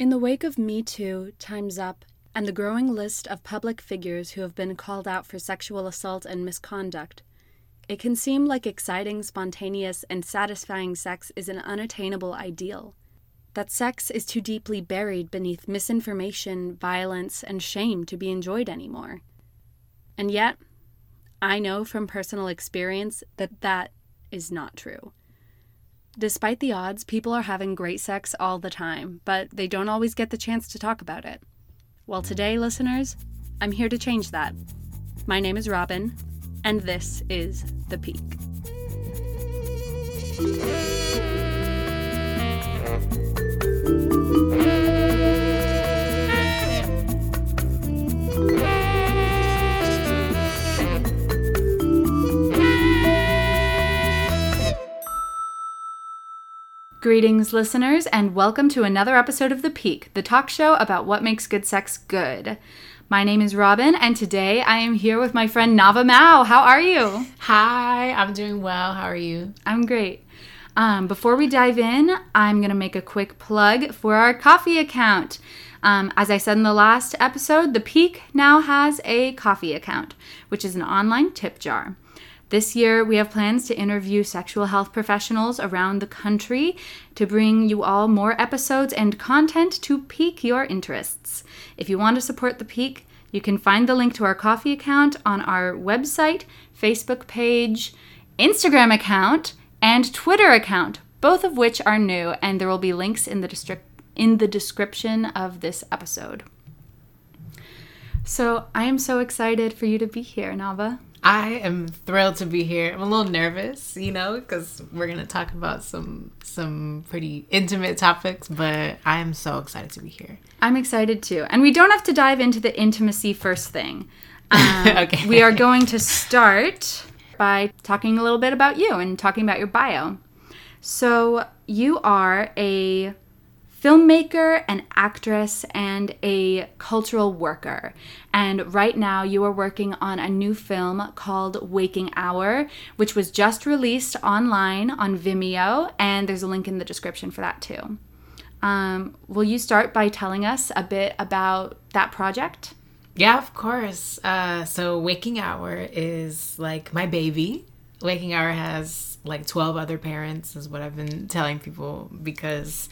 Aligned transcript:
In 0.00 0.08
the 0.08 0.16
wake 0.16 0.44
of 0.44 0.56
Me 0.56 0.82
Too, 0.82 1.32
Time's 1.38 1.78
Up, 1.78 2.06
and 2.34 2.48
the 2.48 2.52
growing 2.52 2.88
list 2.88 3.28
of 3.28 3.44
public 3.44 3.82
figures 3.82 4.30
who 4.30 4.40
have 4.40 4.54
been 4.54 4.74
called 4.74 5.06
out 5.06 5.26
for 5.26 5.38
sexual 5.38 5.86
assault 5.86 6.24
and 6.24 6.42
misconduct, 6.42 7.22
it 7.86 7.98
can 7.98 8.16
seem 8.16 8.46
like 8.46 8.66
exciting, 8.66 9.22
spontaneous, 9.22 10.02
and 10.08 10.24
satisfying 10.24 10.94
sex 10.94 11.30
is 11.36 11.50
an 11.50 11.58
unattainable 11.58 12.32
ideal. 12.32 12.94
That 13.52 13.70
sex 13.70 14.10
is 14.10 14.24
too 14.24 14.40
deeply 14.40 14.80
buried 14.80 15.30
beneath 15.30 15.68
misinformation, 15.68 16.76
violence, 16.76 17.42
and 17.42 17.62
shame 17.62 18.06
to 18.06 18.16
be 18.16 18.30
enjoyed 18.30 18.70
anymore. 18.70 19.20
And 20.16 20.30
yet, 20.30 20.56
I 21.42 21.58
know 21.58 21.84
from 21.84 22.06
personal 22.06 22.48
experience 22.48 23.22
that 23.36 23.60
that 23.60 23.90
is 24.30 24.50
not 24.50 24.76
true. 24.76 25.12
Despite 26.18 26.58
the 26.58 26.72
odds, 26.72 27.04
people 27.04 27.32
are 27.32 27.42
having 27.42 27.74
great 27.74 28.00
sex 28.00 28.34
all 28.40 28.58
the 28.58 28.68
time, 28.68 29.20
but 29.24 29.48
they 29.52 29.68
don't 29.68 29.88
always 29.88 30.14
get 30.14 30.30
the 30.30 30.36
chance 30.36 30.66
to 30.68 30.78
talk 30.78 31.00
about 31.00 31.24
it. 31.24 31.40
Well, 32.06 32.20
today, 32.20 32.58
listeners, 32.58 33.16
I'm 33.60 33.72
here 33.72 33.88
to 33.88 33.96
change 33.96 34.32
that. 34.32 34.54
My 35.26 35.38
name 35.38 35.56
is 35.56 35.68
Robin, 35.68 36.16
and 36.64 36.80
this 36.80 37.22
is 37.28 37.64
The 37.88 37.98
Peak. 37.98 38.18
Greetings, 57.00 57.54
listeners, 57.54 58.06
and 58.08 58.34
welcome 58.34 58.68
to 58.68 58.82
another 58.82 59.16
episode 59.16 59.52
of 59.52 59.62
The 59.62 59.70
Peak, 59.70 60.10
the 60.12 60.20
talk 60.20 60.50
show 60.50 60.74
about 60.74 61.06
what 61.06 61.22
makes 61.22 61.46
good 61.46 61.64
sex 61.64 61.96
good. 61.96 62.58
My 63.08 63.24
name 63.24 63.40
is 63.40 63.56
Robin, 63.56 63.94
and 63.94 64.14
today 64.14 64.60
I 64.60 64.76
am 64.80 64.92
here 64.92 65.18
with 65.18 65.32
my 65.32 65.46
friend 65.46 65.80
Nava 65.80 66.04
Mau. 66.04 66.44
How 66.44 66.60
are 66.60 66.82
you? 66.82 67.24
Hi, 67.38 68.12
I'm 68.12 68.34
doing 68.34 68.60
well. 68.60 68.92
How 68.92 69.04
are 69.04 69.16
you? 69.16 69.54
I'm 69.64 69.86
great. 69.86 70.26
Um, 70.76 71.06
before 71.06 71.36
we 71.36 71.46
dive 71.46 71.78
in, 71.78 72.14
I'm 72.34 72.58
going 72.58 72.68
to 72.68 72.74
make 72.74 72.94
a 72.94 73.00
quick 73.00 73.38
plug 73.38 73.94
for 73.94 74.16
our 74.16 74.34
Ko-Fi 74.34 74.78
account. 74.78 75.38
Um, 75.82 76.12
as 76.18 76.30
I 76.30 76.36
said 76.36 76.58
in 76.58 76.64
the 76.64 76.74
last 76.74 77.14
episode, 77.18 77.72
The 77.72 77.80
Peak 77.80 78.20
now 78.34 78.60
has 78.60 79.00
a 79.06 79.32
Ko-Fi 79.32 79.72
account, 79.72 80.16
which 80.50 80.66
is 80.66 80.76
an 80.76 80.82
online 80.82 81.32
tip 81.32 81.58
jar. 81.58 81.96
This 82.50 82.74
year, 82.74 83.04
we 83.04 83.14
have 83.14 83.30
plans 83.30 83.68
to 83.68 83.78
interview 83.78 84.24
sexual 84.24 84.66
health 84.66 84.92
professionals 84.92 85.60
around 85.60 86.00
the 86.00 86.06
country 86.08 86.76
to 87.14 87.24
bring 87.24 87.68
you 87.68 87.84
all 87.84 88.08
more 88.08 88.40
episodes 88.40 88.92
and 88.92 89.20
content 89.20 89.80
to 89.82 90.02
pique 90.02 90.42
your 90.42 90.64
interests. 90.64 91.44
If 91.76 91.88
you 91.88 91.96
want 91.96 92.16
to 92.16 92.20
support 92.20 92.58
the 92.58 92.64
Peak, 92.64 93.06
you 93.30 93.40
can 93.40 93.56
find 93.56 93.88
the 93.88 93.94
link 93.94 94.14
to 94.14 94.24
our 94.24 94.34
Ko-Fi 94.34 94.72
account 94.72 95.14
on 95.24 95.40
our 95.42 95.74
website, 95.74 96.42
Facebook 96.76 97.28
page, 97.28 97.94
Instagram 98.36 98.92
account, 98.92 99.54
and 99.80 100.12
Twitter 100.12 100.50
account, 100.50 100.98
both 101.20 101.44
of 101.44 101.56
which 101.56 101.80
are 101.86 102.00
new, 102.00 102.34
and 102.42 102.60
there 102.60 102.68
will 102.68 102.78
be 102.78 102.92
links 102.92 103.28
in 103.28 103.42
the 103.42 103.48
district 103.48 103.84
in 104.16 104.38
the 104.38 104.48
description 104.48 105.26
of 105.26 105.60
this 105.60 105.84
episode. 105.92 106.42
So, 108.24 108.66
I 108.74 108.84
am 108.84 108.98
so 108.98 109.20
excited 109.20 109.72
for 109.72 109.86
you 109.86 109.98
to 109.98 110.06
be 110.08 110.22
here, 110.22 110.52
Nava. 110.52 110.98
I 111.22 111.48
am 111.50 111.88
thrilled 111.88 112.36
to 112.36 112.46
be 112.46 112.64
here. 112.64 112.92
I'm 112.92 113.00
a 113.00 113.04
little 113.04 113.30
nervous, 113.30 113.96
you 113.96 114.12
know, 114.12 114.40
because 114.40 114.82
we're 114.92 115.06
gonna 115.06 115.26
talk 115.26 115.52
about 115.52 115.84
some 115.84 116.30
some 116.42 117.04
pretty 117.08 117.46
intimate 117.50 117.98
topics, 117.98 118.48
but 118.48 118.98
I 119.04 119.18
am 119.18 119.34
so 119.34 119.58
excited 119.58 119.90
to 119.92 120.00
be 120.00 120.08
here. 120.08 120.38
I'm 120.62 120.76
excited 120.76 121.22
too, 121.22 121.46
and 121.50 121.62
we 121.62 121.72
don't 121.72 121.90
have 121.90 122.04
to 122.04 122.12
dive 122.12 122.40
into 122.40 122.60
the 122.60 122.78
intimacy 122.78 123.32
first 123.32 123.70
thing. 123.70 124.08
Um, 124.52 124.88
okay. 124.88 125.28
We 125.28 125.42
are 125.42 125.52
going 125.52 125.86
to 125.86 126.00
start 126.00 127.04
by 127.38 127.72
talking 127.84 128.18
a 128.18 128.22
little 128.24 128.38
bit 128.38 128.52
about 128.52 128.78
you 128.78 128.94
and 128.94 129.16
talking 129.16 129.44
about 129.44 129.58
your 129.58 129.68
bio. 129.68 130.18
So 130.80 131.46
you 131.66 132.00
are 132.00 132.50
a 132.56 133.14
filmmaker, 133.80 134.64
an 134.68 134.82
actress, 134.94 135.64
and 135.70 136.14
a 136.22 136.68
cultural 136.78 137.32
worker. 137.32 137.94
And 138.32 138.72
right 138.72 138.96
now, 138.96 139.22
you 139.22 139.42
are 139.44 139.52
working 139.52 139.94
on 139.94 140.18
a 140.18 140.28
new 140.28 140.54
film 140.54 141.12
called 141.14 141.70
Waking 141.70 142.10
Hour, 142.14 142.68
which 142.96 143.14
was 143.14 143.30
just 143.30 143.64
released 143.64 144.16
online 144.22 144.90
on 144.90 145.18
Vimeo, 145.18 145.92
and 145.98 146.28
there's 146.28 146.42
a 146.42 146.46
link 146.46 146.68
in 146.68 146.78
the 146.78 146.84
description 146.84 147.30
for 147.30 147.40
that 147.40 147.62
too. 147.62 147.98
Um, 148.62 149.16
will 149.26 149.44
you 149.44 149.58
start 149.58 149.94
by 149.94 150.08
telling 150.08 150.44
us 150.44 150.70
a 150.76 150.82
bit 150.82 151.14
about 151.18 151.78
that 151.94 152.12
project? 152.12 152.74
Yeah, 153.16 153.38
of 153.38 153.54
course. 153.54 154.20
Uh, 154.22 154.64
so, 154.66 154.98
Waking 154.98 155.38
Hour 155.38 155.88
is 155.92 156.58
like 156.58 156.92
my 156.92 157.06
baby. 157.06 157.64
Waking 158.02 158.34
Hour 158.34 158.50
has 158.50 159.18
like 159.24 159.46
12 159.46 159.76
other 159.76 159.98
parents, 159.98 160.56
is 160.56 160.68
what 160.68 160.82
I've 160.82 160.96
been 160.96 161.28
telling 161.28 161.58
people 161.58 162.10
because 162.22 162.88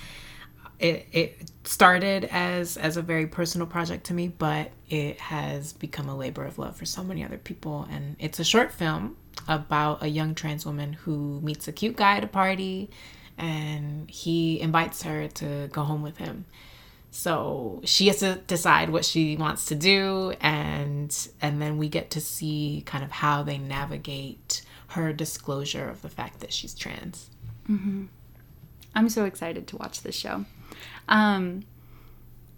it 0.79 1.07
it 1.13 1.51
started 1.65 2.25
as 2.31 2.77
as 2.77 2.97
a 2.97 3.03
very 3.03 3.27
personal 3.27 3.67
project 3.67 4.07
to 4.07 4.15
me, 4.15 4.29
but 4.29 4.71
it 4.89 5.21
has 5.21 5.73
become 5.73 6.09
a 6.09 6.17
labor 6.17 6.45
of 6.45 6.59
love 6.59 6.77
for 6.77 6.87
so 6.87 7.03
many 7.03 7.25
other 7.25 7.39
people. 7.39 7.87
And 7.91 8.17
it's 8.19 8.39
a 8.39 8.45
short 8.45 8.73
film 8.73 9.17
about 9.47 10.03
a 10.03 10.09
young 10.09 10.35
trans 10.35 10.65
woman 10.65 10.93
who 10.93 11.41
meets 11.43 11.69
a 11.69 11.73
cute 11.73 11.97
guy 11.97 12.17
at 12.17 12.25
a 12.25 12.29
party, 12.29 12.91
and 13.37 14.11
he 14.11 14.61
invites 14.61 15.03
her 15.03 15.29
to 15.29 15.69
go 15.73 15.83
home 15.83 16.03
with 16.03 16.19
him. 16.19 16.45
So 17.11 17.81
she 17.85 18.09
has 18.09 18.19
to 18.19 18.37
decide 18.47 18.91
what 18.91 19.05
she 19.05 19.37
wants 19.37 19.67
to 19.67 19.75
do, 19.75 20.35
and 20.41 21.15
and 21.41 21.61
then 21.61 21.79
we 21.79 21.89
get 21.89 22.11
to 22.11 22.21
see 22.21 22.83
kind 22.87 23.03
of 23.03 23.11
how 23.11 23.43
they 23.43 23.59
navigate 23.59 24.63
her 24.89 25.13
disclosure 25.13 25.89
of 25.89 26.03
the 26.03 26.09
fact 26.09 26.41
that 26.41 26.53
she's 26.53 26.75
trans. 26.75 27.31
Mm-hmm. 27.69 28.05
I'm 28.95 29.09
so 29.09 29.25
excited 29.25 29.67
to 29.69 29.77
watch 29.77 30.03
this 30.03 30.15
show. 30.15 30.45
Um, 31.09 31.65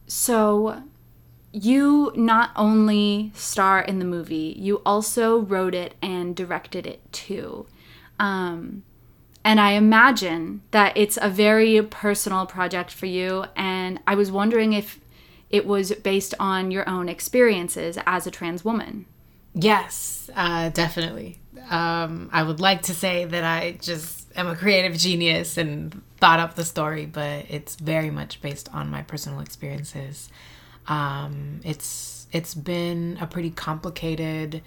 so 0.07 0.83
you 1.53 2.13
not 2.15 2.51
only 2.57 3.33
star 3.35 3.81
in 3.81 3.99
the 3.99 4.05
movie, 4.05 4.55
you 4.59 4.83
also 4.87 5.39
wrote 5.39 5.75
it 5.75 5.95
and 6.01 6.37
directed 6.37 6.87
it 6.87 7.01
too. 7.13 7.67
Um, 8.19 8.85
and 9.45 9.59
I 9.59 9.73
imagine 9.73 10.63
that 10.71 10.97
it's 10.97 11.19
a 11.21 11.29
very 11.29 11.81
personal 11.83 12.47
project 12.47 12.91
for 12.91 13.07
you. 13.07 13.47
And 13.57 14.01
I 14.07 14.15
was 14.15 14.31
wondering 14.31 14.73
if 14.73 15.01
it 15.49 15.67
was 15.67 15.93
based 15.93 16.35
on 16.39 16.71
your 16.71 16.89
own 16.89 17.09
experiences 17.09 17.99
as 18.07 18.27
a 18.27 18.31
trans 18.31 18.65
woman. 18.65 19.07
Yes, 19.55 20.31
uh, 20.37 20.69
definitely. 20.69 21.41
Um, 21.71 22.31
I 22.33 22.43
would 22.43 22.61
like 22.61 22.83
to 22.83 22.95
say 22.95 23.25
that 23.25 23.43
I 23.43 23.73
just 23.81 24.20
am 24.37 24.49
a 24.49 24.57
creative 24.57 24.97
genius 24.97 25.57
and 25.57 26.03
thought 26.19 26.41
up 26.41 26.55
the 26.55 26.65
story, 26.65 27.07
but 27.07 27.47
it's 27.49 27.77
very 27.77 28.11
much 28.11 28.41
based 28.41 28.69
on 28.73 28.91
my 28.91 29.03
personal 29.03 29.41
experiences. 29.41 30.29
Um, 30.87 31.61
it's 31.65 32.27
it's 32.33 32.55
been 32.55 33.19
a 33.21 33.27
pretty 33.27 33.51
complicated 33.51 34.63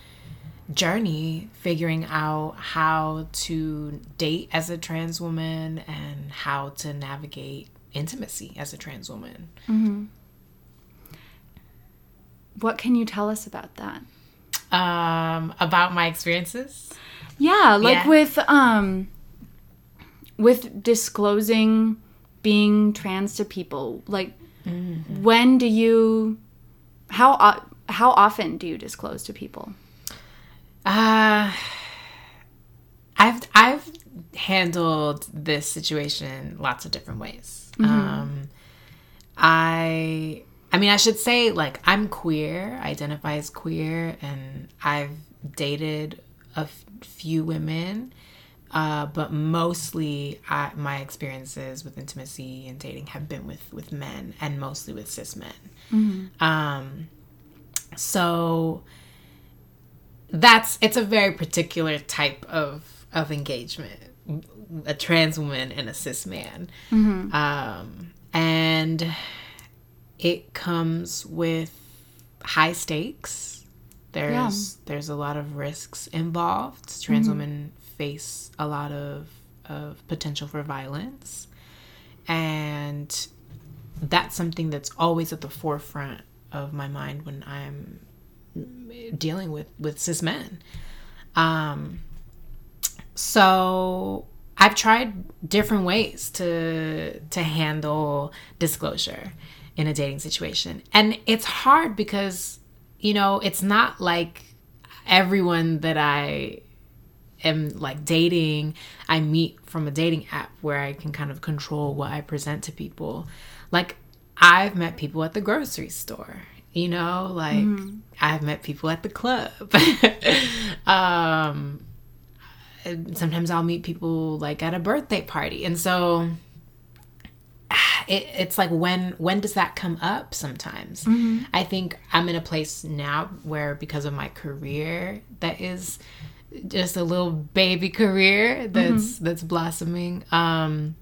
journey 0.73 1.49
figuring 1.53 2.05
out 2.05 2.55
how 2.57 3.27
to 3.31 4.01
date 4.17 4.49
as 4.53 4.69
a 4.69 4.77
trans 4.77 5.19
woman 5.19 5.79
and 5.79 6.31
how 6.31 6.69
to 6.69 6.93
navigate 6.93 7.67
intimacy 7.93 8.53
as 8.57 8.73
a 8.73 8.77
trans 8.77 9.09
woman. 9.09 9.49
Mm-hmm. 9.67 10.05
What 12.59 12.77
can 12.77 12.95
you 12.95 13.05
tell 13.05 13.29
us 13.29 13.47
about 13.47 13.75
that? 13.75 14.01
Um, 14.71 15.53
about 15.59 15.93
my 15.93 16.07
experiences. 16.07 16.91
Yeah, 17.37 17.77
like 17.79 18.05
yeah. 18.05 18.07
with 18.07 18.37
um 18.47 19.07
with 20.43 20.83
disclosing 20.83 21.95
being 22.41 22.91
trans 22.93 23.35
to 23.35 23.45
people 23.45 24.03
like 24.07 24.33
mm-hmm. 24.65 25.23
when 25.23 25.57
do 25.57 25.65
you 25.65 26.37
how 27.09 27.61
how 27.87 28.11
often 28.11 28.57
do 28.57 28.67
you 28.67 28.77
disclose 28.77 29.23
to 29.23 29.33
people 29.33 29.73
uh 30.85 31.51
i've 33.17 33.41
i've 33.55 33.89
handled 34.35 35.27
this 35.33 35.67
situation 35.69 36.57
lots 36.59 36.83
of 36.85 36.91
different 36.91 37.19
ways 37.19 37.71
mm-hmm. 37.77 37.89
um 37.89 38.49
i 39.37 40.43
i 40.73 40.77
mean 40.77 40.89
i 40.89 40.97
should 40.97 41.17
say 41.17 41.51
like 41.51 41.79
i'm 41.85 42.09
queer 42.09 42.77
I 42.83 42.89
identify 42.89 43.35
as 43.37 43.49
queer 43.49 44.17
and 44.21 44.67
i've 44.83 45.11
dated 45.55 46.21
a 46.57 46.61
f- 46.61 46.85
few 47.01 47.45
women 47.45 48.13
uh, 48.73 49.05
but 49.05 49.31
mostly, 49.31 50.41
I, 50.49 50.71
my 50.75 50.97
experiences 50.97 51.83
with 51.83 51.97
intimacy 51.97 52.67
and 52.67 52.79
dating 52.79 53.07
have 53.07 53.29
been 53.29 53.45
with 53.45 53.71
with 53.71 53.91
men, 53.91 54.33
and 54.41 54.59
mostly 54.59 54.93
with 54.93 55.09
cis 55.09 55.35
men. 55.35 55.53
Mm-hmm. 55.91 56.43
Um, 56.43 57.07
so 57.95 58.83
that's 60.31 60.79
it's 60.81 60.97
a 60.97 61.03
very 61.03 61.33
particular 61.33 61.99
type 61.99 62.45
of 62.49 63.05
of 63.13 63.31
engagement, 63.31 63.99
a 64.87 64.95
trans 64.95 65.37
woman 65.37 65.71
and 65.71 65.87
a 65.87 65.93
cis 65.93 66.25
man, 66.25 66.69
mm-hmm. 66.89 67.33
um, 67.33 68.11
and 68.33 69.13
it 70.17 70.55
comes 70.55 71.27
with 71.27 71.79
high 72.43 72.73
stakes. 72.73 73.65
There's 74.13 74.31
yeah. 74.31 74.81
there's 74.85 75.09
a 75.09 75.15
lot 75.15 75.37
of 75.37 75.57
risks 75.57 76.07
involved. 76.07 77.03
Trans 77.03 77.27
mm-hmm. 77.27 77.37
women 77.37 77.71
face 78.03 78.51
a 78.59 78.67
lot 78.67 78.91
of 78.91 79.27
of 79.65 80.05
potential 80.07 80.47
for 80.47 80.61
violence. 80.61 81.47
And 82.27 83.09
that's 84.01 84.35
something 84.35 84.69
that's 84.69 84.91
always 84.97 85.31
at 85.31 85.41
the 85.41 85.49
forefront 85.49 86.21
of 86.51 86.73
my 86.73 86.87
mind 86.87 87.25
when 87.25 87.43
I'm 87.47 87.99
dealing 89.17 89.51
with 89.51 89.67
with 89.79 89.99
cis 89.99 90.21
men. 90.21 90.61
Um, 91.35 91.99
so 93.15 94.27
I've 94.57 94.75
tried 94.75 95.09
different 95.47 95.85
ways 95.85 96.29
to 96.31 97.19
to 97.19 97.41
handle 97.41 98.33
disclosure 98.59 99.33
in 99.75 99.87
a 99.87 99.93
dating 99.93 100.19
situation. 100.19 100.83
And 100.91 101.17
it's 101.25 101.45
hard 101.45 101.95
because 101.95 102.59
you 102.99 103.13
know, 103.13 103.39
it's 103.39 103.61
not 103.61 103.99
like 103.99 104.43
everyone 105.05 105.79
that 105.79 105.97
I 105.97 106.61
am 107.43 107.69
like 107.69 108.05
dating, 108.05 108.75
I 109.07 109.19
meet 109.19 109.59
from 109.65 109.87
a 109.87 109.91
dating 109.91 110.27
app 110.31 110.51
where 110.61 110.79
I 110.79 110.93
can 110.93 111.11
kind 111.11 111.31
of 111.31 111.41
control 111.41 111.93
what 111.93 112.11
I 112.11 112.21
present 112.21 112.63
to 112.65 112.71
people. 112.71 113.27
Like 113.71 113.95
I've 114.37 114.75
met 114.75 114.97
people 114.97 115.23
at 115.23 115.33
the 115.33 115.41
grocery 115.41 115.89
store, 115.89 116.43
you 116.71 116.89
know, 116.89 117.31
like 117.33 117.57
mm-hmm. 117.57 117.97
I've 118.19 118.41
met 118.41 118.63
people 118.63 118.89
at 118.89 119.03
the 119.03 119.09
club. 119.09 119.51
um 120.87 121.85
sometimes 123.13 123.49
I'll 123.49 123.63
meet 123.63 123.83
people 123.83 124.37
like 124.39 124.61
at 124.61 124.73
a 124.73 124.79
birthday 124.79 125.21
party. 125.21 125.63
And 125.65 125.79
so 125.79 126.29
it, 128.07 128.27
it's 128.37 128.57
like 128.57 128.69
when 128.69 129.13
when 129.17 129.39
does 129.39 129.53
that 129.53 129.75
come 129.75 129.97
up 130.01 130.33
sometimes 130.33 131.05
mm-hmm. 131.05 131.43
i 131.53 131.63
think 131.63 131.97
i'm 132.11 132.27
in 132.29 132.35
a 132.35 132.41
place 132.41 132.83
now 132.83 133.29
where 133.43 133.75
because 133.75 134.05
of 134.05 134.13
my 134.13 134.27
career 134.29 135.21
that 135.39 135.61
is 135.61 135.99
just 136.67 136.97
a 136.97 137.03
little 137.03 137.31
baby 137.31 137.89
career 137.89 138.67
that's 138.67 139.15
mm-hmm. 139.15 139.25
that's 139.25 139.43
blossoming 139.43 140.23
um 140.31 140.95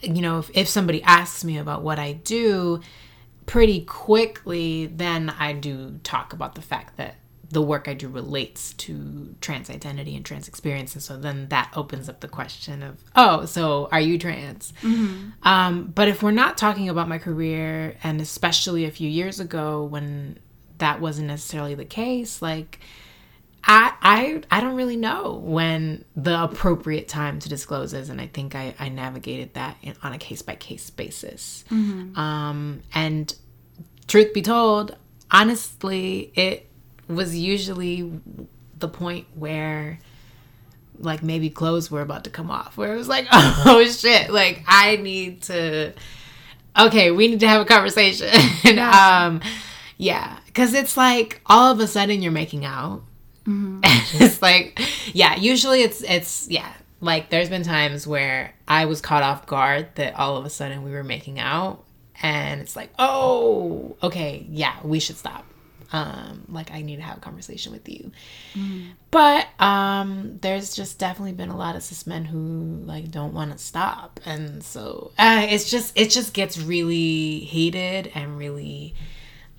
you 0.00 0.22
know 0.22 0.38
if, 0.38 0.50
if 0.54 0.68
somebody 0.68 1.02
asks 1.02 1.44
me 1.44 1.58
about 1.58 1.82
what 1.82 1.98
i 1.98 2.12
do 2.12 2.80
pretty 3.46 3.80
quickly 3.80 4.86
then 4.86 5.30
i 5.30 5.52
do 5.52 5.98
talk 6.02 6.32
about 6.32 6.54
the 6.54 6.62
fact 6.62 6.96
that 6.96 7.16
the 7.50 7.62
work 7.62 7.88
I 7.88 7.94
do 7.94 8.08
relates 8.08 8.72
to 8.74 9.34
trans 9.40 9.70
identity 9.70 10.16
and 10.16 10.24
trans 10.24 10.48
experience. 10.48 10.94
And 10.94 11.02
so 11.02 11.16
then 11.16 11.48
that 11.48 11.72
opens 11.76 12.08
up 12.08 12.20
the 12.20 12.28
question 12.28 12.82
of, 12.82 13.02
oh, 13.14 13.44
so 13.44 13.88
are 13.92 14.00
you 14.00 14.18
trans? 14.18 14.72
Mm-hmm. 14.82 15.30
Um, 15.42 15.92
but 15.94 16.08
if 16.08 16.22
we're 16.22 16.32
not 16.32 16.58
talking 16.58 16.88
about 16.88 17.08
my 17.08 17.18
career, 17.18 17.96
and 18.02 18.20
especially 18.20 18.84
a 18.84 18.90
few 18.90 19.08
years 19.08 19.40
ago 19.40 19.84
when 19.84 20.38
that 20.78 21.00
wasn't 21.00 21.28
necessarily 21.28 21.74
the 21.74 21.84
case, 21.84 22.42
like, 22.42 22.80
I, 23.66 23.92
I 24.00 24.42
I 24.50 24.60
don't 24.60 24.76
really 24.76 24.96
know 24.96 25.40
when 25.42 26.04
the 26.14 26.40
appropriate 26.40 27.08
time 27.08 27.40
to 27.40 27.48
disclose 27.48 27.92
is, 27.94 28.10
and 28.10 28.20
I 28.20 28.28
think 28.28 28.54
I, 28.54 28.74
I 28.78 28.88
navigated 28.88 29.54
that 29.54 29.76
in, 29.82 29.96
on 30.02 30.12
a 30.12 30.18
case 30.18 30.40
by 30.42 30.54
case 30.54 30.88
basis. 30.90 31.64
Mm-hmm. 31.70 32.16
Um, 32.18 32.82
and 32.94 33.34
truth 34.06 34.32
be 34.32 34.42
told, 34.42 34.96
honestly, 35.32 36.30
it 36.36 36.68
was 37.08 37.36
usually 37.36 38.20
the 38.78 38.88
point 38.88 39.26
where 39.34 39.98
like 40.98 41.22
maybe 41.22 41.50
clothes 41.50 41.90
were 41.90 42.00
about 42.00 42.24
to 42.24 42.30
come 42.30 42.50
off 42.50 42.76
where 42.76 42.94
it 42.94 42.96
was 42.96 43.08
like 43.08 43.26
oh 43.32 43.84
shit 43.86 44.30
like 44.30 44.64
i 44.66 44.96
need 44.96 45.42
to 45.42 45.92
okay 46.78 47.10
we 47.10 47.28
need 47.28 47.40
to 47.40 47.46
have 47.46 47.60
a 47.60 47.66
conversation 47.66 48.28
yeah. 48.64 49.26
um 49.26 49.40
yeah 49.98 50.38
because 50.46 50.72
it's 50.72 50.96
like 50.96 51.40
all 51.46 51.70
of 51.70 51.80
a 51.80 51.86
sudden 51.86 52.22
you're 52.22 52.32
making 52.32 52.64
out 52.64 53.02
mm-hmm. 53.46 53.80
it's 53.84 54.42
like 54.42 54.80
yeah 55.12 55.36
usually 55.36 55.82
it's 55.82 56.02
it's 56.02 56.48
yeah 56.48 56.72
like 57.00 57.30
there's 57.30 57.48
been 57.48 57.62
times 57.62 58.06
where 58.06 58.54
i 58.66 58.84
was 58.84 59.00
caught 59.00 59.22
off 59.22 59.46
guard 59.46 59.88
that 59.94 60.14
all 60.14 60.36
of 60.36 60.44
a 60.44 60.50
sudden 60.50 60.82
we 60.82 60.90
were 60.90 61.04
making 61.04 61.38
out 61.38 61.84
and 62.22 62.60
it's 62.60 62.76
like 62.76 62.90
oh 62.98 63.96
okay 64.02 64.46
yeah 64.50 64.76
we 64.82 64.98
should 64.98 65.16
stop 65.16 65.44
um 65.92 66.44
like 66.48 66.72
i 66.72 66.82
need 66.82 66.96
to 66.96 67.02
have 67.02 67.18
a 67.18 67.20
conversation 67.20 67.72
with 67.72 67.88
you 67.88 68.10
mm. 68.54 68.88
but 69.10 69.46
um 69.60 70.38
there's 70.42 70.74
just 70.74 70.98
definitely 70.98 71.32
been 71.32 71.48
a 71.48 71.56
lot 71.56 71.76
of 71.76 71.82
cis 71.82 72.06
men 72.06 72.24
who 72.24 72.38
like 72.84 73.10
don't 73.10 73.32
want 73.32 73.52
to 73.52 73.58
stop 73.58 74.18
and 74.24 74.64
so 74.64 75.12
uh, 75.18 75.46
it's 75.48 75.70
just 75.70 75.96
it 75.96 76.10
just 76.10 76.34
gets 76.34 76.58
really 76.58 77.38
heated 77.40 78.10
and 78.14 78.36
really 78.36 78.94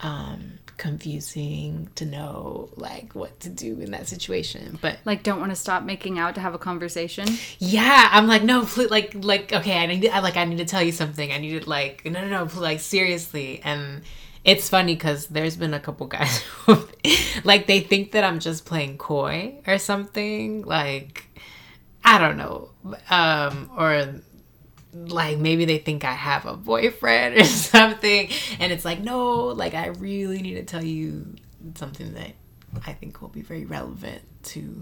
um 0.02 0.57
confusing 0.78 1.90
to 1.96 2.06
know 2.06 2.70
like 2.76 3.14
what 3.16 3.40
to 3.40 3.50
do 3.50 3.80
in 3.80 3.92
that 3.92 4.08
situation 4.08 4.78
but 4.82 4.98
like 5.06 5.24
don't 5.24 5.40
want 5.40 5.52
to 5.52 5.56
stop 5.56 5.84
making 5.84 6.20
out 6.20 6.36
to 6.36 6.42
have 6.42 6.54
a 6.54 6.60
conversation 6.60 7.28
yeah 7.58 8.10
i'm 8.12 8.28
like 8.28 8.44
no 8.44 8.64
please, 8.64 8.92
like 8.92 9.12
like 9.16 9.52
okay 9.52 9.80
i 9.80 9.86
need 9.88 10.02
to, 10.02 10.10
I, 10.10 10.20
like 10.20 10.38
i 10.38 10.44
need 10.46 10.60
to 10.60 10.66
tell 10.66 10.84
you 10.84 10.92
something 10.92 11.32
i 11.32 11.40
need 11.40 11.64
to 11.64 11.68
like 11.70 12.06
no 12.06 12.22
no 12.22 12.46
no 12.46 12.60
like 12.62 12.80
seriously 12.80 13.60
and 13.64 14.04
it's 14.48 14.70
funny 14.70 14.96
because 14.96 15.28
there's 15.28 15.58
been 15.58 15.74
a 15.74 15.80
couple 15.80 16.08
guys 16.08 16.38
who, 16.66 16.88
like 17.44 17.68
they 17.68 17.82
think 17.82 18.14
that 18.14 18.24
I'm 18.24 18.40
just 18.40 18.66
playing 18.66 18.98
coy 18.98 19.56
or 19.68 19.78
something. 19.78 20.64
Like 20.64 21.26
I 22.04 22.18
don't 22.18 22.38
know, 22.38 22.70
um, 23.10 23.70
or 23.78 24.22
like 25.08 25.38
maybe 25.38 25.66
they 25.66 25.78
think 25.78 26.04
I 26.04 26.14
have 26.14 26.46
a 26.46 26.56
boyfriend 26.56 27.38
or 27.38 27.44
something, 27.46 28.30
and 28.60 28.72
it's 28.72 28.86
like 28.86 29.00
no, 29.00 29.48
like 29.48 29.74
I 29.74 29.88
really 29.88 30.42
need 30.42 30.56
to 30.56 30.64
tell 30.64 30.84
you 30.84 31.36
something 31.76 32.14
that 32.14 32.34
I 32.86 32.94
think 32.94 33.22
will 33.22 33.30
be 33.30 33.42
very 33.42 33.66
relevant 33.66 34.22
to 34.44 34.82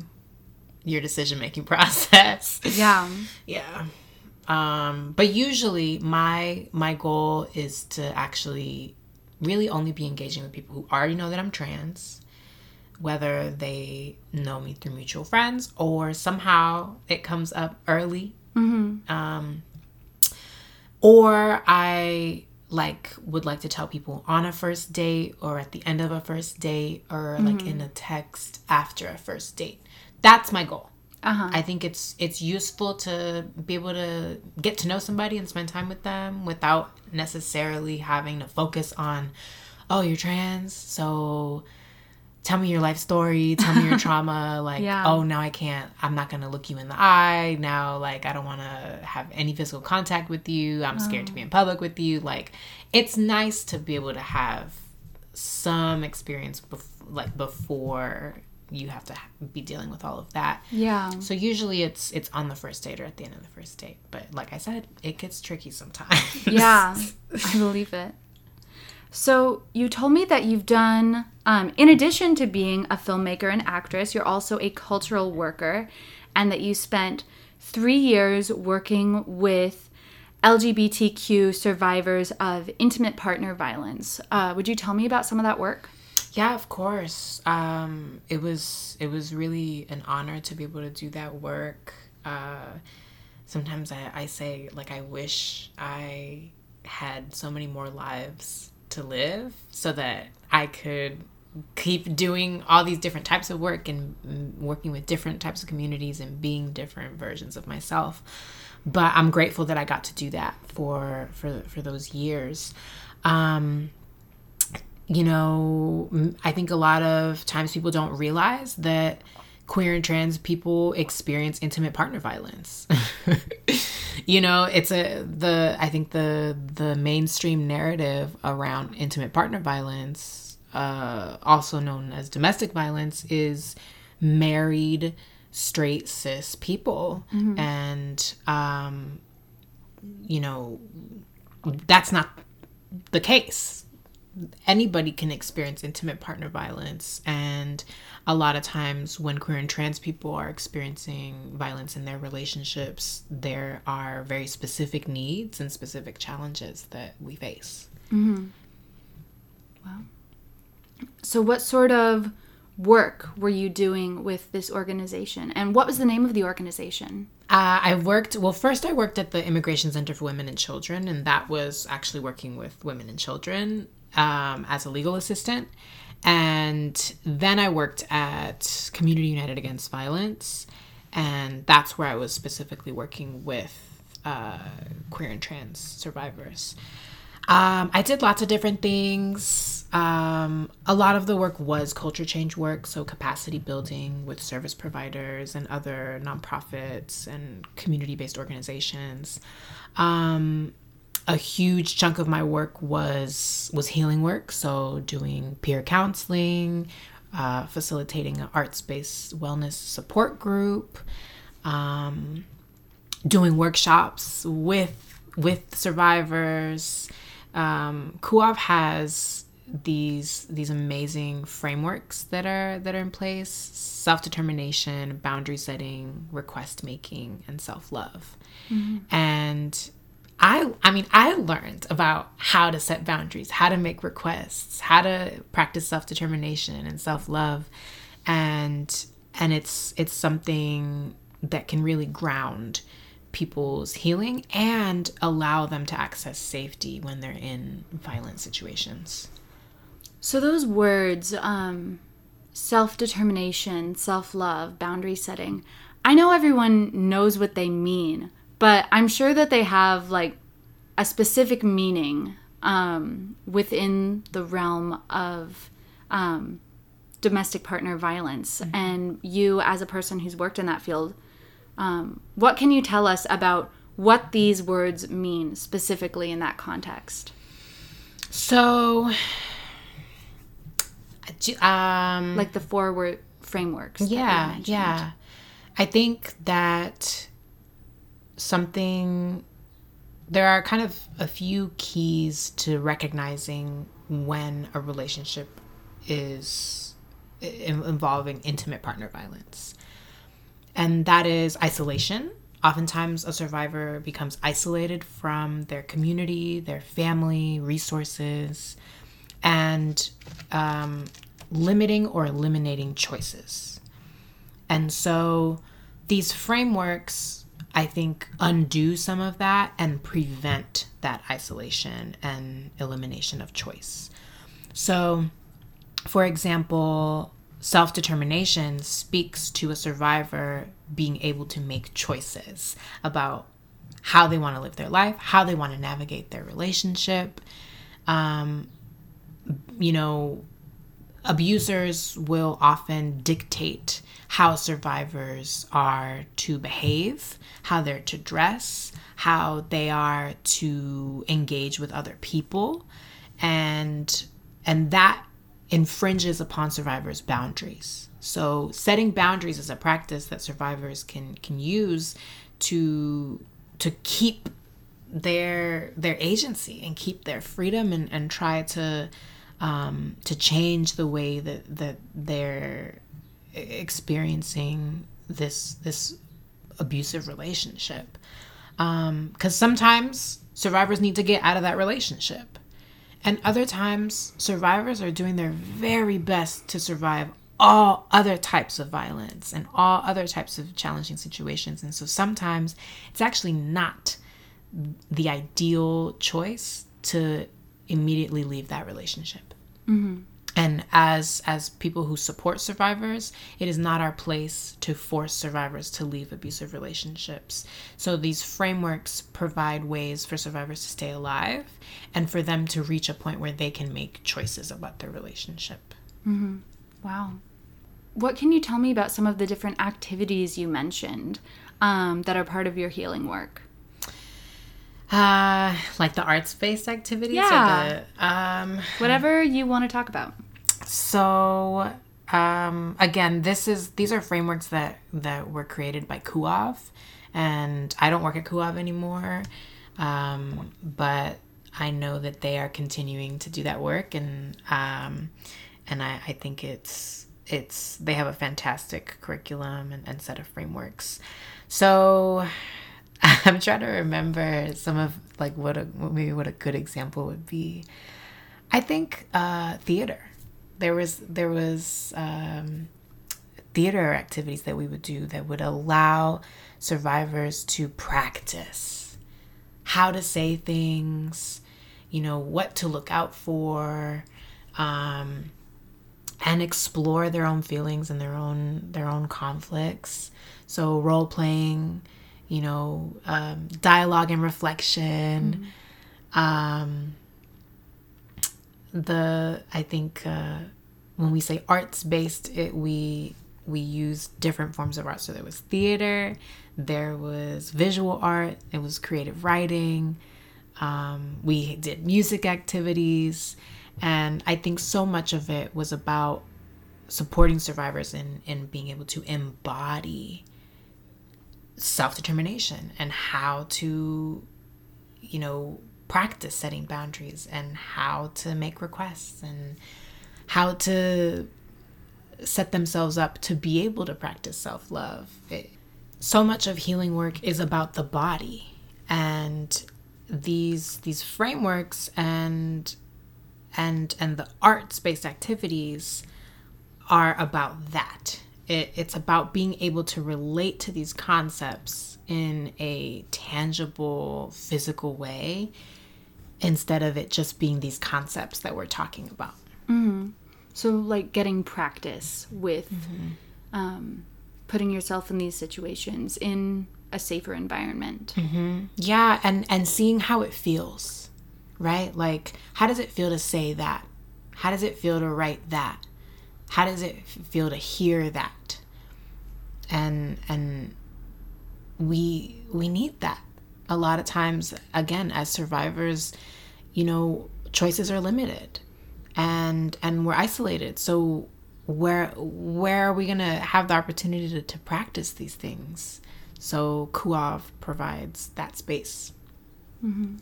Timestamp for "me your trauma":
43.75-44.61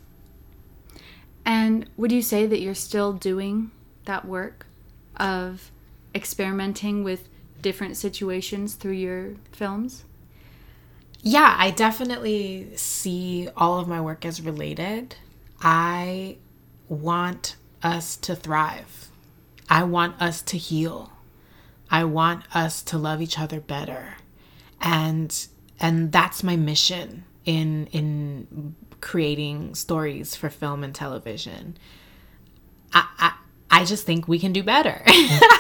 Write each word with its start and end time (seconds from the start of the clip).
and 1.46 1.90
would 1.98 2.12
you 2.12 2.22
say 2.22 2.46
that 2.46 2.62
you're 2.62 2.74
still 2.74 3.14
doing 3.14 3.72
that 4.06 4.26
work 4.26 4.68
of 5.18 5.72
experimenting 6.16 7.04
with 7.04 7.28
different 7.62 7.98
situations 7.98 8.76
through 8.76 8.94
your 8.94 9.34
films? 9.52 10.04
Yeah, 11.26 11.56
I 11.58 11.72
definitely 11.72 12.76
see 12.76 13.48
all 13.56 13.80
of 13.80 13.88
my 13.88 14.02
work 14.02 14.26
as 14.26 14.42
related. 14.42 15.16
I 15.62 16.36
want 16.90 17.56
us 17.82 18.18
to 18.18 18.36
thrive. 18.36 19.10
I 19.70 19.84
want 19.84 20.22
us 20.22 20.42
to 20.44 20.58
heal. 20.58 21.14
I 21.90 22.04
want 22.04 22.44
us 22.54 22.84
to 22.84 22.98
love 22.98 23.22
each 23.22 23.40
other 23.40 23.62
better. 23.62 24.16
And 24.82 25.48
and 25.80 26.12
that's 26.12 26.44
my 26.44 26.58
mission 26.58 27.24
in 27.46 27.88
in 27.88 28.76
creating 29.00 29.76
stories 29.76 30.36
for 30.36 30.50
film 30.50 30.84
and 30.84 30.94
television. 30.94 31.78
I, 32.94 33.08
I 33.18 33.34
I 33.72 33.86
just 33.86 34.06
think 34.06 34.28
we 34.28 34.40
can 34.40 34.52
do 34.52 34.62
better. 34.62 35.02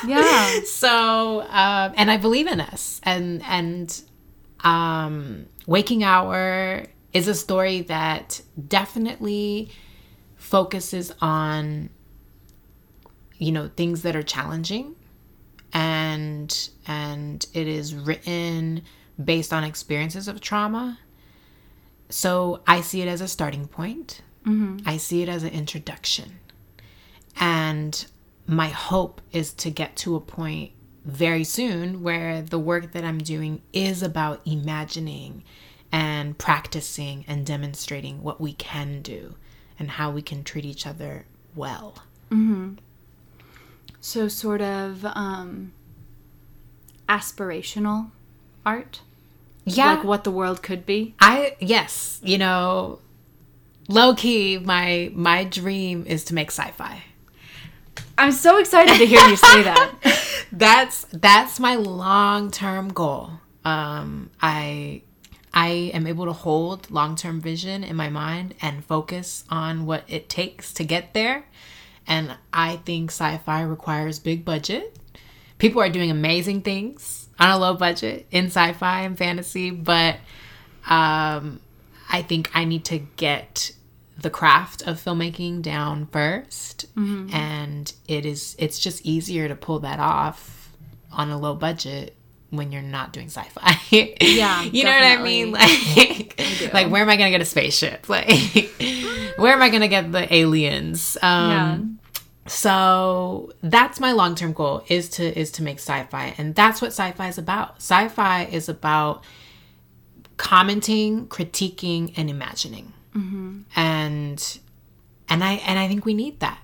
yeah. 0.06 0.60
So, 0.66 1.42
um, 1.42 1.94
and 1.96 2.12
I 2.12 2.18
believe 2.18 2.48
in 2.48 2.60
us. 2.60 3.00
And 3.04 3.42
and 3.44 4.02
um, 4.64 5.48
Waking 5.68 6.04
Hour 6.04 6.86
is 7.14 7.28
a 7.28 7.36
story 7.36 7.82
that 7.82 8.42
definitely 8.68 9.72
focuses 10.36 11.14
on, 11.22 11.90
you 13.38 13.52
know, 13.52 13.70
things 13.76 14.02
that 14.02 14.16
are 14.16 14.24
challenging, 14.24 14.96
and 15.72 16.70
and 16.86 17.46
it 17.54 17.68
is 17.68 17.96
written 17.96 18.84
based 19.24 19.54
on 19.54 19.64
experiences 19.64 20.28
of 20.28 20.42
trauma. 20.42 21.00
So 22.10 22.62
I 22.68 22.82
see 22.82 23.02
it 23.02 23.08
as 23.08 23.22
a 23.22 23.28
starting 23.28 23.68
point. 23.68 24.22
Mm-hmm. 24.46 24.88
I 24.88 24.98
see 24.98 25.24
it 25.24 25.30
as 25.30 25.44
an 25.44 25.50
introduction. 25.50 26.40
And 27.40 28.06
my 28.46 28.68
hope 28.68 29.22
is 29.32 29.54
to 29.54 29.72
get 29.72 29.96
to 29.98 30.16
a 30.16 30.20
point 30.20 30.72
very 31.06 31.44
soon 31.44 32.02
where 32.02 32.42
the 32.42 32.60
work 32.60 32.94
that 32.94 33.04
I'm 33.04 33.18
doing 33.18 33.62
is 33.74 34.02
about 34.02 34.42
imagining 34.46 35.44
and 35.92 36.38
practicing 36.38 37.26
and 37.28 37.46
demonstrating 37.46 38.24
what 38.24 38.40
we 38.40 38.54
can 38.54 39.02
do 39.02 39.36
and 39.78 39.92
how 39.92 40.12
we 40.12 40.22
can 40.22 40.44
treat 40.44 40.66
each 40.66 40.88
other 40.88 41.26
well. 41.56 41.96
Mm-hmm. 42.32 42.76
So, 44.02 44.28
sort 44.28 44.62
of 44.62 45.06
um, 45.06 45.72
aspirational 47.08 48.12
art? 48.66 49.02
Yeah. 49.66 49.94
Like 49.94 50.04
what 50.04 50.24
the 50.24 50.32
world 50.32 50.62
could 50.62 50.86
be? 50.86 51.16
I, 51.20 51.56
yes. 51.60 52.20
You 52.24 52.38
know, 52.38 53.00
low 53.88 54.14
key, 54.14 54.58
my, 54.58 55.12
my 55.14 55.44
dream 55.44 56.06
is 56.06 56.26
to 56.26 56.34
make 56.34 56.52
sci 56.52 56.70
fi. 56.72 57.04
I'm 58.18 58.32
so 58.32 58.58
excited 58.58 58.98
to 58.98 59.06
hear 59.06 59.22
you 59.28 59.36
say 59.36 59.64
that. 59.64 59.94
that's 60.52 61.06
that's 61.12 61.60
my 61.60 61.76
long-term 61.76 62.90
goal. 62.90 63.32
Um, 63.66 64.30
I 64.42 65.02
I 65.54 65.92
am 65.94 66.08
able 66.08 66.26
to 66.26 66.34
hold 66.34 66.90
long-term 66.92 67.42
vision 67.42 67.84
in 67.84 67.96
my 67.96 68.10
mind 68.10 68.56
and 68.62 68.84
focus 68.84 69.44
on 69.50 69.86
what 69.86 70.04
it 70.08 70.30
takes 70.30 70.74
to 70.74 70.84
get 70.84 71.14
there 71.14 71.46
And 72.08 72.36
I 72.54 72.78
think 72.78 73.12
sci 73.12 73.38
fi 73.40 73.62
requires 73.62 74.20
big 74.20 74.46
budget. 74.46 74.98
People 75.58 75.82
are 75.82 75.90
doing 75.90 76.12
amazing 76.12 76.62
things 76.62 77.30
on 77.40 77.50
a 77.50 77.58
low 77.58 77.76
budget 77.76 78.28
in 78.32 78.48
sci 78.48 78.74
fi 78.74 79.02
and 79.02 79.18
fantasy, 79.18 79.72
but 79.72 80.16
um, 80.90 81.62
I 82.10 82.22
think 82.28 82.52
I 82.54 82.66
need 82.66 82.86
to 82.86 83.00
get 83.00 83.72
the 84.24 84.30
craft 84.32 84.82
of 84.88 84.98
filmmaking 85.00 85.62
down 85.62 86.08
1st 86.08 86.86
and 87.34 87.94
it 88.08 88.26
is 88.26 88.56
it's 88.58 88.80
just 88.80 89.06
easier 89.06 89.48
to 89.48 89.56
pull 89.56 89.80
that 89.80 90.00
off 90.00 90.72
on 91.12 91.30
a 91.30 91.38
low 91.38 91.54
budget 91.54 92.16
when 92.50 92.72
you're 92.72 92.82
not 92.84 93.12
doing 93.14 93.28
sci-fi. 93.30 93.78
Yeah, 94.22 94.62
you 94.64 94.84
know 94.84 94.92
what 94.92 95.04
i 95.04 95.22
mean? 95.22 95.52
like 95.52 96.40
like 96.74 96.90
where 96.92 97.02
am 97.04 97.10
i 97.10 97.18
gonna 97.18 97.30
get 97.32 97.42
a 97.42 97.46
spaceship? 97.46 98.08
Like 98.10 98.72
where 99.38 99.54
am 99.54 99.62
i 99.62 99.70
gonna 99.70 99.88
get 99.88 100.12
the 100.12 100.32
aliens? 100.34 101.18
Um 101.22 101.50
Yeah. 101.52 101.78
so 102.48 103.52
that's 103.62 104.00
my 104.00 104.12
long-term 104.12 104.54
goal 104.54 104.84
is 104.88 105.10
to 105.18 105.24
is 105.40 105.52
to 105.52 105.64
make 105.64 105.80
sci-fi 105.80 106.34
and 106.38 106.56
that's 106.56 106.82
what 106.82 106.90
sci-fi 106.92 107.28
is 107.28 107.38
about. 107.38 107.78
Sci-fi 107.78 108.46
is 108.46 108.70
about 108.70 109.24
commenting 110.38 111.28
critiquing 111.28 112.14
and 112.18 112.30
imagining 112.30 112.94
and 113.76 114.60
and 115.30 115.44
i 115.44 115.54
and 115.54 115.78
i 115.80 115.88
think 115.88 116.06
we 116.06 116.14
need 116.14 116.40
that. 116.40 116.60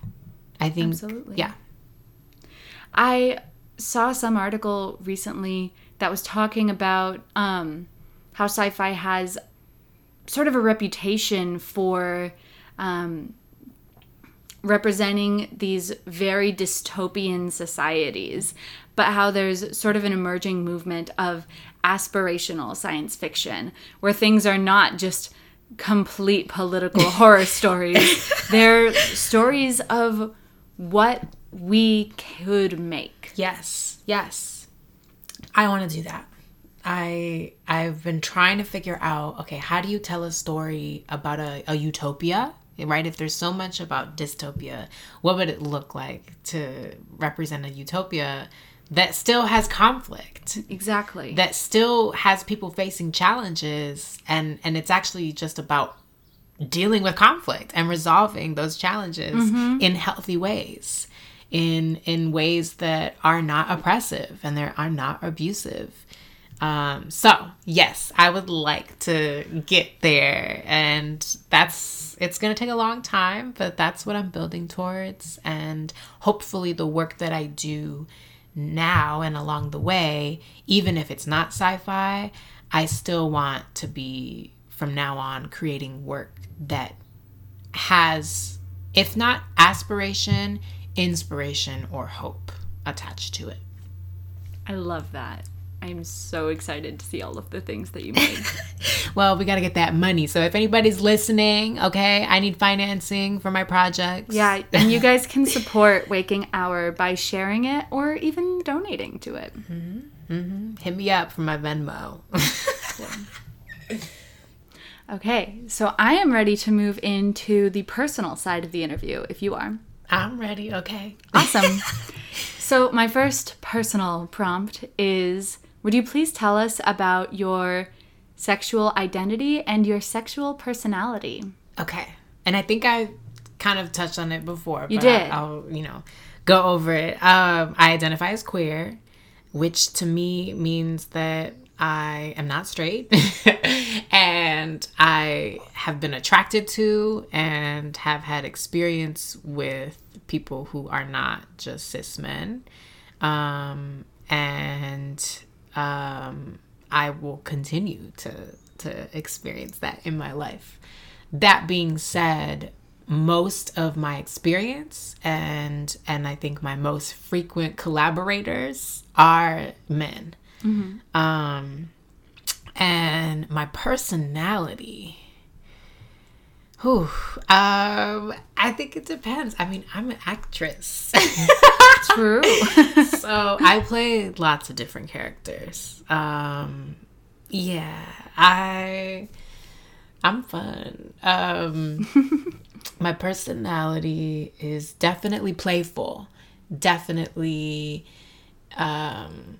I 0.59 0.69
think 0.69 0.91
Absolutely. 0.91 1.38
yeah. 1.38 1.53
I 2.93 3.39
saw 3.77 4.12
some 4.12 4.35
article 4.35 4.99
recently 5.03 5.73
that 5.99 6.12
was 6.12 6.21
talking 6.21 6.69
about 6.69 7.21
um, 7.35 7.88
how 8.33 8.45
sci 8.45 8.69
fi 8.69 8.89
has 8.89 9.38
sort 10.27 10.47
of 10.47 10.55
a 10.55 10.59
reputation 10.59 11.59
for 11.59 12.33
um, 12.77 13.33
representing 14.63 15.55
these 15.57 15.93
very 16.05 16.51
dystopian 16.51 17.51
societies, 17.51 18.53
but 18.95 19.07
how 19.07 19.31
there's 19.31 19.77
sort 19.77 19.95
of 19.95 20.03
an 20.03 20.12
emerging 20.12 20.63
movement 20.63 21.09
of 21.17 21.47
aspirational 21.83 22.75
science 22.75 23.15
fiction 23.15 23.71
where 24.01 24.13
things 24.13 24.45
are 24.45 24.57
not 24.57 24.97
just 24.97 25.33
complete 25.77 26.47
political 26.47 27.03
horror 27.10 27.45
stories, 27.45 28.32
they're 28.49 28.93
stories 28.93 29.79
of 29.82 30.36
what 30.77 31.23
we 31.51 32.13
could 32.17 32.79
make. 32.79 33.32
Yes, 33.36 33.99
yes. 34.05 34.67
I 35.55 35.67
want 35.67 35.89
to 35.89 35.95
do 35.95 36.03
that. 36.03 36.25
I 36.86 37.53
I've 37.67 38.03
been 38.03 38.21
trying 38.21 38.58
to 38.60 38.63
figure 38.63 38.97
out 39.01 39.39
okay, 39.41 39.58
how 39.58 39.82
do 39.82 39.89
you 39.89 39.99
tell 39.99 40.23
a 40.23 40.32
story 40.32 41.05
about 41.10 41.39
a, 41.39 41.63
a 41.67 41.75
utopia? 41.75 42.53
Right? 42.77 43.05
If 43.05 43.17
there's 43.17 43.36
so 43.36 43.51
much 43.51 43.82
about 43.82 44.15
dystopia, 44.15 44.88
what 45.21 45.36
would 45.36 45.49
it 45.49 45.62
look 45.62 45.95
like 45.95 46.41
to 46.45 46.95
represent 47.17 47.65
a 47.65 47.69
utopia 47.69 48.47
that 48.91 49.15
still 49.15 49.43
has 49.45 49.67
conflict? 49.67 50.60
Exactly. 50.69 51.34
That 51.36 51.56
still 51.56 52.12
has 52.13 52.43
people 52.43 52.71
facing 52.71 53.12
challenges 53.12 54.17
and 54.28 54.60
and 54.63 54.75
it's 54.75 54.89
actually 54.89 55.32
just 55.32 55.60
about 55.60 55.97
dealing 56.67 57.04
with 57.04 57.15
conflict 57.15 57.71
and 57.73 57.88
resolving 57.88 58.56
those 58.56 58.75
challenges 58.75 59.34
in 59.82 59.95
healthy 59.95 60.36
ways 60.36 61.08
in 61.52 61.95
in 62.06 62.32
ways 62.32 62.75
that 62.75 63.15
are 63.23 63.41
not 63.41 63.71
oppressive 63.71 64.39
and 64.43 64.58
they 64.58 64.69
are 64.78 64.89
not 64.89 65.23
abusive 65.23 66.06
um 66.62 67.10
so 67.10 67.47
yes 67.65 68.12
i 68.17 68.30
would 68.30 68.49
like 68.49 68.99
to 68.99 69.63
get 69.65 69.89
there 70.02 70.62
and 70.65 71.38
that's 71.49 72.17
it's 72.19 72.38
going 72.38 72.54
to 72.54 72.60
take 72.60 72.69
a 72.69 72.75
long 72.75 73.02
time 73.02 73.54
but 73.58 73.78
that's 73.78 74.06
what 74.06 74.15
i'm 74.15 74.30
building 74.30 74.67
towards 74.67 75.39
and 75.43 75.93
hopefully 76.19 76.73
the 76.73 76.86
work 76.86 77.17
that 77.17 77.32
i 77.32 77.45
do 77.45 78.06
now 78.60 79.22
and 79.22 79.36
along 79.36 79.72
the 79.72 79.80
way 79.80 80.39
even 80.67 80.98
if 80.98 81.10
it's 81.10 81.28
not 81.28 81.48
sci-fi 81.48 82.32
i 82.72 82.86
still 82.86 83.30
want 83.30 83.63
to 83.74 83.88
be 83.88 84.54
from 84.69 84.93
now 84.93 85.17
on 85.17 85.48
creating 85.48 86.06
work 86.06 86.41
that 86.60 86.95
has 87.74 88.60
if 88.93 89.15
not 89.15 89.43
aspiration 89.58 90.60
inspiration 90.95 91.88
or 91.91 92.08
hope 92.08 92.52
attached 92.86 93.34
to 93.34 93.48
it 93.50 93.60
I 94.69 94.76
love 94.76 95.13
that. 95.13 95.50
I'm 95.81 96.03
so 96.03 96.49
excited 96.49 96.99
to 96.99 97.05
see 97.05 97.21
all 97.21 97.37
of 97.37 97.49
the 97.51 97.61
things 97.61 97.91
that 97.91 98.03
you 98.03 98.13
made. 98.13 98.39
well 99.15 99.37
we 99.37 99.45
got 99.45 99.55
to 99.55 99.61
get 99.61 99.75
that 99.75 99.93
money 99.95 100.27
so 100.27 100.41
if 100.41 100.53
anybody's 100.53 100.99
listening 101.01 101.79
okay 101.79 102.25
i 102.27 102.39
need 102.39 102.57
financing 102.57 103.39
for 103.39 103.49
my 103.49 103.63
projects 103.63 104.35
yeah, 104.35 104.61
and 104.73 104.91
you 104.91 104.99
guys 104.99 105.25
can 105.33 105.45
support 105.45 106.07
Waking 106.09 106.47
Hour 106.53 106.91
by 106.91 107.15
sharing 107.15 107.65
it 107.65 107.85
or 107.91 108.13
even 108.15 108.61
donating 108.63 109.19
to 109.19 109.35
it. 109.35 109.53
Mm-hmm. 109.55 109.99
Mm-hmm. 110.33 110.75
hit 110.77 110.95
me 110.95 111.09
up 111.09 111.31
for 111.31 111.41
my 111.41 111.57
venmo 111.57 112.21
Okay, 115.11 115.61
so 115.67 115.95
I 115.97 116.13
am 116.15 116.31
ready 116.31 116.55
to 116.57 116.71
move 116.71 116.99
into 117.01 117.71
the 117.71 117.81
personal 117.83 118.35
side 118.35 118.63
of 118.63 118.71
the 118.71 118.83
interview 118.83 119.25
if 119.29 119.41
you 119.41 119.55
are. 119.55 119.79
i'm 120.11 120.39
ready 120.39 120.71
okay 120.73 121.15
Awesome. 121.33 121.79
so, 122.59 122.91
my 122.91 123.07
first 123.07 123.59
personal 123.61 124.27
prompt 124.27 124.85
is 124.99 125.57
Would 125.83 125.93
you 125.93 126.03
please 126.03 126.31
tell 126.31 126.57
us 126.57 126.81
about 126.83 127.33
your 127.33 127.89
sexual 128.35 128.93
identity 128.95 129.61
and 129.61 129.85
your 129.85 130.01
sexual 130.01 130.53
personality? 130.53 131.43
Okay. 131.79 132.15
And 132.45 132.55
I 132.55 132.61
think 132.61 132.85
I 132.85 133.09
kind 133.59 133.79
of 133.79 133.91
touched 133.91 134.19
on 134.19 134.31
it 134.31 134.45
before. 134.45 134.87
You 134.89 134.97
but 134.97 135.03
did. 135.03 135.29
I, 135.29 135.43
will 135.43 135.71
you 135.71 135.83
know, 135.83 136.03
go 136.45 136.63
over 136.63 136.93
it. 136.93 137.21
Um, 137.23 137.75
I 137.77 137.93
identify 137.93 138.31
as 138.31 138.43
queer, 138.43 138.99
which 139.51 139.93
to 139.93 140.05
me 140.05 140.53
means 140.53 141.05
that 141.07 141.53
I 141.77 142.33
am 142.35 142.47
not 142.47 142.67
straight. 142.67 143.13
and 144.11 144.85
I 144.97 145.59
have 145.73 145.99
been 145.99 146.13
attracted 146.13 146.67
to 146.69 147.25
and 147.31 147.95
have 147.97 148.21
had 148.21 148.43
experience 148.43 149.37
with 149.43 149.97
people 150.27 150.65
who 150.65 150.89
are 150.89 151.05
not 151.05 151.45
just 151.57 151.87
cis 151.87 152.19
men. 152.19 152.63
Um, 153.21 154.05
and 154.29 155.43
um, 155.75 156.60
I 156.91 157.10
will 157.10 157.38
continue 157.43 158.12
to 158.17 158.34
to 158.79 159.17
experience 159.17 159.79
that 159.79 159.99
in 160.05 160.17
my 160.17 160.32
life. 160.32 160.79
That 161.32 161.67
being 161.67 161.97
said, 161.97 162.71
most 163.08 163.77
of 163.77 163.97
my 163.97 164.17
experience 164.17 165.15
and 165.23 165.95
and 166.08 166.27
I 166.27 166.36
think 166.36 166.63
my 166.63 166.75
most 166.75 167.13
frequent 167.13 167.77
collaborators 167.77 169.03
are 169.15 169.73
men. 169.88 170.36
Um, 171.13 171.89
and 172.75 173.49
my 173.49 173.65
personality. 173.67 175.17
Whew, 176.81 177.09
um, 177.49 178.33
I 178.55 178.71
think 178.75 178.95
it 178.95 179.05
depends. 179.05 179.53
I 179.59 179.65
mean, 179.65 179.83
I'm 179.93 180.11
an 180.11 180.17
actress. 180.25 181.11
True. 182.15 182.41
so 183.19 183.57
I 183.59 183.83
play 183.85 184.29
lots 184.29 184.69
of 184.69 184.77
different 184.77 185.09
characters. 185.09 186.01
Um, 186.09 186.95
yeah, 187.49 188.05
I 188.37 189.27
I'm 190.23 190.43
fun. 190.43 191.13
Um, 191.21 192.07
my 192.99 193.11
personality 193.11 194.53
is 194.59 194.93
definitely 194.93 195.53
playful. 195.53 196.29
Definitely 196.77 198.05
um, 198.77 199.59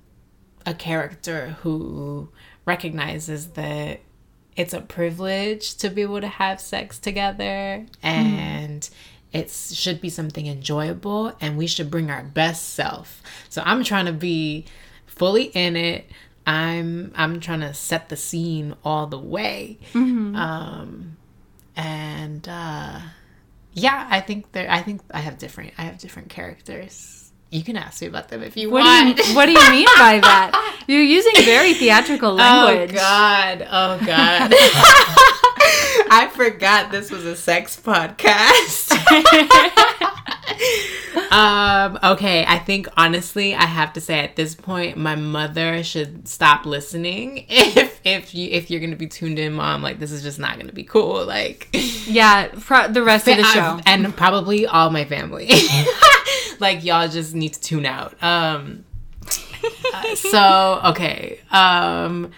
a 0.64 0.74
character 0.74 1.56
who 1.60 2.28
recognizes 2.64 3.48
that 3.48 4.00
it's 4.60 4.74
a 4.74 4.80
privilege 4.80 5.74
to 5.76 5.88
be 5.88 6.02
able 6.02 6.20
to 6.20 6.28
have 6.28 6.60
sex 6.60 6.98
together 6.98 7.86
and 8.02 8.90
it 9.32 9.50
should 9.50 10.00
be 10.02 10.10
something 10.10 10.46
enjoyable 10.46 11.32
and 11.40 11.56
we 11.56 11.66
should 11.66 11.90
bring 11.90 12.10
our 12.10 12.22
best 12.22 12.74
self. 12.74 13.22
So 13.48 13.62
i'm 13.64 13.82
trying 13.84 14.04
to 14.06 14.12
be 14.12 14.66
fully 15.06 15.44
in 15.44 15.76
it. 15.76 16.10
I'm 16.46 17.10
i'm 17.14 17.40
trying 17.40 17.60
to 17.60 17.72
set 17.72 18.10
the 18.10 18.16
scene 18.16 18.74
all 18.84 19.06
the 19.06 19.18
way. 19.18 19.78
Um 20.36 21.16
and 21.76 22.46
uh 22.46 23.00
yeah 23.72 24.06
i 24.10 24.20
think 24.20 24.52
there 24.52 24.70
i 24.70 24.82
think 24.82 25.00
i 25.12 25.20
have 25.20 25.38
different 25.38 25.72
i 25.78 25.82
have 25.82 25.96
different 25.98 26.28
characters 26.28 27.29
you 27.50 27.62
can 27.64 27.76
ask 27.76 28.00
me 28.00 28.06
about 28.08 28.28
them 28.28 28.42
if 28.42 28.56
you 28.56 28.70
What 28.70 28.84
want 28.84 29.16
do 29.16 29.22
you 29.24 29.34
What 29.34 29.46
do 29.46 29.52
you 29.52 29.70
mean 29.70 29.86
by 29.96 30.20
that? 30.20 30.82
You're 30.86 31.02
using 31.02 31.32
very 31.44 31.74
theatrical 31.74 32.34
language. 32.34 32.90
Oh 32.92 32.94
God! 32.94 33.66
Oh 33.70 33.98
God! 34.06 34.52
I 36.12 36.28
forgot 36.32 36.90
this 36.90 37.10
was 37.10 37.24
a 37.24 37.36
sex 37.36 37.78
podcast. 37.80 38.90
um. 41.32 41.98
Okay. 42.12 42.44
I 42.46 42.58
think 42.58 42.88
honestly, 42.96 43.54
I 43.54 43.64
have 43.64 43.92
to 43.94 44.00
say 44.00 44.20
at 44.20 44.36
this 44.36 44.54
point, 44.54 44.96
my 44.96 45.16
mother 45.16 45.82
should 45.82 46.28
stop 46.28 46.66
listening 46.66 47.46
if 47.48 47.89
if 48.04 48.34
you 48.34 48.48
if 48.50 48.70
you're 48.70 48.80
gonna 48.80 48.96
be 48.96 49.06
tuned 49.06 49.38
in, 49.38 49.54
mom, 49.54 49.82
like 49.82 49.98
this 49.98 50.12
is 50.12 50.22
just 50.22 50.38
not 50.38 50.58
gonna 50.58 50.72
be 50.72 50.84
cool. 50.84 51.24
Like, 51.26 51.68
yeah, 52.06 52.48
pro- 52.60 52.88
the 52.88 53.02
rest 53.02 53.28
of 53.28 53.36
the 53.36 53.44
show, 53.44 53.80
and 53.86 54.16
probably 54.16 54.66
all 54.66 54.90
my 54.90 55.04
family. 55.04 55.50
like 56.60 56.84
y'all 56.84 57.08
just 57.08 57.34
need 57.34 57.54
to 57.54 57.60
tune 57.60 57.86
out. 57.86 58.22
Um, 58.22 58.84
uh, 59.94 60.14
so 60.14 60.80
okay. 60.86 61.40
Um, 61.50 62.30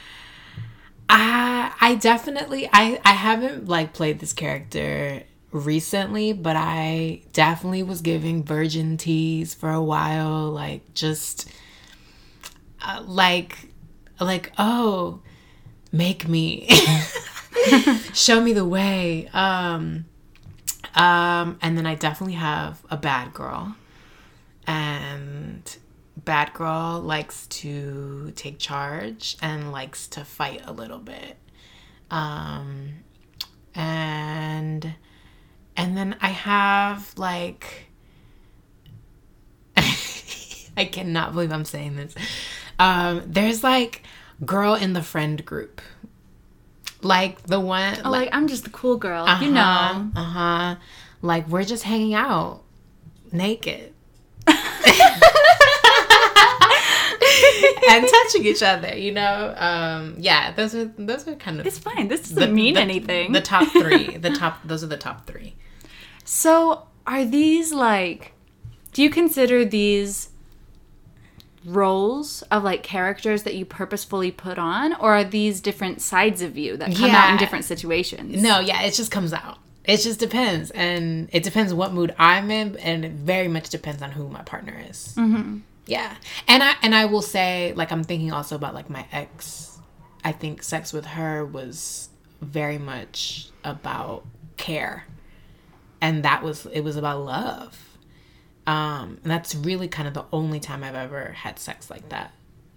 I 1.09 1.73
I 1.81 1.95
definitely 1.97 2.69
I 2.73 3.01
I 3.05 3.13
haven't 3.13 3.69
like 3.69 3.93
played 3.93 4.19
this 4.19 4.33
character 4.33 5.23
recently, 5.53 6.33
but 6.33 6.57
I 6.57 7.23
definitely 7.33 7.83
was 7.83 8.01
giving 8.01 8.43
virgin 8.43 8.97
teas 8.97 9.55
for 9.55 9.71
a 9.71 9.83
while, 9.83 10.51
like 10.51 10.95
just 10.95 11.51
uh, 12.81 13.03
like 13.07 13.69
like 14.21 14.53
oh, 14.59 15.21
make 15.93 16.27
me 16.27 16.67
show 18.15 18.41
me 18.41 18.53
the 18.53 18.65
way. 18.65 19.29
Um 19.33 20.07
um 20.95 21.59
and 21.63 21.77
then 21.77 21.87
I 21.87 21.95
definitely 21.95 22.35
have 22.35 22.83
a 22.91 22.97
bad 22.97 23.33
girl. 23.33 23.77
And 24.67 25.77
bad 26.17 26.53
girl 26.55 27.01
likes 27.01 27.47
to 27.49 28.33
take 28.37 28.59
charge 28.59 29.37
and 29.43 29.71
likes 29.71 30.07
to 30.09 30.25
fight 30.25 30.63
a 30.65 30.73
little 30.73 30.99
bit. 30.99 31.37
Um 32.11 32.95
and 33.75 34.95
and 35.77 35.97
then 35.97 36.17
I 36.21 36.29
have 36.29 37.13
like 37.17 37.87
I 40.77 40.85
cannot 40.85 41.33
believe 41.33 41.53
I'm 41.53 41.65
saying 41.65 41.97
this. 41.97 42.15
Um, 42.79 43.23
there's 43.27 43.63
like 43.63 44.03
girl 44.45 44.75
in 44.75 44.93
the 44.93 45.03
friend 45.03 45.45
group. 45.45 45.81
Like 47.03 47.43
the 47.43 47.59
one 47.59 47.99
oh, 48.05 48.11
like, 48.11 48.27
like 48.27 48.29
I'm 48.33 48.49
just 48.49 48.65
the 48.65 48.71
cool 48.71 48.97
girl. 48.97 49.25
Uh-huh, 49.25 49.45
you 49.45 49.51
know. 49.51 50.11
Uh-huh. 50.15 50.77
Like 51.21 51.49
we're 51.49 51.65
just 51.65 51.83
hanging 51.83 52.15
out 52.15 52.63
naked. 53.33 53.93
and 57.89 58.07
touching 58.09 58.45
each 58.45 58.63
other, 58.63 58.97
you 58.97 59.13
know. 59.13 59.55
Um, 59.57 60.17
yeah, 60.19 60.53
those 60.53 60.75
are 60.75 60.87
those 60.97 61.27
are 61.29 61.35
kind 61.37 61.61
of. 61.61 61.67
It's 61.67 61.79
fine. 61.79 62.09
This 62.09 62.23
doesn't 62.23 62.41
the, 62.41 62.49
mean 62.49 62.75
the, 62.75 62.81
anything. 62.81 63.33
The 63.33 63.41
top 63.41 63.69
three, 63.69 64.17
the 64.17 64.31
top. 64.31 64.61
Those 64.65 64.85
are 64.85 64.89
the 64.89 64.97
top 64.97 65.27
three. 65.27 65.55
So, 66.25 66.87
are 67.07 67.25
these 67.25 67.73
like? 67.73 68.33
Do 68.93 69.03
you 69.03 69.11
consider 69.11 69.65
these 69.65 70.29
roles 71.65 72.43
of 72.43 72.65
like 72.65 72.83
characters 72.83 73.45
that 73.45 73.55
you 73.55 73.65
purposefully 73.65 74.31
put 74.31 74.59
on, 74.59 74.95
or 74.95 75.15
are 75.15 75.25
these 75.25 75.61
different 75.61 76.01
sides 76.01 76.43
of 76.43 76.57
you 76.57 76.77
that 76.77 76.95
come 76.95 77.11
yeah. 77.11 77.25
out 77.25 77.31
in 77.33 77.37
different 77.39 77.65
situations? 77.65 78.43
No, 78.43 78.61
yeah, 78.61 78.83
it 78.83 78.95
just 78.95 79.11
comes 79.11 79.33
out. 79.33 79.59
It 79.85 79.97
just 79.99 80.21
depends, 80.21 80.71
and 80.71 81.29
it 81.33 81.43
depends 81.43 81.75
what 81.75 81.93
mood 81.93 82.15
I'm 82.19 82.51
in, 82.51 82.77
and 82.77 83.05
it 83.05 83.13
very 83.13 83.49
much 83.49 83.69
depends 83.69 84.01
on 84.01 84.13
who 84.13 84.29
my 84.29 84.43
partner 84.43 84.81
is. 84.89 85.15
Mm-hmm. 85.17 85.59
Yeah, 85.87 86.17
and 86.47 86.63
I 86.63 86.75
and 86.83 86.95
I 86.95 87.07
will 87.07 87.23
say, 87.23 87.73
like, 87.75 87.91
I'm 87.91 88.05
thinking 88.05 88.33
also 88.33 88.55
about 88.55 88.75
like 88.75 88.89
my 88.89 89.07
ex. 89.11 89.79
I 90.25 90.31
think 90.31 90.63
sex 90.63 90.93
with 90.93 91.05
her 91.07 91.45
was 91.45 92.09
very 92.41 92.79
much 92.79 93.51
about 93.65 94.25
care, 94.57 95.07
and 96.01 96.25
that 96.25 96.45
was 96.45 96.67
it 96.67 96.83
was 96.83 96.97
about 96.97 97.25
love. 97.25 97.92
Um, 98.67 99.19
and 99.23 99.31
that's 99.31 99.55
really 99.55 99.89
kind 99.89 100.07
of 100.07 100.15
the 100.15 100.25
only 100.33 100.61
time 100.61 100.85
I've 100.85 100.95
ever 100.95 101.33
had 101.33 101.59
sex 101.59 101.91
like 101.91 102.09
that. 102.11 102.33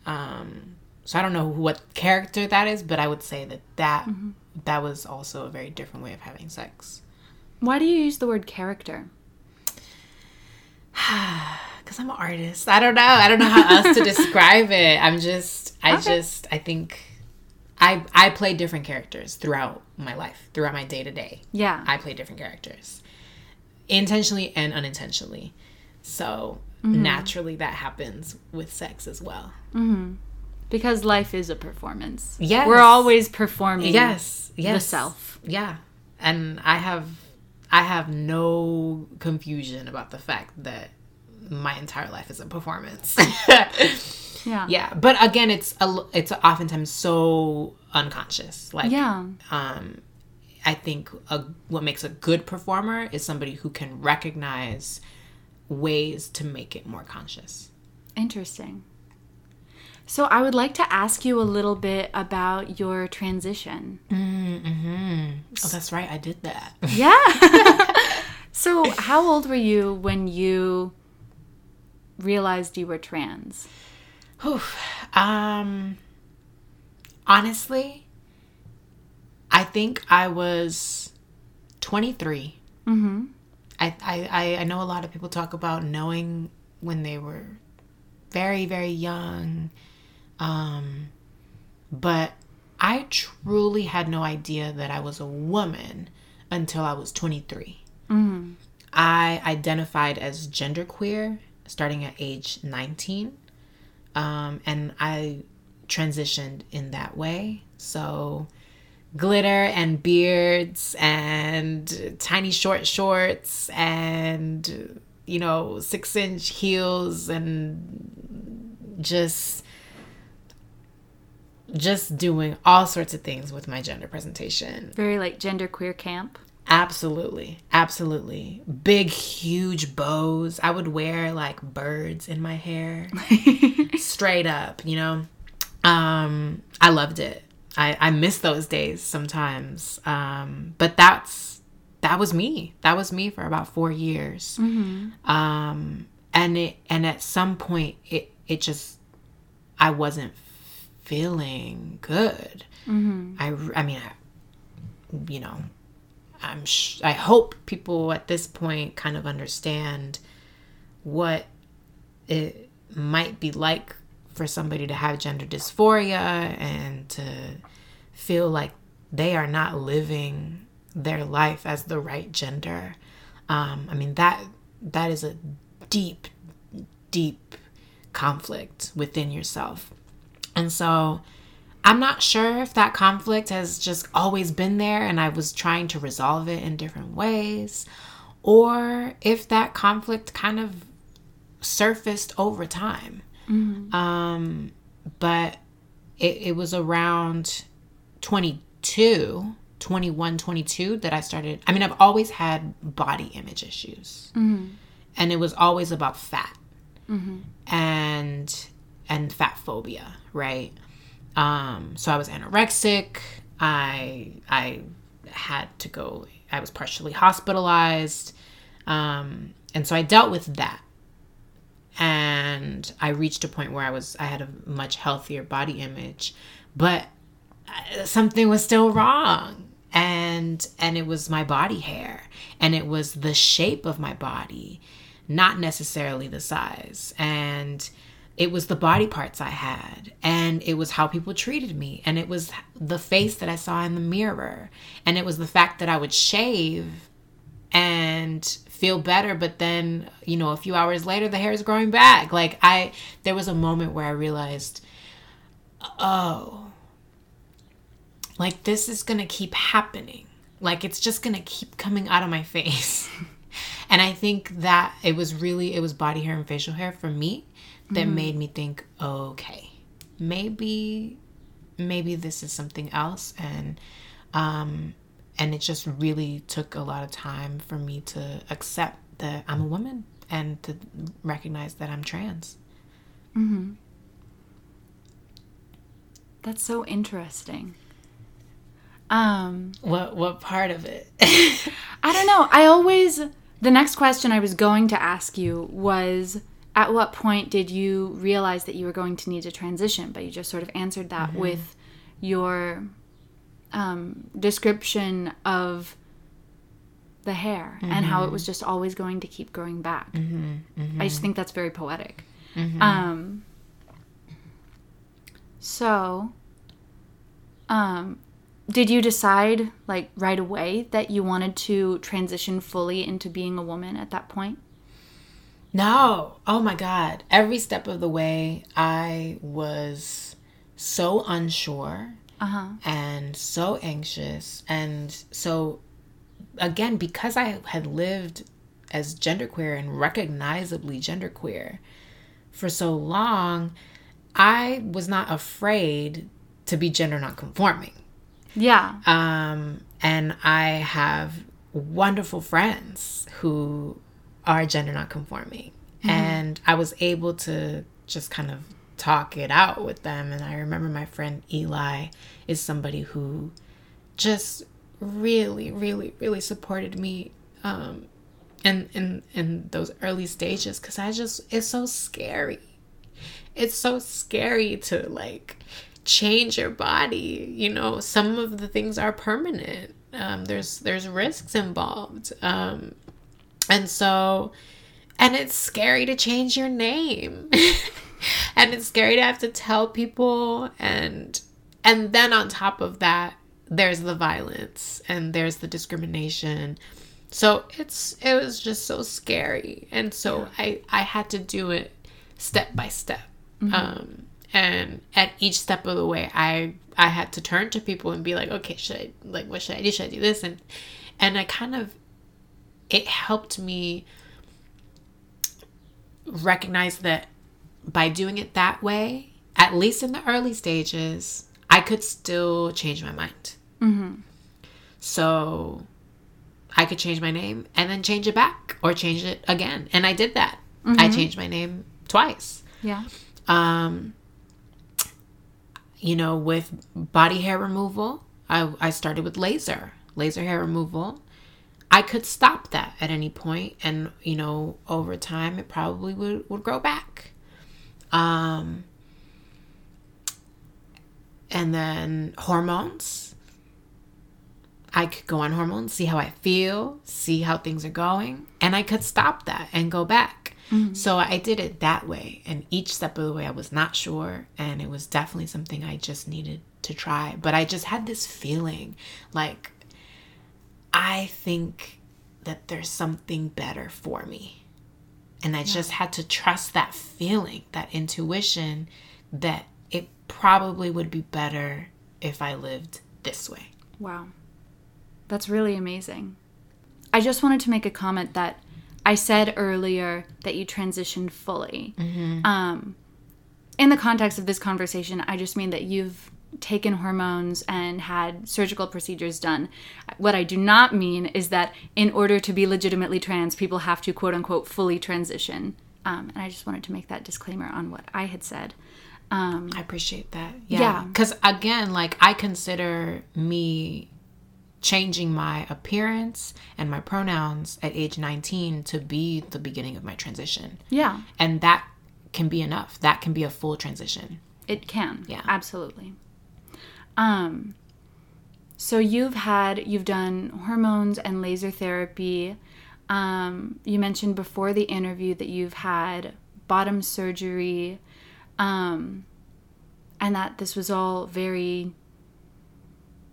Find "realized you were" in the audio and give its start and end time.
72.20-73.00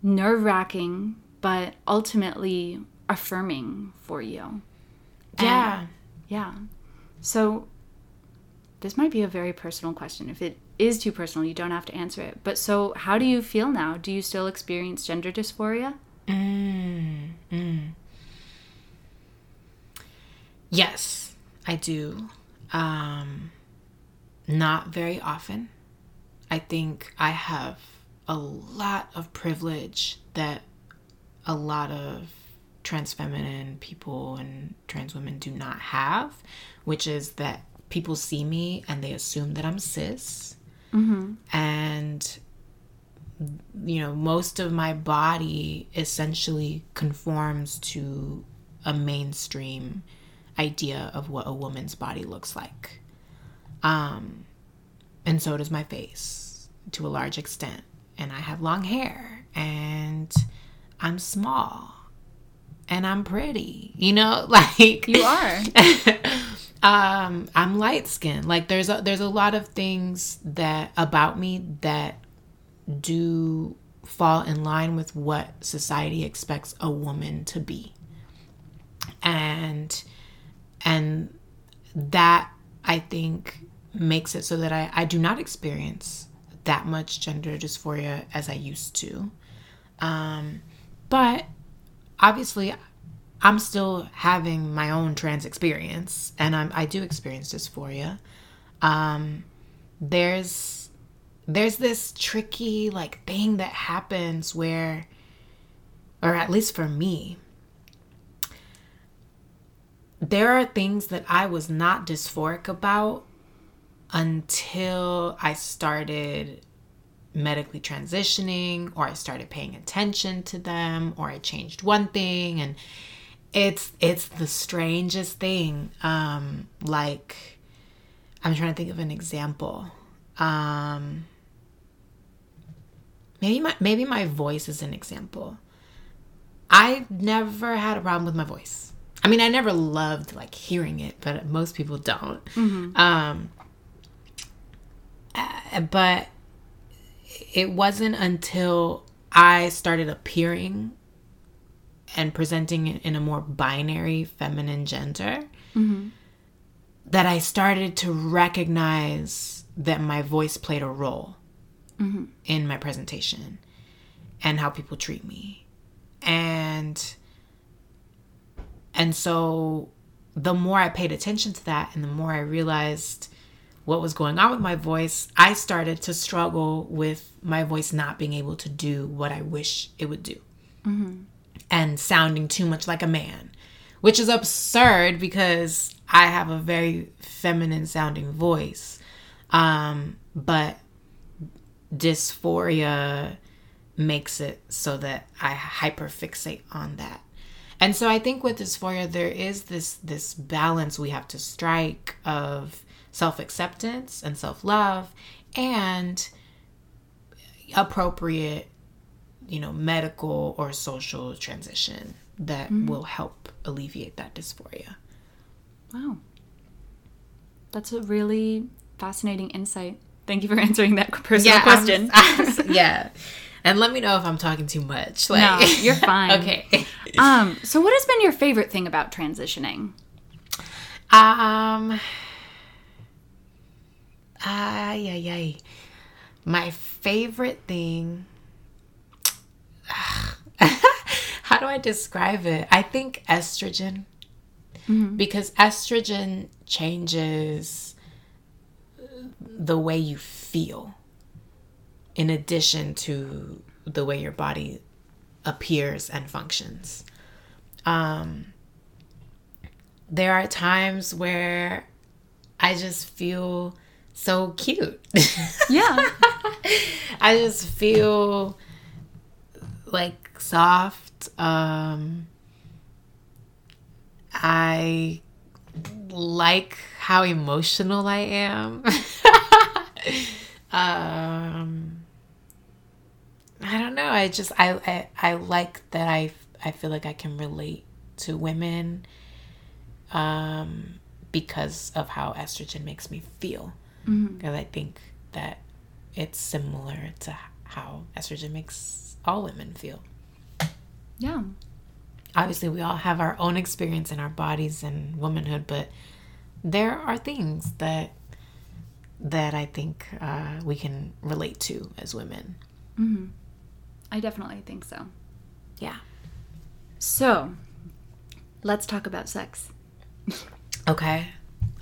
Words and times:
nerve 0.03 0.43
wracking, 0.43 1.17
but 1.41 1.75
ultimately 1.87 2.81
affirming 3.09 3.93
for 4.03 4.21
you. 4.21 4.63
Yeah. 5.41 5.87
Yeah. 6.29 6.55
So 7.21 7.69
this 8.81 8.97
might 8.97 9.11
be 9.11 9.23
a 9.23 9.29
very 9.29 9.53
personal 9.53 9.95
question. 9.95 10.29
If 10.29 10.43
it 10.43 10.59
is 10.83 10.99
too 10.99 11.13
personal, 11.13 11.47
you 11.47 11.55
don't 11.55 11.71
have 11.71 11.87
to 11.87 11.95
answer 11.95 12.23
it. 12.23 12.39
But 12.45 12.59
so 12.59 12.93
how 12.97 13.19
do 13.19 13.25
you 13.25 13.43
feel 13.43 13.71
now? 13.71 13.97
Do 13.97 14.13
you 14.13 14.23
still 14.23 14.47
experience 14.47 15.07
gender 15.07 15.33
dysphoria? 15.33 15.95
Mm, 16.27 17.31
mm. 17.51 17.89
Yes, 20.71 21.35
I 21.67 21.77
do. 21.77 22.29
Um, 22.73 23.53
not 24.49 24.89
very 24.89 25.21
often. 25.21 25.69
I 26.51 26.59
think 26.59 27.15
I 27.19 27.31
have 27.31 27.79
a 28.29 28.37
lot 28.37 29.11
of 29.15 29.33
privilege 29.33 30.19
that 30.35 30.63
a 31.47 31.55
lot 31.55 31.91
of 31.91 32.31
trans 32.83 33.13
feminine 33.13 33.79
people 33.81 34.37
and 34.37 34.75
trans 34.89 35.15
women 35.15 35.39
do 35.39 35.51
not 35.51 35.79
have, 35.79 36.35
which 36.85 37.07
is 37.07 37.33
that 37.33 37.65
people 37.89 38.17
see 38.17 38.45
me 38.45 38.85
and 38.89 39.03
they 39.03 39.13
assume 39.13 39.55
that 39.55 39.65
I'm 39.65 39.79
cis. 39.79 40.57
And 41.53 42.39
you 43.85 44.01
know, 44.01 44.15
most 44.15 44.61
of 44.61 44.73
my 44.73 44.93
body 44.93 45.89
essentially 45.97 46.85
conforms 46.95 47.79
to 47.81 48.45
a 48.85 48.93
mainstream 48.95 50.03
idea 50.59 51.11
of 51.15 51.31
what 51.31 51.47
a 51.47 51.53
woman's 51.53 51.95
body 51.95 52.25
looks 52.25 52.55
like. 52.55 53.01
Um, 53.83 54.45
and 55.25 55.43
so 55.43 55.57
does 55.57 55.71
my 55.71 55.85
face 55.85 56.69
to 56.93 57.07
a 57.07 57.09
large 57.09 57.39
extent. 57.39 57.83
And 58.19 58.31
I 58.31 58.37
have 58.41 58.61
long 58.61 58.85
hair 58.85 59.47
and 59.55 60.33
I'm 61.01 61.19
small 61.19 61.95
and 62.89 63.07
I'm 63.07 63.25
pretty, 63.25 63.93
you 63.97 64.13
know, 64.13 64.45
like 64.49 65.09
You 65.09 65.23
are. 65.23 65.59
um 66.83 67.49
i'm 67.55 67.79
light 67.79 68.09
skinned 68.09 68.47
like 68.47 68.69
there's 68.69 68.89
a 68.89 69.01
there's 69.05 69.21
a 69.21 69.29
lot 69.29 69.55
of 69.55 69.69
things 69.69 70.39
that 70.45 70.93
about 70.97 71.39
me 71.39 71.65
that 71.81 72.17
do 73.01 73.77
fall 74.05 74.43
in 74.43 74.65
line 74.65 74.97
with 74.97 75.15
what 75.15 75.65
society 75.65 76.25
expects 76.25 76.75
a 76.81 76.91
woman 76.91 77.45
to 77.45 77.61
be. 77.61 77.93
And 79.23 80.03
and 80.85 81.39
that 81.95 82.51
i 82.85 82.99
think 82.99 83.61
makes 83.95 84.35
it 84.35 84.43
so 84.43 84.57
that 84.57 84.73
i 84.73 84.91
i 84.95 85.05
do 85.05 85.19
not 85.19 85.39
experience 85.39 86.27
that 86.65 86.87
much 86.87 87.21
gender 87.21 87.57
dysphoria 87.57 88.25
as 88.35 88.49
i 88.49 88.55
used 88.55 88.95
to. 88.97 89.31
Um 90.01 90.63
but 91.09 91.45
obviously 92.19 92.75
I'm 93.43 93.59
still 93.59 94.09
having 94.13 94.73
my 94.73 94.91
own 94.91 95.15
trans 95.15 95.45
experience, 95.45 96.33
and 96.39 96.55
I'm, 96.55 96.71
I 96.75 96.87
do 96.87 97.03
experience 97.03 97.53
dysphoria. 97.53 98.19
Um, 98.81 99.45
there's 100.01 100.91
there's 101.47 101.77
this 101.77 102.13
tricky 102.17 102.91
like 102.91 103.25
thing 103.27 103.57
that 103.57 103.73
happens 103.73 104.55
where, 104.55 105.09
or 106.23 106.35
at 106.35 106.51
least 106.51 106.75
for 106.75 106.89
me, 106.89 107.37
there 110.21 110.53
are 110.53 110.65
things 110.65 111.09
that 111.09 111.25
I 111.29 111.47
was 111.47 111.69
not 111.69 112.07
dysphoric 112.07 112.69
about 112.69 113.27
until 114.13 115.37
I 115.43 115.55
started 115.55 116.65
medically 117.35 117.81
transitioning 117.81 118.93
or 118.95 119.09
I 119.09 119.15
started 119.15 119.51
paying 119.51 119.75
attention 119.75 120.43
to 120.45 120.59
them 120.59 121.15
or 121.17 121.31
I 121.31 121.39
changed 121.39 121.83
one 121.83 122.07
thing 122.09 122.61
and 122.61 122.77
it's 123.53 123.93
it's 124.01 124.29
the 124.29 124.47
strangest 124.47 125.39
thing 125.39 125.91
um 126.03 126.69
like 126.81 127.59
i'm 128.43 128.55
trying 128.55 128.71
to 128.71 128.75
think 128.75 128.91
of 128.91 128.99
an 128.99 129.11
example. 129.11 129.87
Um 130.39 131.27
maybe 133.41 133.61
my 133.61 133.75
maybe 133.81 134.05
my 134.05 134.25
voice 134.27 134.69
is 134.69 134.83
an 134.83 134.95
example. 134.95 135.59
I 136.71 137.05
never 137.11 137.77
had 137.77 137.99
a 137.99 138.01
problem 138.01 138.25
with 138.25 138.35
my 138.35 138.45
voice. 138.45 138.93
I 139.23 139.29
mean 139.29 139.41
i 139.41 139.49
never 139.49 139.73
loved 139.73 140.35
like 140.35 140.55
hearing 140.55 141.01
it 141.01 141.17
but 141.21 141.47
most 141.47 141.75
people 141.75 141.99
don't. 141.99 142.41
Um 142.97 143.51
uh, 145.35 145.81
but 145.81 146.29
it 147.55 147.71
wasn't 147.71 148.15
until 148.17 149.05
i 149.31 149.69
started 149.71 150.09
appearing 150.09 150.93
and 152.17 152.35
presenting 152.35 152.87
it 152.87 153.03
in 153.03 153.17
a 153.17 153.21
more 153.21 153.41
binary 153.41 154.25
feminine 154.25 154.87
gender 154.87 155.45
mm-hmm. 155.75 156.09
that 157.07 157.27
I 157.27 157.39
started 157.39 157.97
to 157.99 158.13
recognize 158.13 159.65
that 159.77 160.01
my 160.01 160.23
voice 160.23 160.57
played 160.57 160.83
a 160.83 160.87
role 160.87 161.37
mm-hmm. 161.99 162.25
in 162.45 162.67
my 162.67 162.77
presentation 162.77 163.59
and 164.43 164.61
how 164.61 164.71
people 164.71 164.97
treat 164.97 165.25
me. 165.25 165.67
And 166.21 167.15
and 168.95 169.15
so 169.15 169.91
the 170.37 170.55
more 170.55 170.79
I 170.79 170.89
paid 170.89 171.13
attention 171.13 171.53
to 171.55 171.65
that 171.67 171.95
and 171.95 172.05
the 172.05 172.09
more 172.09 172.33
I 172.33 172.41
realized 172.41 173.29
what 173.85 174.01
was 174.01 174.15
going 174.15 174.39
on 174.39 174.51
with 174.51 174.61
my 174.61 174.77
voice, 174.77 175.29
I 175.37 175.55
started 175.55 176.01
to 176.03 176.15
struggle 176.15 176.85
with 176.85 177.33
my 177.43 177.65
voice 177.65 177.93
not 177.93 178.19
being 178.19 178.33
able 178.33 178.55
to 178.57 178.69
do 178.69 179.07
what 179.07 179.33
I 179.33 179.43
wish 179.43 179.91
it 179.99 180.07
would 180.07 180.23
do 180.23 180.41
mm-hmm. 180.87 181.23
And 181.73 181.99
sounding 181.99 182.47
too 182.47 182.67
much 182.67 182.87
like 182.87 183.03
a 183.03 183.07
man, 183.07 183.51
which 184.03 184.21
is 184.21 184.29
absurd 184.29 185.19
because 185.19 185.95
I 186.09 186.27
have 186.27 186.51
a 186.51 186.59
very 186.59 187.11
feminine 187.19 187.87
sounding 187.87 188.31
voice. 188.31 189.01
Um, 189.51 190.19
but 190.37 190.79
dysphoria 191.95 193.37
makes 193.97 194.41
it 194.41 194.63
so 194.69 194.99
that 194.99 195.29
I 195.41 195.55
hyperfixate 195.55 196.63
on 196.71 196.97
that. 196.97 197.23
And 197.81 197.97
so 197.97 198.09
I 198.09 198.19
think 198.19 198.45
with 198.45 198.59
dysphoria 198.59 199.11
there 199.11 199.29
is 199.29 199.65
this 199.65 199.95
this 199.95 200.35
balance 200.35 200.99
we 200.99 201.11
have 201.11 201.27
to 201.29 201.39
strike 201.39 202.17
of 202.25 202.83
self-acceptance 203.11 204.23
and 204.23 204.39
self-love 204.39 205.13
and 205.57 206.29
appropriate 207.75 208.69
you 209.49 209.61
know, 209.61 209.73
medical 209.73 210.55
or 210.59 210.73
social 210.73 211.35
transition 211.35 212.15
that 212.39 212.71
will 212.71 213.05
help 213.05 213.51
alleviate 213.65 214.17
that 214.17 214.35
dysphoria. 214.35 214.97
Wow. 215.93 216.19
That's 217.71 217.93
a 217.93 218.03
really 218.03 218.69
fascinating 218.99 219.51
insight. 219.51 219.99
Thank 220.27 220.43
you 220.43 220.49
for 220.49 220.59
answering 220.69 220.97
that 220.97 221.11
personal 221.13 221.61
question. 221.61 222.11
yeah. 222.69 223.11
And 223.65 223.79
let 223.79 223.93
me 223.93 224.01
know 224.01 224.17
if 224.17 224.25
I'm 224.25 224.39
talking 224.39 224.67
too 224.67 224.81
much. 224.81 225.31
no, 225.31 225.61
you're 225.81 225.95
fine. 226.13 226.41
okay. 226.41 226.87
Um, 227.19 227.57
so 227.63 227.81
what 227.81 227.93
has 227.93 228.05
been 228.07 228.21
your 228.21 228.33
favorite 228.33 228.71
thing 228.71 228.87
about 228.87 229.13
transitioning? 229.13 229.93
Um. 231.11 232.01
Ay, 234.45 234.95
yeah, 235.05 235.35
ay. 235.35 235.57
my 236.45 236.71
favorite 236.71 237.61
thing. 237.69 238.25
How 241.43 241.59
do 241.59 241.67
I 241.67 241.79
describe 241.79 242.47
it? 242.47 242.69
I 242.71 242.83
think 242.83 243.25
estrogen. 243.29 244.05
Because 245.17 245.51
estrogen 245.53 246.49
changes 246.67 247.95
the 249.41 249.79
way 249.79 249.99
you 249.99 250.17
feel 250.17 250.95
in 252.15 252.31
addition 252.31 252.95
to 252.95 253.63
the 253.85 254.05
way 254.05 254.21
your 254.21 254.33
body 254.33 254.81
appears 255.45 256.11
and 256.11 256.31
functions. 256.31 257.05
Um, 257.85 258.53
there 260.11 260.35
are 260.35 260.47
times 260.47 261.15
where 261.15 261.89
I 262.61 262.75
just 262.75 263.11
feel 263.11 263.77
so 264.13 264.51
cute. 264.51 265.01
Yeah. 265.69 266.11
I 267.21 267.39
just 267.39 267.67
feel 267.67 268.59
like 269.93 270.41
soft. 270.41 271.29
Um, 271.39 272.27
I 274.33 275.21
like 276.11 276.79
how 276.99 277.23
emotional 277.23 278.07
I 278.07 278.19
am. 278.19 278.85
um, 280.73 282.03
I 283.61 283.79
don't 283.79 283.95
know. 283.95 284.09
I 284.09 284.29
just 284.29 284.53
I, 284.59 284.73
I 284.87 285.09
I 285.31 285.35
like 285.35 285.89
that 285.91 286.09
I 286.09 286.33
I 286.65 286.71
feel 286.73 286.91
like 286.91 287.07
I 287.07 287.13
can 287.13 287.37
relate 287.37 287.85
to 288.19 288.37
women 288.37 289.07
um 290.13 291.01
because 291.31 291.91
of 291.95 292.09
how 292.11 292.33
estrogen 292.33 292.85
makes 292.85 293.11
me 293.11 293.23
feel. 293.41 293.73
Because 294.37 294.55
I 294.55 294.65
think 294.65 294.99
that 295.33 295.59
it's 296.15 296.39
similar 296.39 297.15
to 297.21 297.37
how 297.65 298.05
estrogen 298.17 298.51
makes 298.51 299.12
all 299.25 299.43
women 299.43 299.75
feel. 299.75 300.03
yeah. 301.19 301.43
Obviously, 302.35 302.69
we 302.71 302.81
all 302.81 302.97
have 302.97 303.21
our 303.21 303.37
own 303.39 303.57
experience 303.59 304.11
in 304.11 304.19
our 304.19 304.31
bodies 304.31 304.83
and 304.83 305.17
womanhood, 305.17 305.67
but 305.67 305.89
there 306.65 306.93
are 306.93 307.19
things 307.19 307.73
that 307.79 308.13
that 309.21 309.55
I 309.55 309.67
think 309.67 310.07
uh, 310.21 310.61
we 310.65 310.75
can 310.75 311.13
relate 311.23 311.61
to 311.61 311.91
as 311.99 312.15
women. 312.15 312.57
I 314.11 314.21
definitely 314.21 314.63
think 314.65 314.85
so. 314.85 315.07
Yeah. 315.79 315.97
So, 316.99 317.53
let's 318.63 318.87
talk 318.87 319.07
about 319.07 319.29
sex. 319.29 319.69
Okay. 320.89 321.29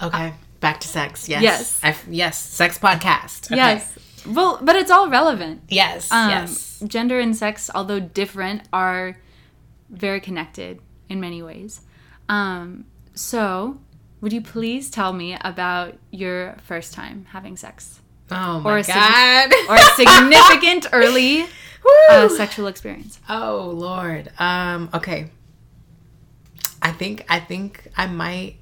Okay. 0.03 0.33
Back 0.61 0.81
to 0.81 0.89
sex. 0.89 1.29
Yes. 1.29 1.43
Yes. 1.43 1.81
I, 1.83 1.97
yes. 2.11 2.39
Sex 2.39 2.79
podcast. 2.79 3.47
Okay. 3.47 3.57
Yes. 3.57 3.99
Well, 4.27 4.59
but 4.63 4.77
it's 4.77 4.91
all 4.91 5.09
relevant. 5.09 5.63
Yes. 5.69 6.11
Um, 6.13 6.31
yes. 6.31 6.83
Gender 6.87 7.19
and 7.19 7.37
sex, 7.37 7.71
although 7.75 8.01
different, 8.01 8.63
are 8.73 9.17
very 9.89 10.21
connected 10.21 10.81
in 11.09 11.21
many 11.21 11.43
ways. 11.43 11.81
Um, 12.29 12.85
so, 13.15 13.79
would 14.21 14.33
you 14.33 14.41
please 14.41 14.91
tell 14.91 15.13
me 15.13 15.37
about 15.41 15.97
your 16.11 16.57
first 16.63 16.93
time 16.93 17.27
having 17.31 17.57
sex 17.57 18.01
Oh 18.31 18.61
my 18.61 18.71
or 18.71 18.79
a 18.79 18.85
sig- 18.85 18.95
god. 18.95 19.53
or 19.69 19.75
a 19.77 19.83
significant 19.97 20.87
early 20.93 21.47
uh, 22.11 22.29
sexual 22.29 22.67
experience? 22.69 23.19
Oh 23.29 23.73
Lord. 23.75 24.31
Um. 24.39 24.91
Okay. 24.95 25.31
I 26.83 26.93
think. 26.93 27.25
I 27.29 27.41
think 27.41 27.89
I 27.97 28.07
might. 28.07 28.57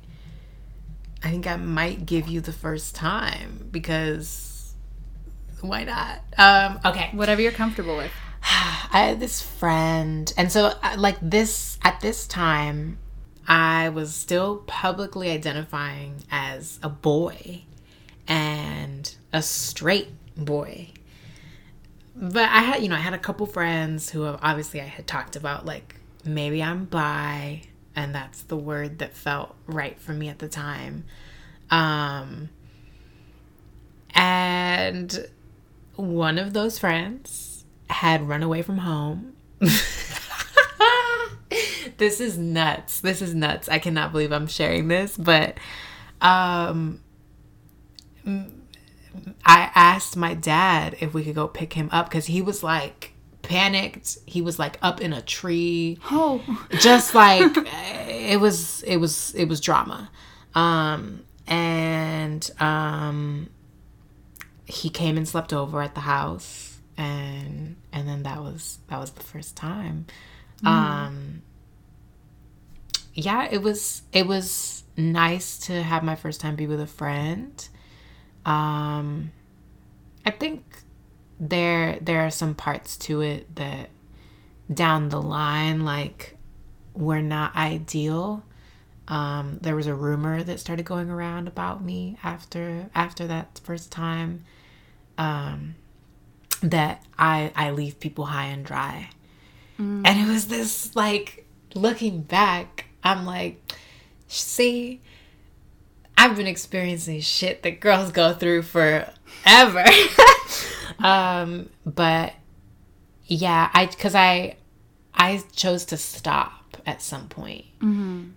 I 1.22 1.30
think 1.30 1.46
I 1.46 1.56
might 1.56 2.06
give 2.06 2.28
you 2.28 2.40
the 2.40 2.52
first 2.52 2.94
time 2.94 3.68
because 3.70 4.47
why 5.60 5.84
not? 5.84 6.20
Um. 6.36 6.80
Okay. 6.84 7.10
Whatever 7.12 7.42
you're 7.42 7.52
comfortable 7.52 7.96
with. 7.96 8.12
I 8.42 9.00
had 9.08 9.20
this 9.20 9.42
friend, 9.42 10.32
and 10.36 10.50
so 10.50 10.72
uh, 10.82 10.96
like 10.98 11.18
this 11.20 11.78
at 11.82 12.00
this 12.00 12.26
time, 12.26 12.98
I 13.46 13.88
was 13.88 14.14
still 14.14 14.58
publicly 14.66 15.30
identifying 15.30 16.22
as 16.30 16.78
a 16.82 16.88
boy 16.88 17.62
and 18.26 19.14
a 19.32 19.42
straight 19.42 20.10
boy. 20.36 20.90
But 22.14 22.48
I 22.50 22.58
had, 22.58 22.82
you 22.82 22.88
know, 22.88 22.96
I 22.96 23.00
had 23.00 23.14
a 23.14 23.18
couple 23.18 23.46
friends 23.46 24.10
who 24.10 24.24
obviously 24.24 24.80
I 24.80 24.84
had 24.84 25.06
talked 25.06 25.36
about 25.36 25.64
like 25.64 25.96
maybe 26.24 26.62
I'm 26.62 26.84
bi, 26.84 27.62
and 27.96 28.14
that's 28.14 28.42
the 28.42 28.56
word 28.56 28.98
that 28.98 29.14
felt 29.16 29.54
right 29.66 29.98
for 29.98 30.12
me 30.12 30.28
at 30.28 30.38
the 30.38 30.48
time. 30.48 31.04
Um, 31.70 32.50
and 34.14 35.28
one 35.98 36.38
of 36.38 36.52
those 36.52 36.78
friends 36.78 37.64
had 37.90 38.28
run 38.28 38.42
away 38.42 38.62
from 38.62 38.78
home. 38.78 39.34
this 41.96 42.20
is 42.20 42.38
nuts. 42.38 43.00
This 43.00 43.20
is 43.20 43.34
nuts. 43.34 43.68
I 43.68 43.80
cannot 43.80 44.12
believe 44.12 44.30
I'm 44.32 44.46
sharing 44.46 44.86
this, 44.88 45.16
but 45.16 45.58
um 46.20 47.00
I 48.24 49.70
asked 49.74 50.16
my 50.16 50.34
dad 50.34 50.96
if 51.00 51.14
we 51.14 51.24
could 51.24 51.34
go 51.34 51.48
pick 51.48 51.72
him 51.72 51.88
up 51.90 52.10
cuz 52.10 52.26
he 52.26 52.42
was 52.42 52.62
like 52.62 53.14
panicked. 53.42 54.18
He 54.24 54.40
was 54.40 54.56
like 54.58 54.78
up 54.80 55.00
in 55.00 55.12
a 55.12 55.22
tree 55.22 55.98
Oh, 56.12 56.40
just 56.78 57.12
like 57.14 57.56
it 58.08 58.38
was 58.38 58.82
it 58.84 58.98
was 58.98 59.34
it 59.34 59.46
was 59.46 59.60
drama 59.60 60.10
um 60.54 61.24
and 61.48 62.48
um 62.60 63.48
he 64.68 64.90
came 64.90 65.16
and 65.16 65.26
slept 65.26 65.52
over 65.52 65.80
at 65.80 65.94
the 65.94 66.02
house 66.02 66.78
and 66.98 67.76
and 67.92 68.06
then 68.06 68.24
that 68.24 68.40
was 68.40 68.78
that 68.88 69.00
was 69.00 69.12
the 69.12 69.22
first 69.22 69.56
time. 69.56 70.06
Um 70.64 71.42
yeah 73.14 73.48
it 73.50 73.62
was 73.62 74.02
it 74.12 74.26
was 74.26 74.84
nice 74.96 75.58
to 75.58 75.82
have 75.82 76.02
my 76.02 76.16
first 76.16 76.40
time 76.40 76.54
be 76.54 76.66
with 76.66 76.80
a 76.80 76.86
friend. 76.86 77.66
Um 78.44 79.32
i 80.26 80.30
think 80.30 80.82
there 81.40 81.98
there 82.02 82.20
are 82.20 82.30
some 82.30 82.54
parts 82.54 82.96
to 82.96 83.20
it 83.22 83.54
that 83.56 83.88
down 84.72 85.08
the 85.08 85.22
line 85.22 85.84
like 85.84 86.36
were 86.94 87.22
not 87.22 87.56
ideal. 87.56 88.44
Um 89.06 89.58
there 89.62 89.76
was 89.76 89.86
a 89.86 89.94
rumor 89.94 90.42
that 90.42 90.60
started 90.60 90.84
going 90.84 91.08
around 91.08 91.48
about 91.48 91.82
me 91.82 92.18
after 92.22 92.90
after 92.94 93.26
that 93.28 93.60
first 93.64 93.90
time 93.90 94.44
um 95.18 95.74
that 96.62 97.04
i 97.18 97.52
i 97.54 97.70
leave 97.70 98.00
people 98.00 98.24
high 98.26 98.46
and 98.46 98.64
dry. 98.64 99.10
And 99.78 100.06
it 100.06 100.26
was 100.26 100.48
this 100.48 100.96
like 100.96 101.44
looking 101.74 102.22
back 102.22 102.86
i'm 103.04 103.24
like 103.26 103.60
see 104.26 105.00
i've 106.16 106.34
been 106.36 106.46
experiencing 106.48 107.20
shit 107.20 107.62
that 107.62 107.78
girls 107.80 108.10
go 108.10 108.32
through 108.32 108.62
forever. 108.62 109.84
Um 110.98 111.68
but 111.86 112.32
yeah 113.26 113.70
i 113.72 113.86
because 113.86 114.14
i 114.16 114.56
i 115.14 115.40
chose 115.52 115.84
to 115.86 115.96
stop 115.96 116.76
at 116.86 117.02
some 117.02 117.28
point. 117.28 117.66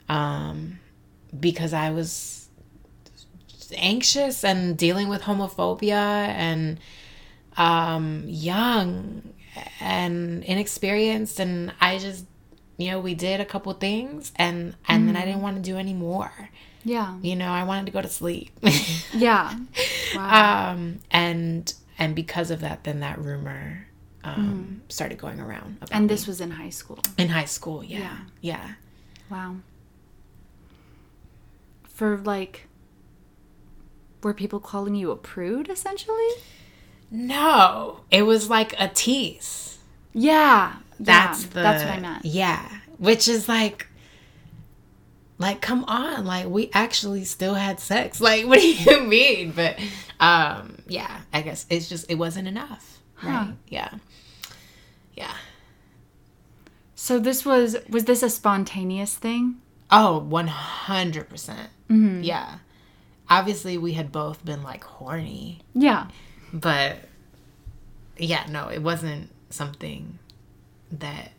Um 0.10 0.80
because 1.40 1.74
i 1.74 1.90
was 1.90 2.41
anxious 3.78 4.44
and 4.44 4.78
dealing 4.78 5.08
with 5.10 5.22
homophobia 5.24 5.92
and 5.94 6.80
um 7.58 8.24
young 8.28 9.34
and 9.80 10.44
inexperienced 10.46 11.40
and 11.40 11.74
i 11.82 11.98
just 11.98 12.26
you 12.78 12.90
know 12.90 13.00
we 13.00 13.14
did 13.14 13.40
a 13.42 13.46
couple 13.46 13.72
things 13.74 14.32
and 14.38 14.76
and 14.88 15.08
then 15.08 15.16
i 15.16 15.26
didn't 15.26 15.42
want 15.42 15.56
to 15.58 15.62
do 15.62 15.78
any 15.78 15.94
more 15.94 16.32
yeah. 16.84 17.16
you 17.22 17.36
know 17.36 17.50
i 17.50 17.64
wanted 17.64 17.86
to 17.86 17.92
go 17.92 18.02
to 18.02 18.08
sleep 18.08 18.50
Yeah. 19.14 19.56
Wow. 20.16 20.72
um 20.72 21.00
and 21.12 21.74
and 22.00 22.16
because 22.16 22.50
of 22.52 22.62
that 22.62 22.84
then 22.86 23.02
that 23.02 23.20
rumor 23.20 23.88
um 24.24 24.82
started 24.90 25.18
going 25.18 25.40
around 25.40 25.78
about 25.82 25.96
and 25.96 26.10
this 26.10 26.26
me. 26.28 26.32
was 26.32 26.42
in 26.42 26.52
high 26.52 26.70
school. 26.70 27.00
in 27.18 27.30
high 27.30 27.46
school 27.46 27.84
yeah 27.84 28.00
Yeah. 28.00 28.18
yeah 28.42 28.74
Wow. 29.30 29.56
For 31.86 32.18
like, 32.18 32.68
were 34.24 34.34
people 34.34 34.60
calling 34.60 34.96
you 34.96 35.12
a 35.12 35.16
prude 35.16 35.70
essentially? 35.70 36.30
no 37.10 38.00
it 38.10 38.22
was 38.24 38.50
like 38.50 38.74
a 38.80 38.88
tease 38.88 39.78
Yeah. 40.14 40.76
that's 41.00 41.44
yeah, 41.44 41.50
the 41.50 41.62
that's 41.62 41.84
what 41.84 41.94
I 41.94 42.00
meant. 42.00 42.26
yeah 42.26 42.70
which 42.98 43.28
is 43.28 43.50
like 43.50 43.88
like 45.38 45.60
come 45.60 45.84
on 45.86 46.24
like 46.26 46.48
we 46.48 46.70
actually 46.74 47.26
still 47.26 47.56
had 47.56 47.80
sex 47.80 48.22
like 48.30 48.46
what 48.46 48.60
do 48.60 48.68
you 48.74 49.02
mean 49.18 49.52
but 49.52 49.78
um 50.22 50.78
yeah 50.88 51.22
i 51.34 51.42
guess 51.42 51.66
it's 51.70 51.90
just 51.90 52.10
it 52.10 52.16
wasn't 52.16 52.48
enough 52.48 53.00
right 53.24 53.32
Huh. 53.32 53.52
yeah 53.68 53.92
yeah 55.16 55.34
So 56.96 57.20
this 57.20 57.44
was 57.46 57.76
was 57.90 58.06
this 58.06 58.22
a 58.24 58.30
spontaneous 58.30 59.16
thing? 59.16 59.58
Oh, 59.90 60.26
100%. 60.30 61.28
percent 61.28 61.70
Mm-hmm. 61.90 62.24
Yeah. 62.24 62.60
Obviously, 63.32 63.78
we 63.78 63.94
had 63.94 64.12
both 64.12 64.44
been 64.46 64.62
like 64.62 64.84
horny, 64.84 65.62
Yeah. 65.74 66.08
but 66.54 66.98
yeah, 68.18 68.46
no, 68.50 68.68
it 68.68 68.84
wasn't 68.84 69.32
something 69.50 70.20
that 70.92 71.32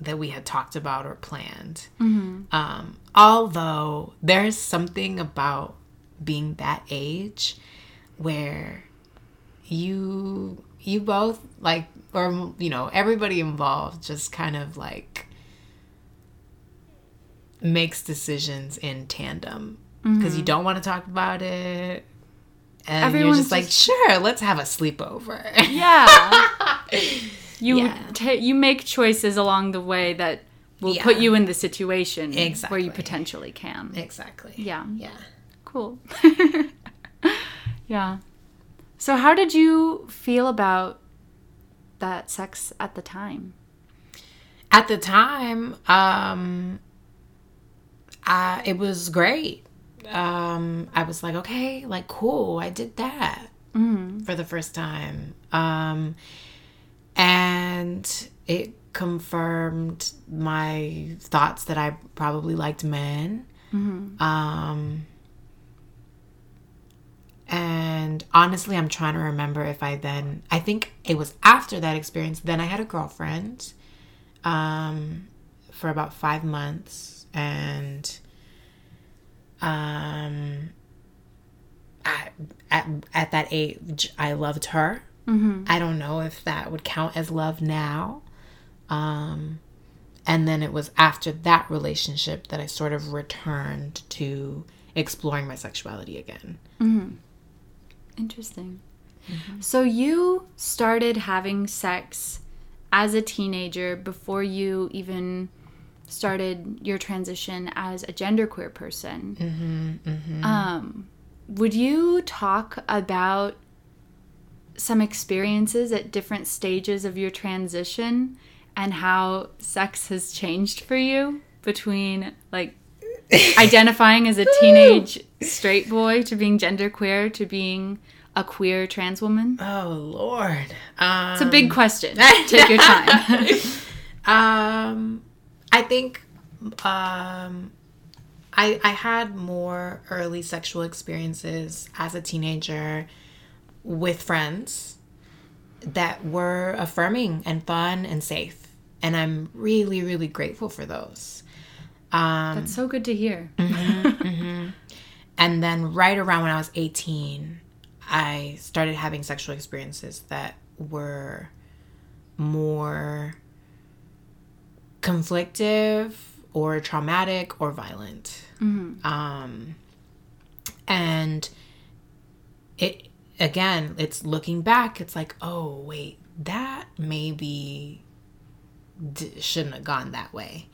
that 0.00 0.18
we 0.18 0.28
had 0.28 0.44
talked 0.44 0.74
about 0.76 1.06
or 1.06 1.14
planned. 1.14 1.86
Um, 2.00 2.98
although 3.14 4.12
there's 4.22 4.56
something 4.58 5.18
about 5.20 5.74
being 6.22 6.54
that 6.54 6.82
age 6.90 7.56
where 8.16 8.84
you 9.66 10.62
you 10.80 11.00
both 11.00 11.40
like 11.60 11.86
or 12.12 12.52
you 12.58 12.70
know 12.70 12.90
everybody 12.92 13.38
involved 13.40 14.02
just 14.02 14.32
kind 14.32 14.56
of 14.56 14.76
like 14.76 15.26
makes 17.60 18.02
decisions 18.02 18.78
in 18.78 19.06
tandem 19.06 19.78
because 20.02 20.36
you 20.36 20.42
don't 20.42 20.64
want 20.64 20.76
to 20.82 20.88
talk 20.88 21.06
about 21.06 21.42
it 21.42 22.04
and 22.86 23.04
Everyone's 23.04 23.36
you're 23.36 23.42
just 23.42 23.50
like 23.50 23.64
just- 23.64 23.80
sure 23.82 24.18
let's 24.18 24.40
have 24.40 24.58
a 24.58 24.62
sleepover 24.62 25.42
Yeah. 25.70 26.78
you 27.60 27.78
Yeah. 27.78 27.98
ta 28.14 28.30
you 28.30 28.54
make 28.54 28.84
choices 28.84 29.36
along 29.36 29.72
the 29.72 29.80
way 29.80 30.14
that 30.14 30.42
will 30.80 30.94
Yeah. 30.94 31.02
put 31.02 31.18
you 31.18 31.34
in 31.34 31.44
the 31.46 31.54
situation 31.54 32.32
where 32.68 32.78
you 32.80 32.90
potentially 32.90 33.52
can. 33.52 33.92
exactly 33.96 34.52
Yeah. 34.56 34.84
yeah 34.96 35.10
Cool. 35.64 35.98
yeah. 37.86 38.18
So 38.96 39.16
how 39.16 39.34
did 39.34 39.52
you 39.52 40.06
feel 40.08 40.46
about 40.48 41.00
that 41.98 42.30
sex 42.30 42.72
at 42.80 42.94
the 42.94 43.02
time? 43.02 43.54
at 44.70 44.86
the 44.86 44.98
time 44.98 45.76
um 45.86 46.78
I, 48.24 48.62
it 48.66 48.76
was 48.76 49.08
great 49.08 49.64
um 50.10 50.88
i 50.94 51.02
was 51.02 51.22
like 51.22 51.34
okay 51.34 51.84
like 51.86 52.06
cool 52.08 52.58
i 52.58 52.70
did 52.70 52.96
that 52.96 53.46
for 54.24 54.34
the 54.34 54.44
first 54.44 54.74
time. 54.74 55.34
Um 55.52 56.16
and 57.16 58.28
it 58.46 58.74
confirmed 58.92 60.12
my 60.30 61.16
thoughts 61.20 61.64
that 61.64 61.76
i 61.78 61.96
probably 62.14 62.54
liked 62.54 62.84
men. 62.84 63.46
Um 64.18 65.06
and 67.48 68.24
honestly 68.34 68.76
i'm 68.76 68.88
trying 68.88 69.14
to 69.14 69.20
remember 69.20 69.64
if 69.64 69.82
i 69.82 69.96
then 69.96 70.42
i 70.50 70.58
think 70.58 70.92
it 71.04 71.16
was 71.16 71.34
after 71.42 71.80
that 71.80 71.96
experience 71.96 72.40
then 72.40 72.60
i 72.60 72.64
had 72.64 72.78
a 72.80 72.84
girlfriend 72.84 73.72
um, 74.44 75.28
for 75.70 75.90
about 75.90 76.14
five 76.14 76.44
months, 76.44 77.26
and 77.34 78.18
um, 79.60 80.70
I, 82.04 82.30
at 82.70 82.88
at 83.12 83.30
that 83.30 83.48
age, 83.50 84.12
I 84.18 84.32
loved 84.32 84.66
her. 84.66 85.02
I 85.66 85.78
don't 85.78 85.98
know 85.98 86.20
if 86.20 86.42
that 86.44 86.72
would 86.72 86.84
count 86.84 87.16
as 87.16 87.30
love 87.30 87.60
now. 87.60 88.22
Um, 88.88 89.60
and 90.26 90.48
then 90.48 90.62
it 90.62 90.72
was 90.72 90.90
after 90.96 91.32
that 91.32 91.70
relationship 91.70 92.48
that 92.48 92.60
I 92.60 92.66
sort 92.66 92.92
of 92.92 93.12
returned 93.12 94.02
to 94.10 94.64
exploring 94.94 95.46
my 95.46 95.54
sexuality 95.54 96.18
again. 96.18 96.58
Mm-hmm. 96.80 97.08
Interesting. 98.16 98.80
So 99.60 99.82
you 99.82 100.46
started 100.56 101.18
having 101.18 101.66
sex 101.66 102.40
as 102.90 103.12
a 103.12 103.20
teenager 103.20 103.94
before 103.96 104.42
you 104.42 104.88
even 104.92 105.50
started 106.08 106.78
your 106.82 106.98
transition 106.98 107.70
as 107.74 108.02
a 108.04 108.12
genderqueer 108.12 108.72
person. 108.72 110.00
Um, 110.42 111.08
would 111.46 111.74
you 111.74 112.22
talk 112.22 112.78
about 112.88 113.56
some 114.76 115.00
experiences 115.00 115.92
at 115.92 116.10
different 116.10 116.46
stages 116.46 117.04
of 117.04 117.18
your 117.18 117.30
transition 117.30 118.36
and 118.76 118.94
how 118.94 119.50
sex 119.58 120.08
has 120.08 120.32
changed 120.32 120.80
for 120.82 120.96
you 120.96 121.40
between 121.62 122.32
like 122.52 122.74
identifying 123.58 124.28
as 124.28 124.38
a 124.38 124.46
teenage 124.60 125.20
straight 125.42 125.88
boy 125.90 126.22
to 126.22 126.36
being 126.36 126.58
genderqueer 126.58 127.32
to 127.34 127.44
being 127.44 127.98
a 128.36 128.44
queer 128.44 128.86
trans 128.86 129.20
woman? 129.20 129.58
Oh 129.60 129.88
Lord, 130.14 130.74
um, 130.98 131.32
It's 131.32 131.42
a 131.42 131.46
big 131.46 131.70
question. 131.70 132.16
Take 132.46 132.68
your 132.68 132.78
time. 132.78 133.46
Um, 134.26 135.22
I 135.72 135.82
think 135.82 136.22
um, 136.84 137.72
I 138.52 138.80
I 138.82 138.90
had 138.90 139.36
more 139.36 140.00
early 140.10 140.42
sexual 140.42 140.82
experiences 140.82 141.88
as 141.98 142.14
a 142.14 142.20
teenager 142.20 143.06
with 143.84 144.22
friends 144.22 144.96
that 145.80 146.24
were 146.24 146.74
affirming 146.78 147.42
and 147.46 147.64
fun 147.64 148.04
and 148.04 148.22
safe, 148.22 148.68
and 149.02 149.16
I'm 149.16 149.50
really 149.54 150.02
really 150.02 150.28
grateful 150.28 150.68
for 150.68 150.86
those. 150.86 151.42
Um, 152.10 152.56
That's 152.60 152.74
so 152.74 152.88
good 152.88 153.04
to 153.04 153.14
hear. 153.14 153.50
and 153.58 154.72
then 155.36 155.92
right 155.92 156.16
around 156.16 156.42
when 156.42 156.50
I 156.50 156.56
was 156.56 156.70
18, 156.74 157.60
I 158.08 158.56
started 158.58 158.94
having 158.94 159.22
sexual 159.22 159.54
experiences 159.54 160.20
that 160.28 160.54
were 160.78 161.50
more 162.38 163.34
conflictive 165.00 166.14
or 166.52 166.80
traumatic 166.80 167.60
or 167.60 167.70
violent. 167.72 168.44
Um, 169.04 169.76
and 170.86 171.48
it, 172.78 173.08
again, 173.38 173.94
it's 173.98 174.24
looking 174.24 174.62
back, 174.62 175.00
it's 175.00 175.14
like, 175.14 175.36
oh, 175.40 175.76
wait, 175.80 176.18
that 176.42 176.86
maybe 176.98 178.02
d- 179.12 179.40
shouldn't 179.40 179.74
have 179.74 179.84
gone 179.84 180.10
that 180.12 180.32
way. 180.32 180.66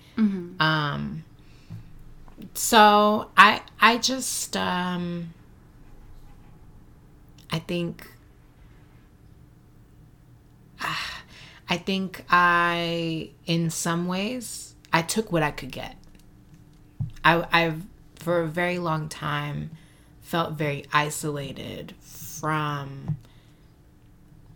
Um, 0.60 1.24
so 2.54 3.30
I 3.36 3.62
I 3.80 3.98
just 3.98 4.56
um 4.56 5.34
I 7.50 7.58
think 7.58 8.10
ah, 10.80 11.22
I 11.68 11.76
think 11.76 12.24
I 12.28 13.30
in 13.46 13.70
some 13.70 14.06
ways 14.06 14.74
I 14.92 15.02
took 15.02 15.32
what 15.32 15.42
I 15.42 15.50
could 15.50 15.72
get. 15.72 15.96
I 17.24 17.46
I've 17.52 17.82
for 18.16 18.40
a 18.40 18.46
very 18.46 18.78
long 18.78 19.08
time 19.08 19.70
felt 20.22 20.54
very 20.54 20.84
isolated 20.92 21.94
from 22.00 23.16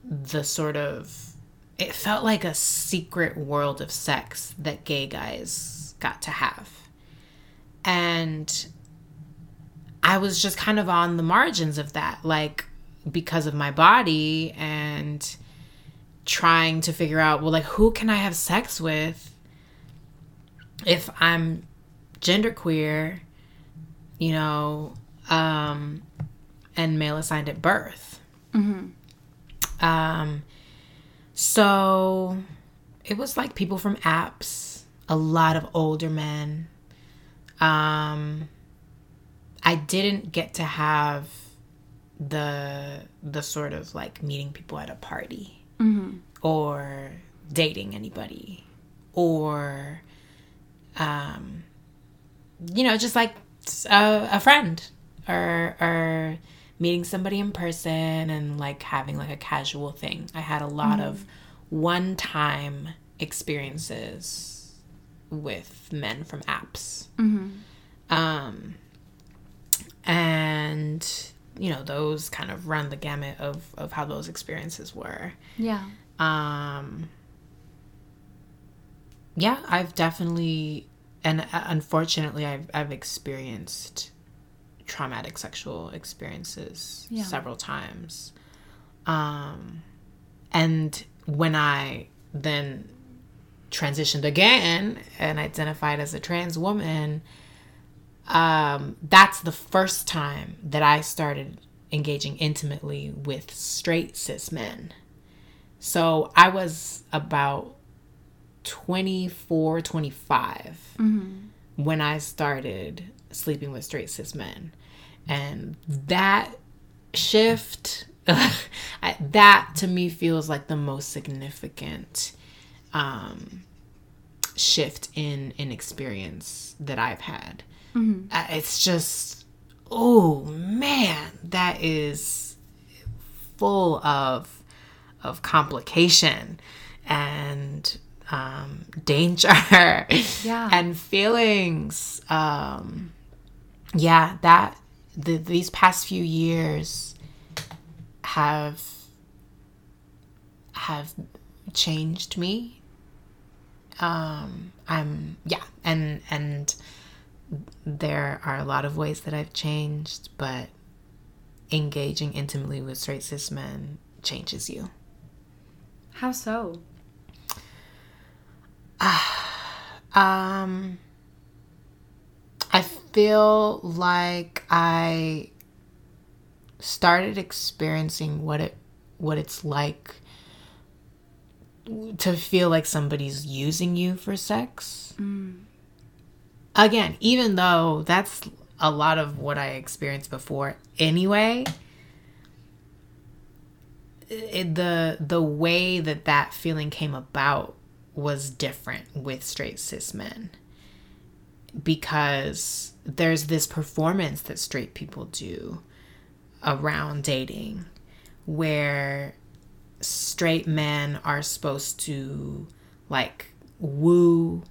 the 0.04 0.42
sort 0.42 0.76
of 0.76 1.34
it 1.78 1.94
felt 1.94 2.24
like 2.24 2.44
a 2.44 2.54
secret 2.54 3.36
world 3.36 3.80
of 3.80 3.90
sex 3.90 4.54
that 4.58 4.84
gay 4.84 5.06
guys 5.06 5.94
got 6.00 6.22
to 6.22 6.30
have. 6.30 6.68
And 7.84 8.66
I 10.02 10.18
was 10.18 10.42
just 10.42 10.56
kind 10.56 10.78
of 10.78 10.88
on 10.88 11.16
the 11.16 11.22
margins 11.22 11.78
of 11.78 11.92
that, 11.92 12.24
like 12.24 12.64
because 13.10 13.46
of 13.46 13.54
my 13.54 13.70
body 13.70 14.52
and 14.56 15.36
trying 16.28 16.82
to 16.82 16.92
figure 16.92 17.18
out, 17.18 17.42
well, 17.42 17.50
like, 17.50 17.64
who 17.64 17.90
can 17.90 18.08
I 18.10 18.16
have 18.16 18.36
sex 18.36 18.80
with 18.80 19.34
if 20.86 21.10
I'm 21.18 21.66
genderqueer, 22.20 23.20
you 24.18 24.32
know, 24.32 24.92
um, 25.30 26.02
and 26.76 26.98
male 26.98 27.16
assigned 27.16 27.48
at 27.48 27.60
birth? 27.60 28.20
Um, 29.80 30.42
so 31.34 32.36
it 33.04 33.16
was 33.16 33.36
like 33.36 33.54
people 33.54 33.78
from 33.78 33.96
apps, 33.96 34.82
a 35.08 35.16
lot 35.16 35.56
of 35.56 35.66
older 35.72 36.10
men. 36.10 36.68
Um, 37.60 38.48
I 39.62 39.74
didn't 39.74 40.30
get 40.30 40.54
to 40.54 40.62
have 40.62 41.28
the 42.20 43.02
the 43.22 43.42
sort 43.42 43.72
of 43.72 43.94
like 43.94 44.22
meeting 44.22 44.52
people 44.52 44.78
at 44.78 44.90
a 44.90 44.96
party 44.96 45.57
or 46.42 47.12
dating 47.52 47.94
anybody. 47.94 48.64
Or 49.12 50.02
um 50.98 51.64
you 52.74 52.84
know 52.84 52.96
just 52.96 53.14
like 53.14 53.34
a, 53.90 54.28
a 54.32 54.40
friend. 54.40 54.82
Or 55.28 55.76
or 55.80 56.38
meeting 56.80 57.04
somebody 57.04 57.38
in 57.40 57.52
person 57.52 58.30
and 58.30 58.58
like 58.58 58.82
having 58.82 59.16
like 59.18 59.30
a 59.30 59.36
casual 59.36 59.90
thing. 59.90 60.30
I 60.34 60.40
had 60.40 60.62
a 60.62 60.66
lot 60.66 61.00
of 61.00 61.24
one 61.70 62.16
time 62.16 62.88
experiences 63.18 64.74
with 65.30 65.92
men 65.92 66.24
from 66.24 66.40
apps. 66.42 67.06
Um 68.10 68.74
and 70.04 71.30
you 71.58 71.70
know 71.70 71.82
those 71.82 72.28
kind 72.30 72.50
of 72.50 72.68
run 72.68 72.88
the 72.90 72.96
gamut 72.96 73.38
of 73.40 73.62
of 73.76 73.92
how 73.92 74.04
those 74.04 74.28
experiences 74.28 74.94
were 74.94 75.32
Yeah. 75.56 75.84
um 76.18 77.08
yeah 79.36 79.58
i've 79.68 79.94
definitely 79.94 80.86
and 81.24 81.40
uh, 81.40 81.44
unfortunately 81.52 82.44
i've 82.46 82.70
i've 82.74 82.92
experienced 82.92 84.10
traumatic 84.86 85.36
sexual 85.38 85.90
experiences 85.90 87.06
Yeah. 87.10 87.24
several 87.24 87.56
times 87.56 88.32
um 89.06 89.82
and 90.52 91.04
when 91.26 91.54
I 91.54 92.08
then 92.32 92.88
transitioned 93.70 94.24
again 94.24 94.98
and 95.18 95.38
identified 95.38 96.00
as 96.00 96.14
a 96.14 96.20
trans 96.20 96.56
woman, 96.58 97.20
um, 98.28 98.96
that's 99.02 99.40
the 99.40 99.52
first 99.52 100.06
time 100.06 100.56
that 100.62 100.82
I 100.82 101.00
started 101.00 101.60
engaging 101.90 102.36
intimately 102.36 103.10
with 103.10 103.50
straight 103.50 104.16
cis 104.16 104.52
men. 104.52 104.92
So 105.80 106.30
I 106.36 106.50
was 106.50 107.04
about 107.12 107.74
24, 108.64 109.80
25 109.80 110.94
mm-hmm. 110.98 111.82
when 111.82 112.00
I 112.00 112.18
started 112.18 113.04
sleeping 113.30 113.72
with 113.72 113.84
straight 113.84 114.10
cis 114.10 114.34
men. 114.34 114.72
And 115.26 115.76
that 115.88 116.52
shift, 117.14 118.06
that 118.26 119.70
to 119.76 119.86
me 119.86 120.10
feels 120.10 120.48
like 120.48 120.66
the 120.66 120.76
most 120.76 121.10
significant 121.10 122.32
um, 122.92 123.62
shift 124.56 125.08
in 125.14 125.52
in 125.52 125.70
experience 125.70 126.74
that 126.80 126.98
I've 126.98 127.20
had. 127.22 127.62
Mm-hmm. 127.98 128.26
Uh, 128.30 128.46
it's 128.50 128.84
just, 128.84 129.44
oh 129.90 130.44
man, 130.44 131.32
that 131.44 131.82
is 131.82 132.56
full 133.56 133.98
of 134.06 134.62
of 135.24 135.42
complication 135.42 136.60
and 137.06 137.98
um, 138.30 138.86
danger 139.04 139.48
yeah. 140.42 140.68
and 140.72 140.96
feelings. 140.96 142.20
Um, 142.30 143.12
yeah, 143.94 144.38
that 144.42 144.76
the, 145.16 145.36
these 145.36 145.70
past 145.70 146.06
few 146.06 146.22
years 146.22 147.14
have 148.22 148.82
have 150.72 151.12
changed 151.72 152.38
me. 152.38 152.80
Um, 154.00 154.72
I'm 154.86 155.36
yeah, 155.44 155.64
and 155.82 156.20
and 156.30 156.72
there 157.84 158.40
are 158.44 158.58
a 158.58 158.64
lot 158.64 158.84
of 158.84 158.96
ways 158.96 159.20
that 159.22 159.34
I've 159.34 159.52
changed, 159.52 160.30
but 160.36 160.68
engaging 161.70 162.32
intimately 162.32 162.80
with 162.80 162.98
straight 162.98 163.22
cis 163.22 163.50
men 163.50 163.98
changes 164.22 164.68
you. 164.68 164.90
How 166.14 166.32
so? 166.32 166.80
um, 170.14 170.98
I 172.72 172.82
feel 173.12 173.80
like 173.82 174.64
I 174.68 175.50
started 176.80 177.38
experiencing 177.38 178.44
what 178.44 178.60
it 178.60 178.76
what 179.18 179.36
it's 179.36 179.64
like 179.64 180.14
to 182.18 182.36
feel 182.36 182.68
like 182.68 182.86
somebody's 182.86 183.46
using 183.46 183.96
you 183.96 184.14
for 184.16 184.36
sex. 184.36 185.14
Mm. 185.18 185.64
Again, 186.78 187.16
even 187.18 187.56
though 187.56 188.04
that's 188.06 188.40
a 188.78 188.88
lot 188.88 189.18
of 189.18 189.36
what 189.36 189.58
I 189.58 189.70
experienced 189.70 190.30
before 190.30 190.76
anyway, 190.96 191.64
it, 194.28 194.76
the 194.76 195.16
the 195.18 195.42
way 195.42 195.98
that 195.98 196.24
that 196.26 196.54
feeling 196.54 196.90
came 196.90 197.16
about 197.16 197.74
was 198.14 198.48
different 198.48 199.04
with 199.16 199.42
straight 199.42 199.80
cis 199.80 200.14
men. 200.14 200.50
Because 201.82 202.92
there's 203.04 203.46
this 203.46 203.66
performance 203.66 204.40
that 204.42 204.60
straight 204.60 204.94
people 204.94 205.24
do 205.24 205.82
around 206.64 207.24
dating 207.24 207.86
where 208.46 209.34
straight 210.00 210.68
men 210.68 211.18
are 211.24 211.42
supposed 211.42 211.98
to 212.00 212.68
like 213.08 213.46
woo 213.80 214.62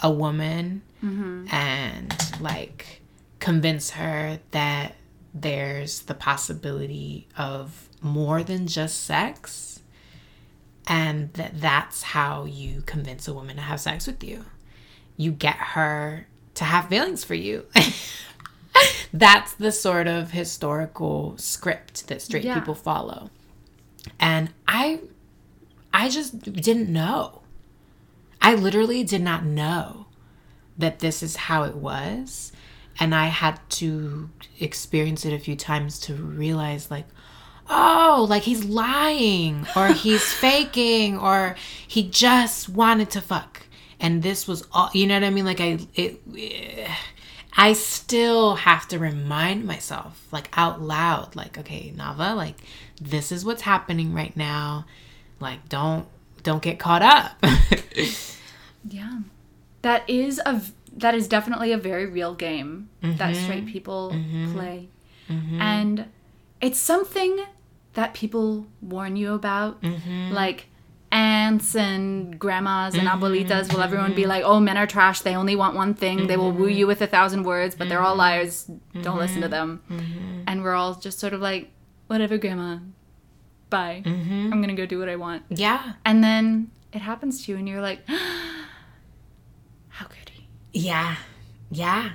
a 0.00 0.10
woman 0.10 0.82
mm-hmm. 1.02 1.46
and 1.50 2.14
like 2.40 3.02
convince 3.40 3.90
her 3.90 4.38
that 4.50 4.94
there's 5.34 6.02
the 6.02 6.14
possibility 6.14 7.28
of 7.36 7.88
more 8.00 8.42
than 8.42 8.66
just 8.66 9.04
sex 9.04 9.80
and 10.88 11.32
that 11.34 11.60
that's 11.60 12.02
how 12.02 12.44
you 12.44 12.82
convince 12.86 13.28
a 13.28 13.34
woman 13.34 13.56
to 13.56 13.62
have 13.62 13.80
sex 13.80 14.06
with 14.06 14.24
you. 14.24 14.44
You 15.16 15.32
get 15.32 15.56
her 15.56 16.26
to 16.54 16.64
have 16.64 16.88
feelings 16.88 17.24
for 17.24 17.34
you. 17.34 17.66
That's 19.12 19.54
the 19.54 19.70
sort 19.70 20.06
of 20.06 20.30
historical 20.30 21.36
script 21.36 22.08
that 22.08 22.22
straight 22.22 22.44
yeah. 22.44 22.58
people 22.58 22.74
follow. 22.74 23.30
And 24.18 24.50
i 24.66 25.00
i 25.92 26.08
just 26.08 26.40
didn't 26.40 26.90
know. 26.90 27.42
I 28.40 28.54
literally 28.54 29.04
did 29.04 29.22
not 29.22 29.44
know 29.44 30.06
that 30.78 31.00
this 31.00 31.22
is 31.22 31.36
how 31.36 31.64
it 31.64 31.74
was 31.74 32.52
and 32.98 33.14
i 33.14 33.26
had 33.26 33.60
to 33.68 34.30
experience 34.60 35.24
it 35.24 35.32
a 35.32 35.38
few 35.38 35.56
times 35.56 35.98
to 35.98 36.14
realize 36.14 36.90
like 36.90 37.06
oh, 37.70 38.26
like 38.28 38.42
he's 38.42 38.64
lying 38.64 39.66
or 39.76 39.88
he's 39.88 40.32
faking 40.40 41.18
or 41.18 41.56
he 41.86 42.08
just 42.08 42.68
wanted 42.68 43.10
to 43.10 43.20
fuck. 43.20 43.66
And 44.00 44.22
this 44.22 44.46
was 44.46 44.66
all, 44.72 44.90
you 44.92 45.06
know 45.06 45.14
what 45.14 45.24
I 45.24 45.30
mean? 45.30 45.44
Like 45.44 45.60
I, 45.60 45.78
it, 45.94 46.20
I 47.56 47.72
still 47.72 48.56
have 48.56 48.86
to 48.88 48.98
remind 48.98 49.64
myself, 49.64 50.26
like 50.30 50.48
out 50.56 50.80
loud, 50.80 51.34
like, 51.34 51.58
okay, 51.58 51.92
Nava, 51.96 52.36
like 52.36 52.56
this 53.00 53.32
is 53.32 53.44
what's 53.44 53.62
happening 53.62 54.14
right 54.14 54.36
now. 54.36 54.86
Like, 55.40 55.68
don't, 55.68 56.06
don't 56.42 56.62
get 56.62 56.78
caught 56.78 57.02
up. 57.02 57.44
yeah. 58.88 59.20
That 59.88 60.04
is 60.06 60.38
a, 60.44 60.60
that 60.98 61.14
is 61.14 61.28
definitely 61.28 61.72
a 61.72 61.78
very 61.78 62.04
real 62.04 62.34
game 62.34 62.90
mm-hmm. 63.02 63.16
that 63.16 63.34
straight 63.34 63.64
people 63.64 64.10
mm-hmm. 64.12 64.52
play. 64.52 64.88
Mm-hmm. 65.30 65.62
And 65.62 66.04
it's 66.60 66.78
something 66.78 67.46
that 67.94 68.12
people 68.12 68.66
warn 68.82 69.16
you 69.16 69.32
about. 69.32 69.80
Mm-hmm. 69.80 70.30
Like 70.30 70.66
aunts 71.10 71.74
and 71.74 72.38
grandmas 72.38 72.96
and 72.96 73.08
mm-hmm. 73.08 73.24
abuelitas 73.24 73.72
will 73.72 73.80
everyone 73.80 74.14
be 74.14 74.26
like, 74.26 74.44
oh, 74.44 74.60
men 74.60 74.76
are 74.76 74.86
trash. 74.86 75.22
They 75.22 75.34
only 75.34 75.56
want 75.56 75.74
one 75.74 75.94
thing. 75.94 76.18
Mm-hmm. 76.18 76.26
They 76.26 76.36
will 76.36 76.52
woo 76.52 76.66
mm-hmm. 76.66 76.80
you 76.80 76.86
with 76.86 77.00
a 77.00 77.06
thousand 77.06 77.44
words, 77.44 77.74
but 77.74 77.88
they're 77.88 78.02
all 78.02 78.10
mm-hmm. 78.10 78.18
liars. 78.18 78.70
Don't 79.00 79.16
listen 79.16 79.40
to 79.40 79.48
them. 79.48 79.80
Mm-hmm. 79.90 80.42
And 80.48 80.62
we're 80.62 80.74
all 80.74 80.96
just 80.96 81.18
sort 81.18 81.32
of 81.32 81.40
like, 81.40 81.70
whatever, 82.08 82.36
grandma. 82.36 82.80
Bye. 83.70 84.02
I'm 84.04 84.50
going 84.50 84.68
to 84.68 84.74
go 84.74 84.84
do 84.84 84.98
what 84.98 85.08
I 85.08 85.16
want. 85.16 85.44
Yeah. 85.48 85.94
And 86.04 86.22
then 86.22 86.72
it 86.92 87.00
happens 87.00 87.46
to 87.46 87.52
you, 87.52 87.56
and 87.56 87.66
you're 87.66 87.80
like, 87.80 88.00
he? 88.08 88.57
Yeah. 90.72 91.16
Yeah. 91.70 92.10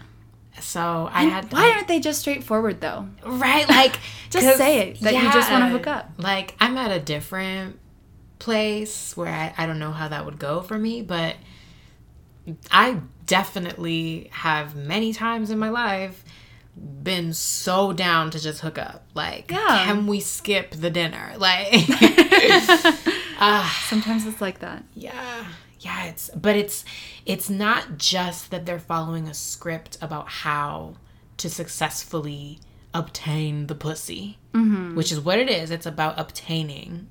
So 0.60 1.10
I 1.12 1.24
had. 1.24 1.52
Why 1.52 1.72
aren't 1.72 1.88
they 1.88 2.00
just 2.00 2.20
straightforward 2.20 2.80
though? 2.80 3.08
Right, 3.26 3.68
like 3.68 4.00
just 4.30 4.58
say 4.58 4.80
it 4.80 5.00
that 5.02 5.14
yeah, 5.14 5.26
you 5.26 5.34
just 5.34 5.52
want 5.52 5.64
to 5.64 5.70
hook 5.70 5.88
up. 5.88 6.12
Like 6.18 6.56
I'm 6.60 6.78
at 6.78 6.92
a 6.92 7.00
different 7.00 7.80
place 8.40 9.18
where 9.18 9.34
I, 9.34 9.54
I 9.58 9.66
don't 9.66 9.80
know 9.80 9.92
how 9.92 10.08
that 10.10 10.26
would 10.26 10.38
go 10.38 10.62
for 10.62 10.78
me, 10.78 11.02
but 11.02 11.36
I 12.72 13.00
definitely 13.26 14.30
have 14.32 14.76
many 14.76 15.14
times 15.14 15.50
in 15.50 15.58
my 15.58 15.70
life 15.70 16.24
been 16.76 17.34
so 17.34 17.94
down 17.94 18.32
to 18.32 18.40
just 18.40 18.60
hook 18.62 18.78
up. 18.78 19.06
Like, 19.14 19.50
yeah. 19.50 19.86
can 19.86 20.08
we 20.08 20.20
skip 20.20 20.72
the 20.72 20.90
dinner? 20.90 21.34
Like, 21.38 21.88
uh, 23.40 23.70
sometimes 23.86 24.26
it's 24.26 24.42
like 24.42 24.60
that. 24.60 24.84
Yeah 24.94 25.46
yeah 25.84 26.06
it's 26.06 26.30
but 26.30 26.56
it's 26.56 26.86
it's 27.26 27.50
not 27.50 27.98
just 27.98 28.52
that 28.52 28.66
they're 28.66 28.80
following 28.80 29.28
a 29.28 29.34
script 29.34 29.98
about 30.02 30.28
how 30.28 30.96
to 31.38 31.50
successfully 31.50 32.60
obtain 32.94 33.68
the 33.68 33.76
pussy 33.76 34.38
mm-hmm. 34.54 34.96
which 34.96 35.12
is 35.12 35.20
what 35.20 35.40
it 35.40 35.50
is. 35.50 35.72
It's 35.72 35.86
about 35.86 36.20
obtaining. 36.20 37.08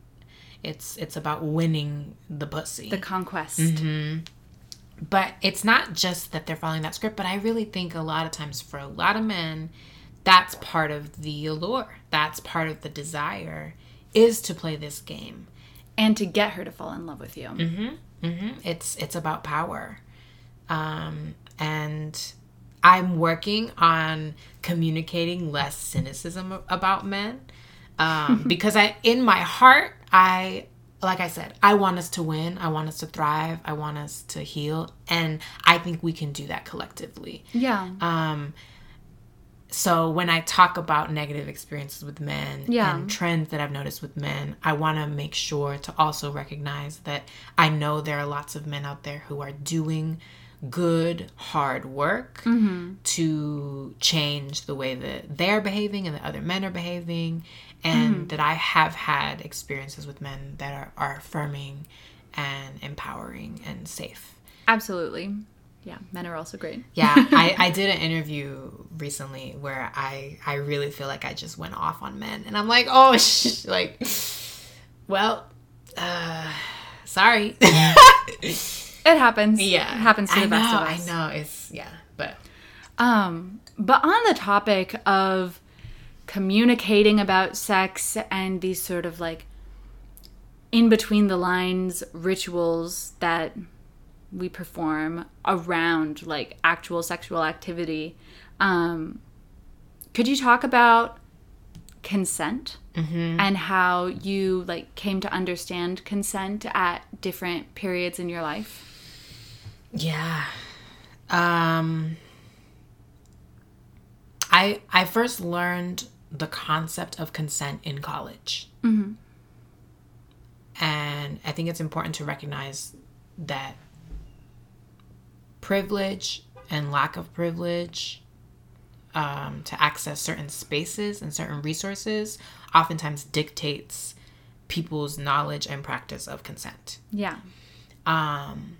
It's 0.62 0.96
it's 0.96 1.16
about 1.16 1.44
winning 1.44 2.16
the 2.30 2.46
pussy. 2.46 2.88
The 2.88 2.98
conquest. 2.98 3.58
Mm-hmm. 3.58 4.20
but 5.10 5.34
it's 5.42 5.64
not 5.64 5.92
just 5.92 6.30
that 6.30 6.46
they're 6.46 6.54
following 6.54 6.82
that 6.82 6.94
script 6.94 7.16
but 7.16 7.26
i 7.26 7.34
really 7.34 7.64
think 7.64 7.94
a 7.94 8.00
lot 8.00 8.24
of 8.24 8.30
times 8.30 8.60
for 8.60 8.78
a 8.78 8.86
lot 8.86 9.16
of 9.16 9.24
men 9.24 9.70
that's 10.24 10.54
part 10.56 10.90
of 10.90 11.22
the 11.22 11.46
allure. 11.46 11.88
That's 12.10 12.40
part 12.40 12.68
of 12.68 12.82
the 12.82 12.88
desire 12.88 13.74
is 14.14 14.40
to 14.42 14.54
play 14.54 14.76
this 14.76 15.00
game. 15.00 15.48
And 15.98 16.16
to 16.16 16.26
get 16.26 16.52
her 16.52 16.64
to 16.64 16.70
fall 16.70 16.92
in 16.92 17.06
love 17.06 17.20
with 17.20 17.36
you. 17.36 17.48
Mm-hmm. 17.48 17.88
Mm-hmm. 18.22 18.60
It's 18.64 18.96
it's 18.96 19.14
about 19.14 19.44
power, 19.44 19.98
um, 20.68 21.34
and 21.58 22.32
I'm 22.82 23.18
working 23.18 23.70
on 23.78 24.34
communicating 24.62 25.52
less 25.52 25.76
cynicism 25.76 26.58
about 26.68 27.06
men 27.06 27.40
um, 27.98 28.44
because 28.46 28.76
I, 28.76 28.96
in 29.02 29.22
my 29.22 29.38
heart, 29.38 29.94
I 30.10 30.66
like 31.02 31.18
I 31.18 31.28
said, 31.28 31.54
I 31.62 31.74
want 31.74 31.98
us 31.98 32.08
to 32.10 32.22
win. 32.22 32.58
I 32.58 32.68
want 32.68 32.88
us 32.88 32.98
to 32.98 33.06
thrive. 33.06 33.58
I 33.64 33.72
want 33.72 33.98
us 33.98 34.22
to 34.28 34.40
heal, 34.40 34.92
and 35.08 35.40
I 35.64 35.78
think 35.78 36.02
we 36.02 36.12
can 36.12 36.32
do 36.32 36.46
that 36.46 36.64
collectively. 36.64 37.44
Yeah. 37.52 37.90
Um. 38.00 38.54
So 39.72 40.10
when 40.10 40.28
I 40.28 40.40
talk 40.40 40.76
about 40.76 41.10
negative 41.12 41.48
experiences 41.48 42.04
with 42.04 42.20
men 42.20 42.64
Yeah. 42.68 42.94
and 42.94 43.10
trends 43.10 43.50
that 43.50 43.60
I've 43.60 43.72
noticed 43.72 44.02
with 44.02 44.16
men, 44.16 44.56
I 44.62 44.74
want 44.74 44.98
to 44.98 45.06
make 45.06 45.34
sure 45.34 45.78
to 45.78 45.94
also 45.96 46.30
recognize 46.30 46.98
that 46.98 47.22
I 47.56 47.68
know 47.68 48.00
there 48.00 48.18
are 48.18 48.26
lots 48.26 48.54
of 48.54 48.66
men 48.66 48.84
out 48.84 49.02
there 49.02 49.20
who 49.28 49.40
are 49.40 49.52
doing 49.52 50.20
good, 50.68 51.30
hard 51.36 51.84
work 51.84 52.42
mm-hmm. 52.44 52.94
to 53.02 53.94
change 53.98 54.66
the 54.66 54.74
way 54.74 54.94
that 54.94 55.36
they're 55.36 55.60
behaving 55.60 56.06
and 56.06 56.16
that 56.16 56.24
other 56.24 56.40
men 56.40 56.64
are 56.64 56.70
behaving, 56.70 57.44
and 57.82 58.14
mm-hmm. 58.14 58.26
that 58.28 58.40
I 58.40 58.52
have 58.52 58.94
had 58.94 59.40
experiences 59.40 60.06
with 60.06 60.20
men 60.20 60.54
that 60.58 60.72
are, 60.72 60.92
are 60.96 61.16
affirming 61.16 61.86
and 62.34 62.78
empowering 62.82 63.60
and 63.66 63.88
safe. 63.88 64.34
Absolutely. 64.68 65.34
Yeah, 65.84 65.98
men 66.12 66.26
are 66.26 66.36
also 66.36 66.56
great. 66.58 66.84
Yeah, 66.94 67.12
I, 67.16 67.54
I 67.66 67.70
did 67.70 67.90
an 67.90 67.98
interview 68.00 68.70
recently 68.98 69.56
where 69.60 69.90
I 69.94 70.38
I 70.46 70.54
really 70.54 70.90
feel 70.92 71.08
like 71.08 71.24
I 71.24 71.32
just 71.34 71.58
went 71.58 71.74
off 71.76 72.02
on 72.02 72.18
men, 72.20 72.44
and 72.46 72.56
I'm 72.56 72.68
like, 72.68 72.86
oh, 72.88 73.16
sh- 73.18 73.64
like, 73.66 74.00
well, 75.08 75.46
uh, 75.96 76.52
sorry. 77.04 77.56
It 79.04 79.18
happens. 79.18 79.60
yeah, 79.60 79.92
It 79.96 79.98
happens 79.98 80.30
to 80.32 80.38
the 80.38 80.46
I 80.46 80.48
best 80.48 80.72
know, 80.72 80.78
of 80.80 80.88
us. 80.88 81.08
I 81.08 81.12
know 81.12 81.34
it's 81.34 81.70
yeah, 81.72 81.88
but 82.16 82.36
Um, 82.98 83.60
but 83.76 84.04
on 84.04 84.22
the 84.28 84.34
topic 84.34 84.94
of 85.04 85.58
communicating 86.26 87.18
about 87.18 87.56
sex 87.56 88.16
and 88.30 88.60
these 88.60 88.80
sort 88.80 89.04
of 89.04 89.18
like 89.18 89.46
in 90.70 90.88
between 90.88 91.26
the 91.26 91.36
lines 91.36 92.04
rituals 92.12 93.14
that 93.18 93.56
we 94.36 94.48
perform 94.48 95.26
around 95.44 96.26
like 96.26 96.56
actual 96.64 97.02
sexual 97.02 97.44
activity, 97.44 98.16
um, 98.60 99.20
could 100.14 100.28
you 100.28 100.36
talk 100.36 100.64
about 100.64 101.18
consent 102.02 102.78
and 103.40 103.56
how 103.56 104.06
you 104.06 104.64
like 104.66 104.94
came 104.94 105.20
to 105.20 105.32
understand 105.32 106.04
consent 106.04 106.66
at 106.74 107.02
different 107.20 107.74
periods 107.74 108.18
in 108.18 108.28
your 108.28 108.42
life? 108.42 108.88
Yeah. 109.92 110.44
Um 111.30 112.16
I 114.50 114.82
I 114.92 115.04
first 115.04 115.40
learned 115.40 116.08
the 116.30 116.46
concept 116.46 117.18
of 117.20 117.32
consent 117.32 117.80
in 117.84 118.00
college. 118.00 118.68
And 120.80 121.40
I 121.44 121.52
think 121.52 121.68
it's 121.68 121.80
important 121.80 122.14
to 122.16 122.24
recognize 122.24 122.94
that 123.38 123.76
privilege 125.62 126.42
and 126.68 126.92
lack 126.92 127.16
of 127.16 127.32
privilege 127.32 128.20
um, 129.14 129.62
to 129.64 129.82
access 129.82 130.20
certain 130.20 130.50
spaces 130.50 131.22
and 131.22 131.32
certain 131.32 131.62
resources 131.62 132.36
oftentimes 132.74 133.24
dictates 133.24 134.14
people's 134.68 135.18
knowledge 135.18 135.66
and 135.66 135.82
practice 135.82 136.26
of 136.26 136.42
consent. 136.42 136.98
Yeah. 137.10 137.36
Um, 138.04 138.76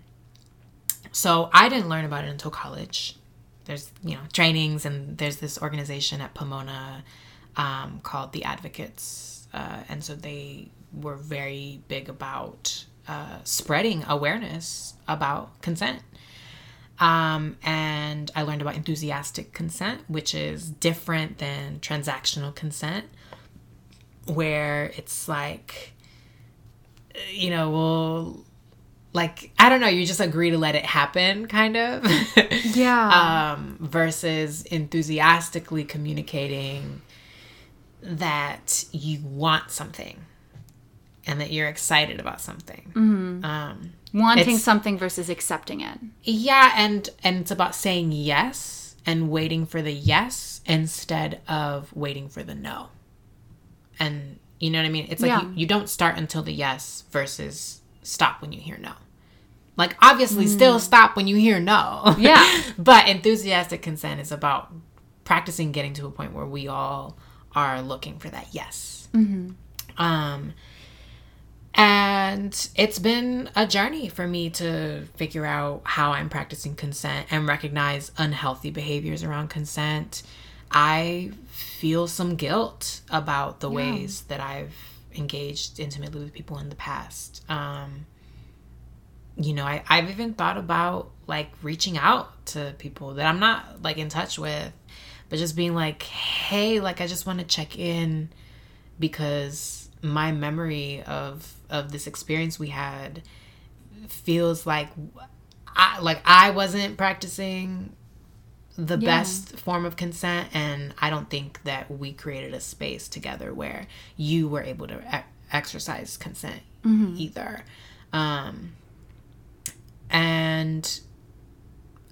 so 1.12 1.50
I 1.52 1.68
didn't 1.68 1.88
learn 1.88 2.04
about 2.04 2.24
it 2.24 2.28
until 2.28 2.50
college. 2.50 3.16
There's 3.64 3.92
you 4.02 4.14
know 4.14 4.22
trainings 4.32 4.84
and 4.84 5.16
there's 5.18 5.36
this 5.36 5.60
organization 5.60 6.20
at 6.20 6.34
Pomona 6.34 7.04
um, 7.56 8.00
called 8.02 8.32
the 8.32 8.44
Advocates, 8.44 9.46
uh, 9.54 9.82
and 9.88 10.02
so 10.02 10.14
they 10.14 10.68
were 10.92 11.14
very 11.14 11.80
big 11.86 12.08
about 12.08 12.84
uh, 13.06 13.38
spreading 13.44 14.04
awareness 14.08 14.94
about 15.06 15.60
consent. 15.60 16.00
Um, 17.02 17.56
and 17.64 18.30
I 18.36 18.42
learned 18.42 18.62
about 18.62 18.76
enthusiastic 18.76 19.52
consent, 19.52 20.02
which 20.06 20.34
is 20.34 20.70
different 20.70 21.38
than 21.38 21.80
transactional 21.80 22.54
consent, 22.54 23.06
where 24.26 24.92
it's 24.96 25.26
like, 25.28 25.94
you 27.32 27.50
know, 27.50 27.70
well, 27.70 28.44
like 29.12 29.50
I 29.58 29.68
don't 29.68 29.80
know, 29.80 29.88
you 29.88 30.06
just 30.06 30.20
agree 30.20 30.50
to 30.50 30.58
let 30.58 30.74
it 30.76 30.86
happen, 30.86 31.46
kind 31.46 31.76
of. 31.76 32.04
Yeah. 32.74 33.52
um, 33.56 33.76
versus 33.80 34.62
enthusiastically 34.62 35.84
communicating 35.84 37.02
that 38.00 38.84
you 38.92 39.20
want 39.24 39.70
something 39.70 40.24
and 41.26 41.40
that 41.40 41.50
you're 41.52 41.68
excited 41.68 42.20
about 42.20 42.40
something. 42.40 42.92
Um, 43.44 43.92
Wanting 44.12 44.42
it's- 44.42 44.62
something 44.62 44.98
versus 44.98 45.28
accepting 45.30 45.80
it. 45.80 45.98
yeah, 46.22 46.72
and 46.76 47.08
and 47.24 47.38
it's 47.38 47.50
about 47.50 47.74
saying 47.74 48.12
yes 48.12 48.94
and 49.06 49.30
waiting 49.30 49.66
for 49.66 49.82
the 49.82 49.92
yes 49.92 50.60
instead 50.66 51.40
of 51.48 51.94
waiting 51.96 52.28
for 52.28 52.42
the 52.42 52.54
no. 52.54 52.88
And 53.98 54.38
you 54.60 54.70
know 54.70 54.78
what 54.78 54.86
I 54.86 54.90
mean? 54.90 55.06
It's 55.10 55.22
like 55.22 55.28
Yeah. 55.30 55.42
you, 55.42 55.52
you 55.56 55.66
don't 55.66 55.88
start 55.88 56.16
until 56.18 56.42
the 56.42 56.52
yes 56.52 57.04
versus 57.10 57.80
stop 58.02 58.40
when 58.42 58.52
you 58.52 58.60
hear 58.60 58.78
no. 58.78 58.92
Like 59.76 59.96
obviously 60.00 60.46
still 60.46 60.78
stop 60.78 61.16
when 61.16 61.26
you 61.26 61.36
hear 61.36 61.58
no. 61.58 62.14
Yeah. 62.18 62.62
but 62.78 63.08
enthusiastic 63.08 63.80
consent 63.82 64.20
is 64.20 64.30
about 64.30 64.72
practicing 65.24 65.72
getting 65.72 65.94
to 65.94 66.06
a 66.06 66.10
point 66.10 66.32
where 66.32 66.46
we 66.46 66.68
all 66.68 67.16
are 67.54 67.80
looking 67.80 68.18
for 68.18 68.28
that 68.28 68.48
yes. 68.52 69.08
Um 69.98 70.52
and 71.74 72.68
it's 72.74 72.98
been 72.98 73.50
a 73.56 73.66
journey 73.66 74.08
for 74.08 74.26
me 74.26 74.50
to 74.50 75.06
figure 75.16 75.46
out 75.46 75.82
how 75.84 76.12
I'm 76.12 76.28
practicing 76.28 76.74
consent 76.74 77.26
and 77.30 77.46
recognize 77.46 78.12
unhealthy 78.18 78.70
behaviors 78.70 79.22
around 79.22 79.48
consent. 79.48 80.22
I 80.70 81.32
feel 81.48 82.06
some 82.08 82.36
guilt 82.36 83.00
about 83.10 83.60
the 83.60 83.70
ways 83.70 84.22
that 84.22 84.40
I've 84.40 84.74
engaged 85.14 85.80
intimately 85.80 86.20
with 86.20 86.32
people 86.32 86.58
in 86.58 86.68
the 86.68 86.76
past. 86.76 87.42
Um, 87.48 88.06
you 89.36 89.54
know, 89.54 89.64
I, 89.64 89.82
I've 89.88 90.10
even 90.10 90.34
thought 90.34 90.58
about 90.58 91.10
like 91.26 91.50
reaching 91.62 91.96
out 91.96 92.46
to 92.46 92.74
people 92.78 93.14
that 93.14 93.26
I'm 93.26 93.40
not 93.40 93.82
like 93.82 93.98
in 93.98 94.08
touch 94.08 94.38
with, 94.38 94.72
but 95.28 95.38
just 95.38 95.56
being 95.56 95.74
like, 95.74 96.02
hey, 96.02 96.80
like 96.80 97.00
I 97.00 97.06
just 97.06 97.26
want 97.26 97.38
to 97.38 97.44
check 97.44 97.78
in 97.78 98.28
because 98.98 99.88
my 100.02 100.32
memory 100.32 101.02
of 101.04 101.54
of 101.72 101.90
this 101.90 102.06
experience 102.06 102.58
we 102.60 102.68
had 102.68 103.22
feels 104.08 104.64
like 104.66 104.88
I 105.66 105.98
like 106.00 106.20
I 106.24 106.50
wasn't 106.50 106.96
practicing 106.96 107.94
the 108.76 108.96
Yeah. 108.98 109.18
best 109.18 109.58
form 109.58 109.84
of 109.84 109.96
consent 109.96 110.48
and 110.54 110.94
I 111.00 111.10
don't 111.10 111.28
think 111.28 111.62
that 111.64 111.90
we 111.90 112.12
created 112.12 112.54
a 112.54 112.60
space 112.60 113.08
together 113.08 113.52
where 113.52 113.86
you 114.16 114.48
were 114.48 114.62
able 114.62 114.86
to 114.86 114.98
e- 114.98 115.24
exercise 115.52 116.16
consent 116.16 116.62
either 116.84 117.64
um 118.12 118.72
and 120.10 121.00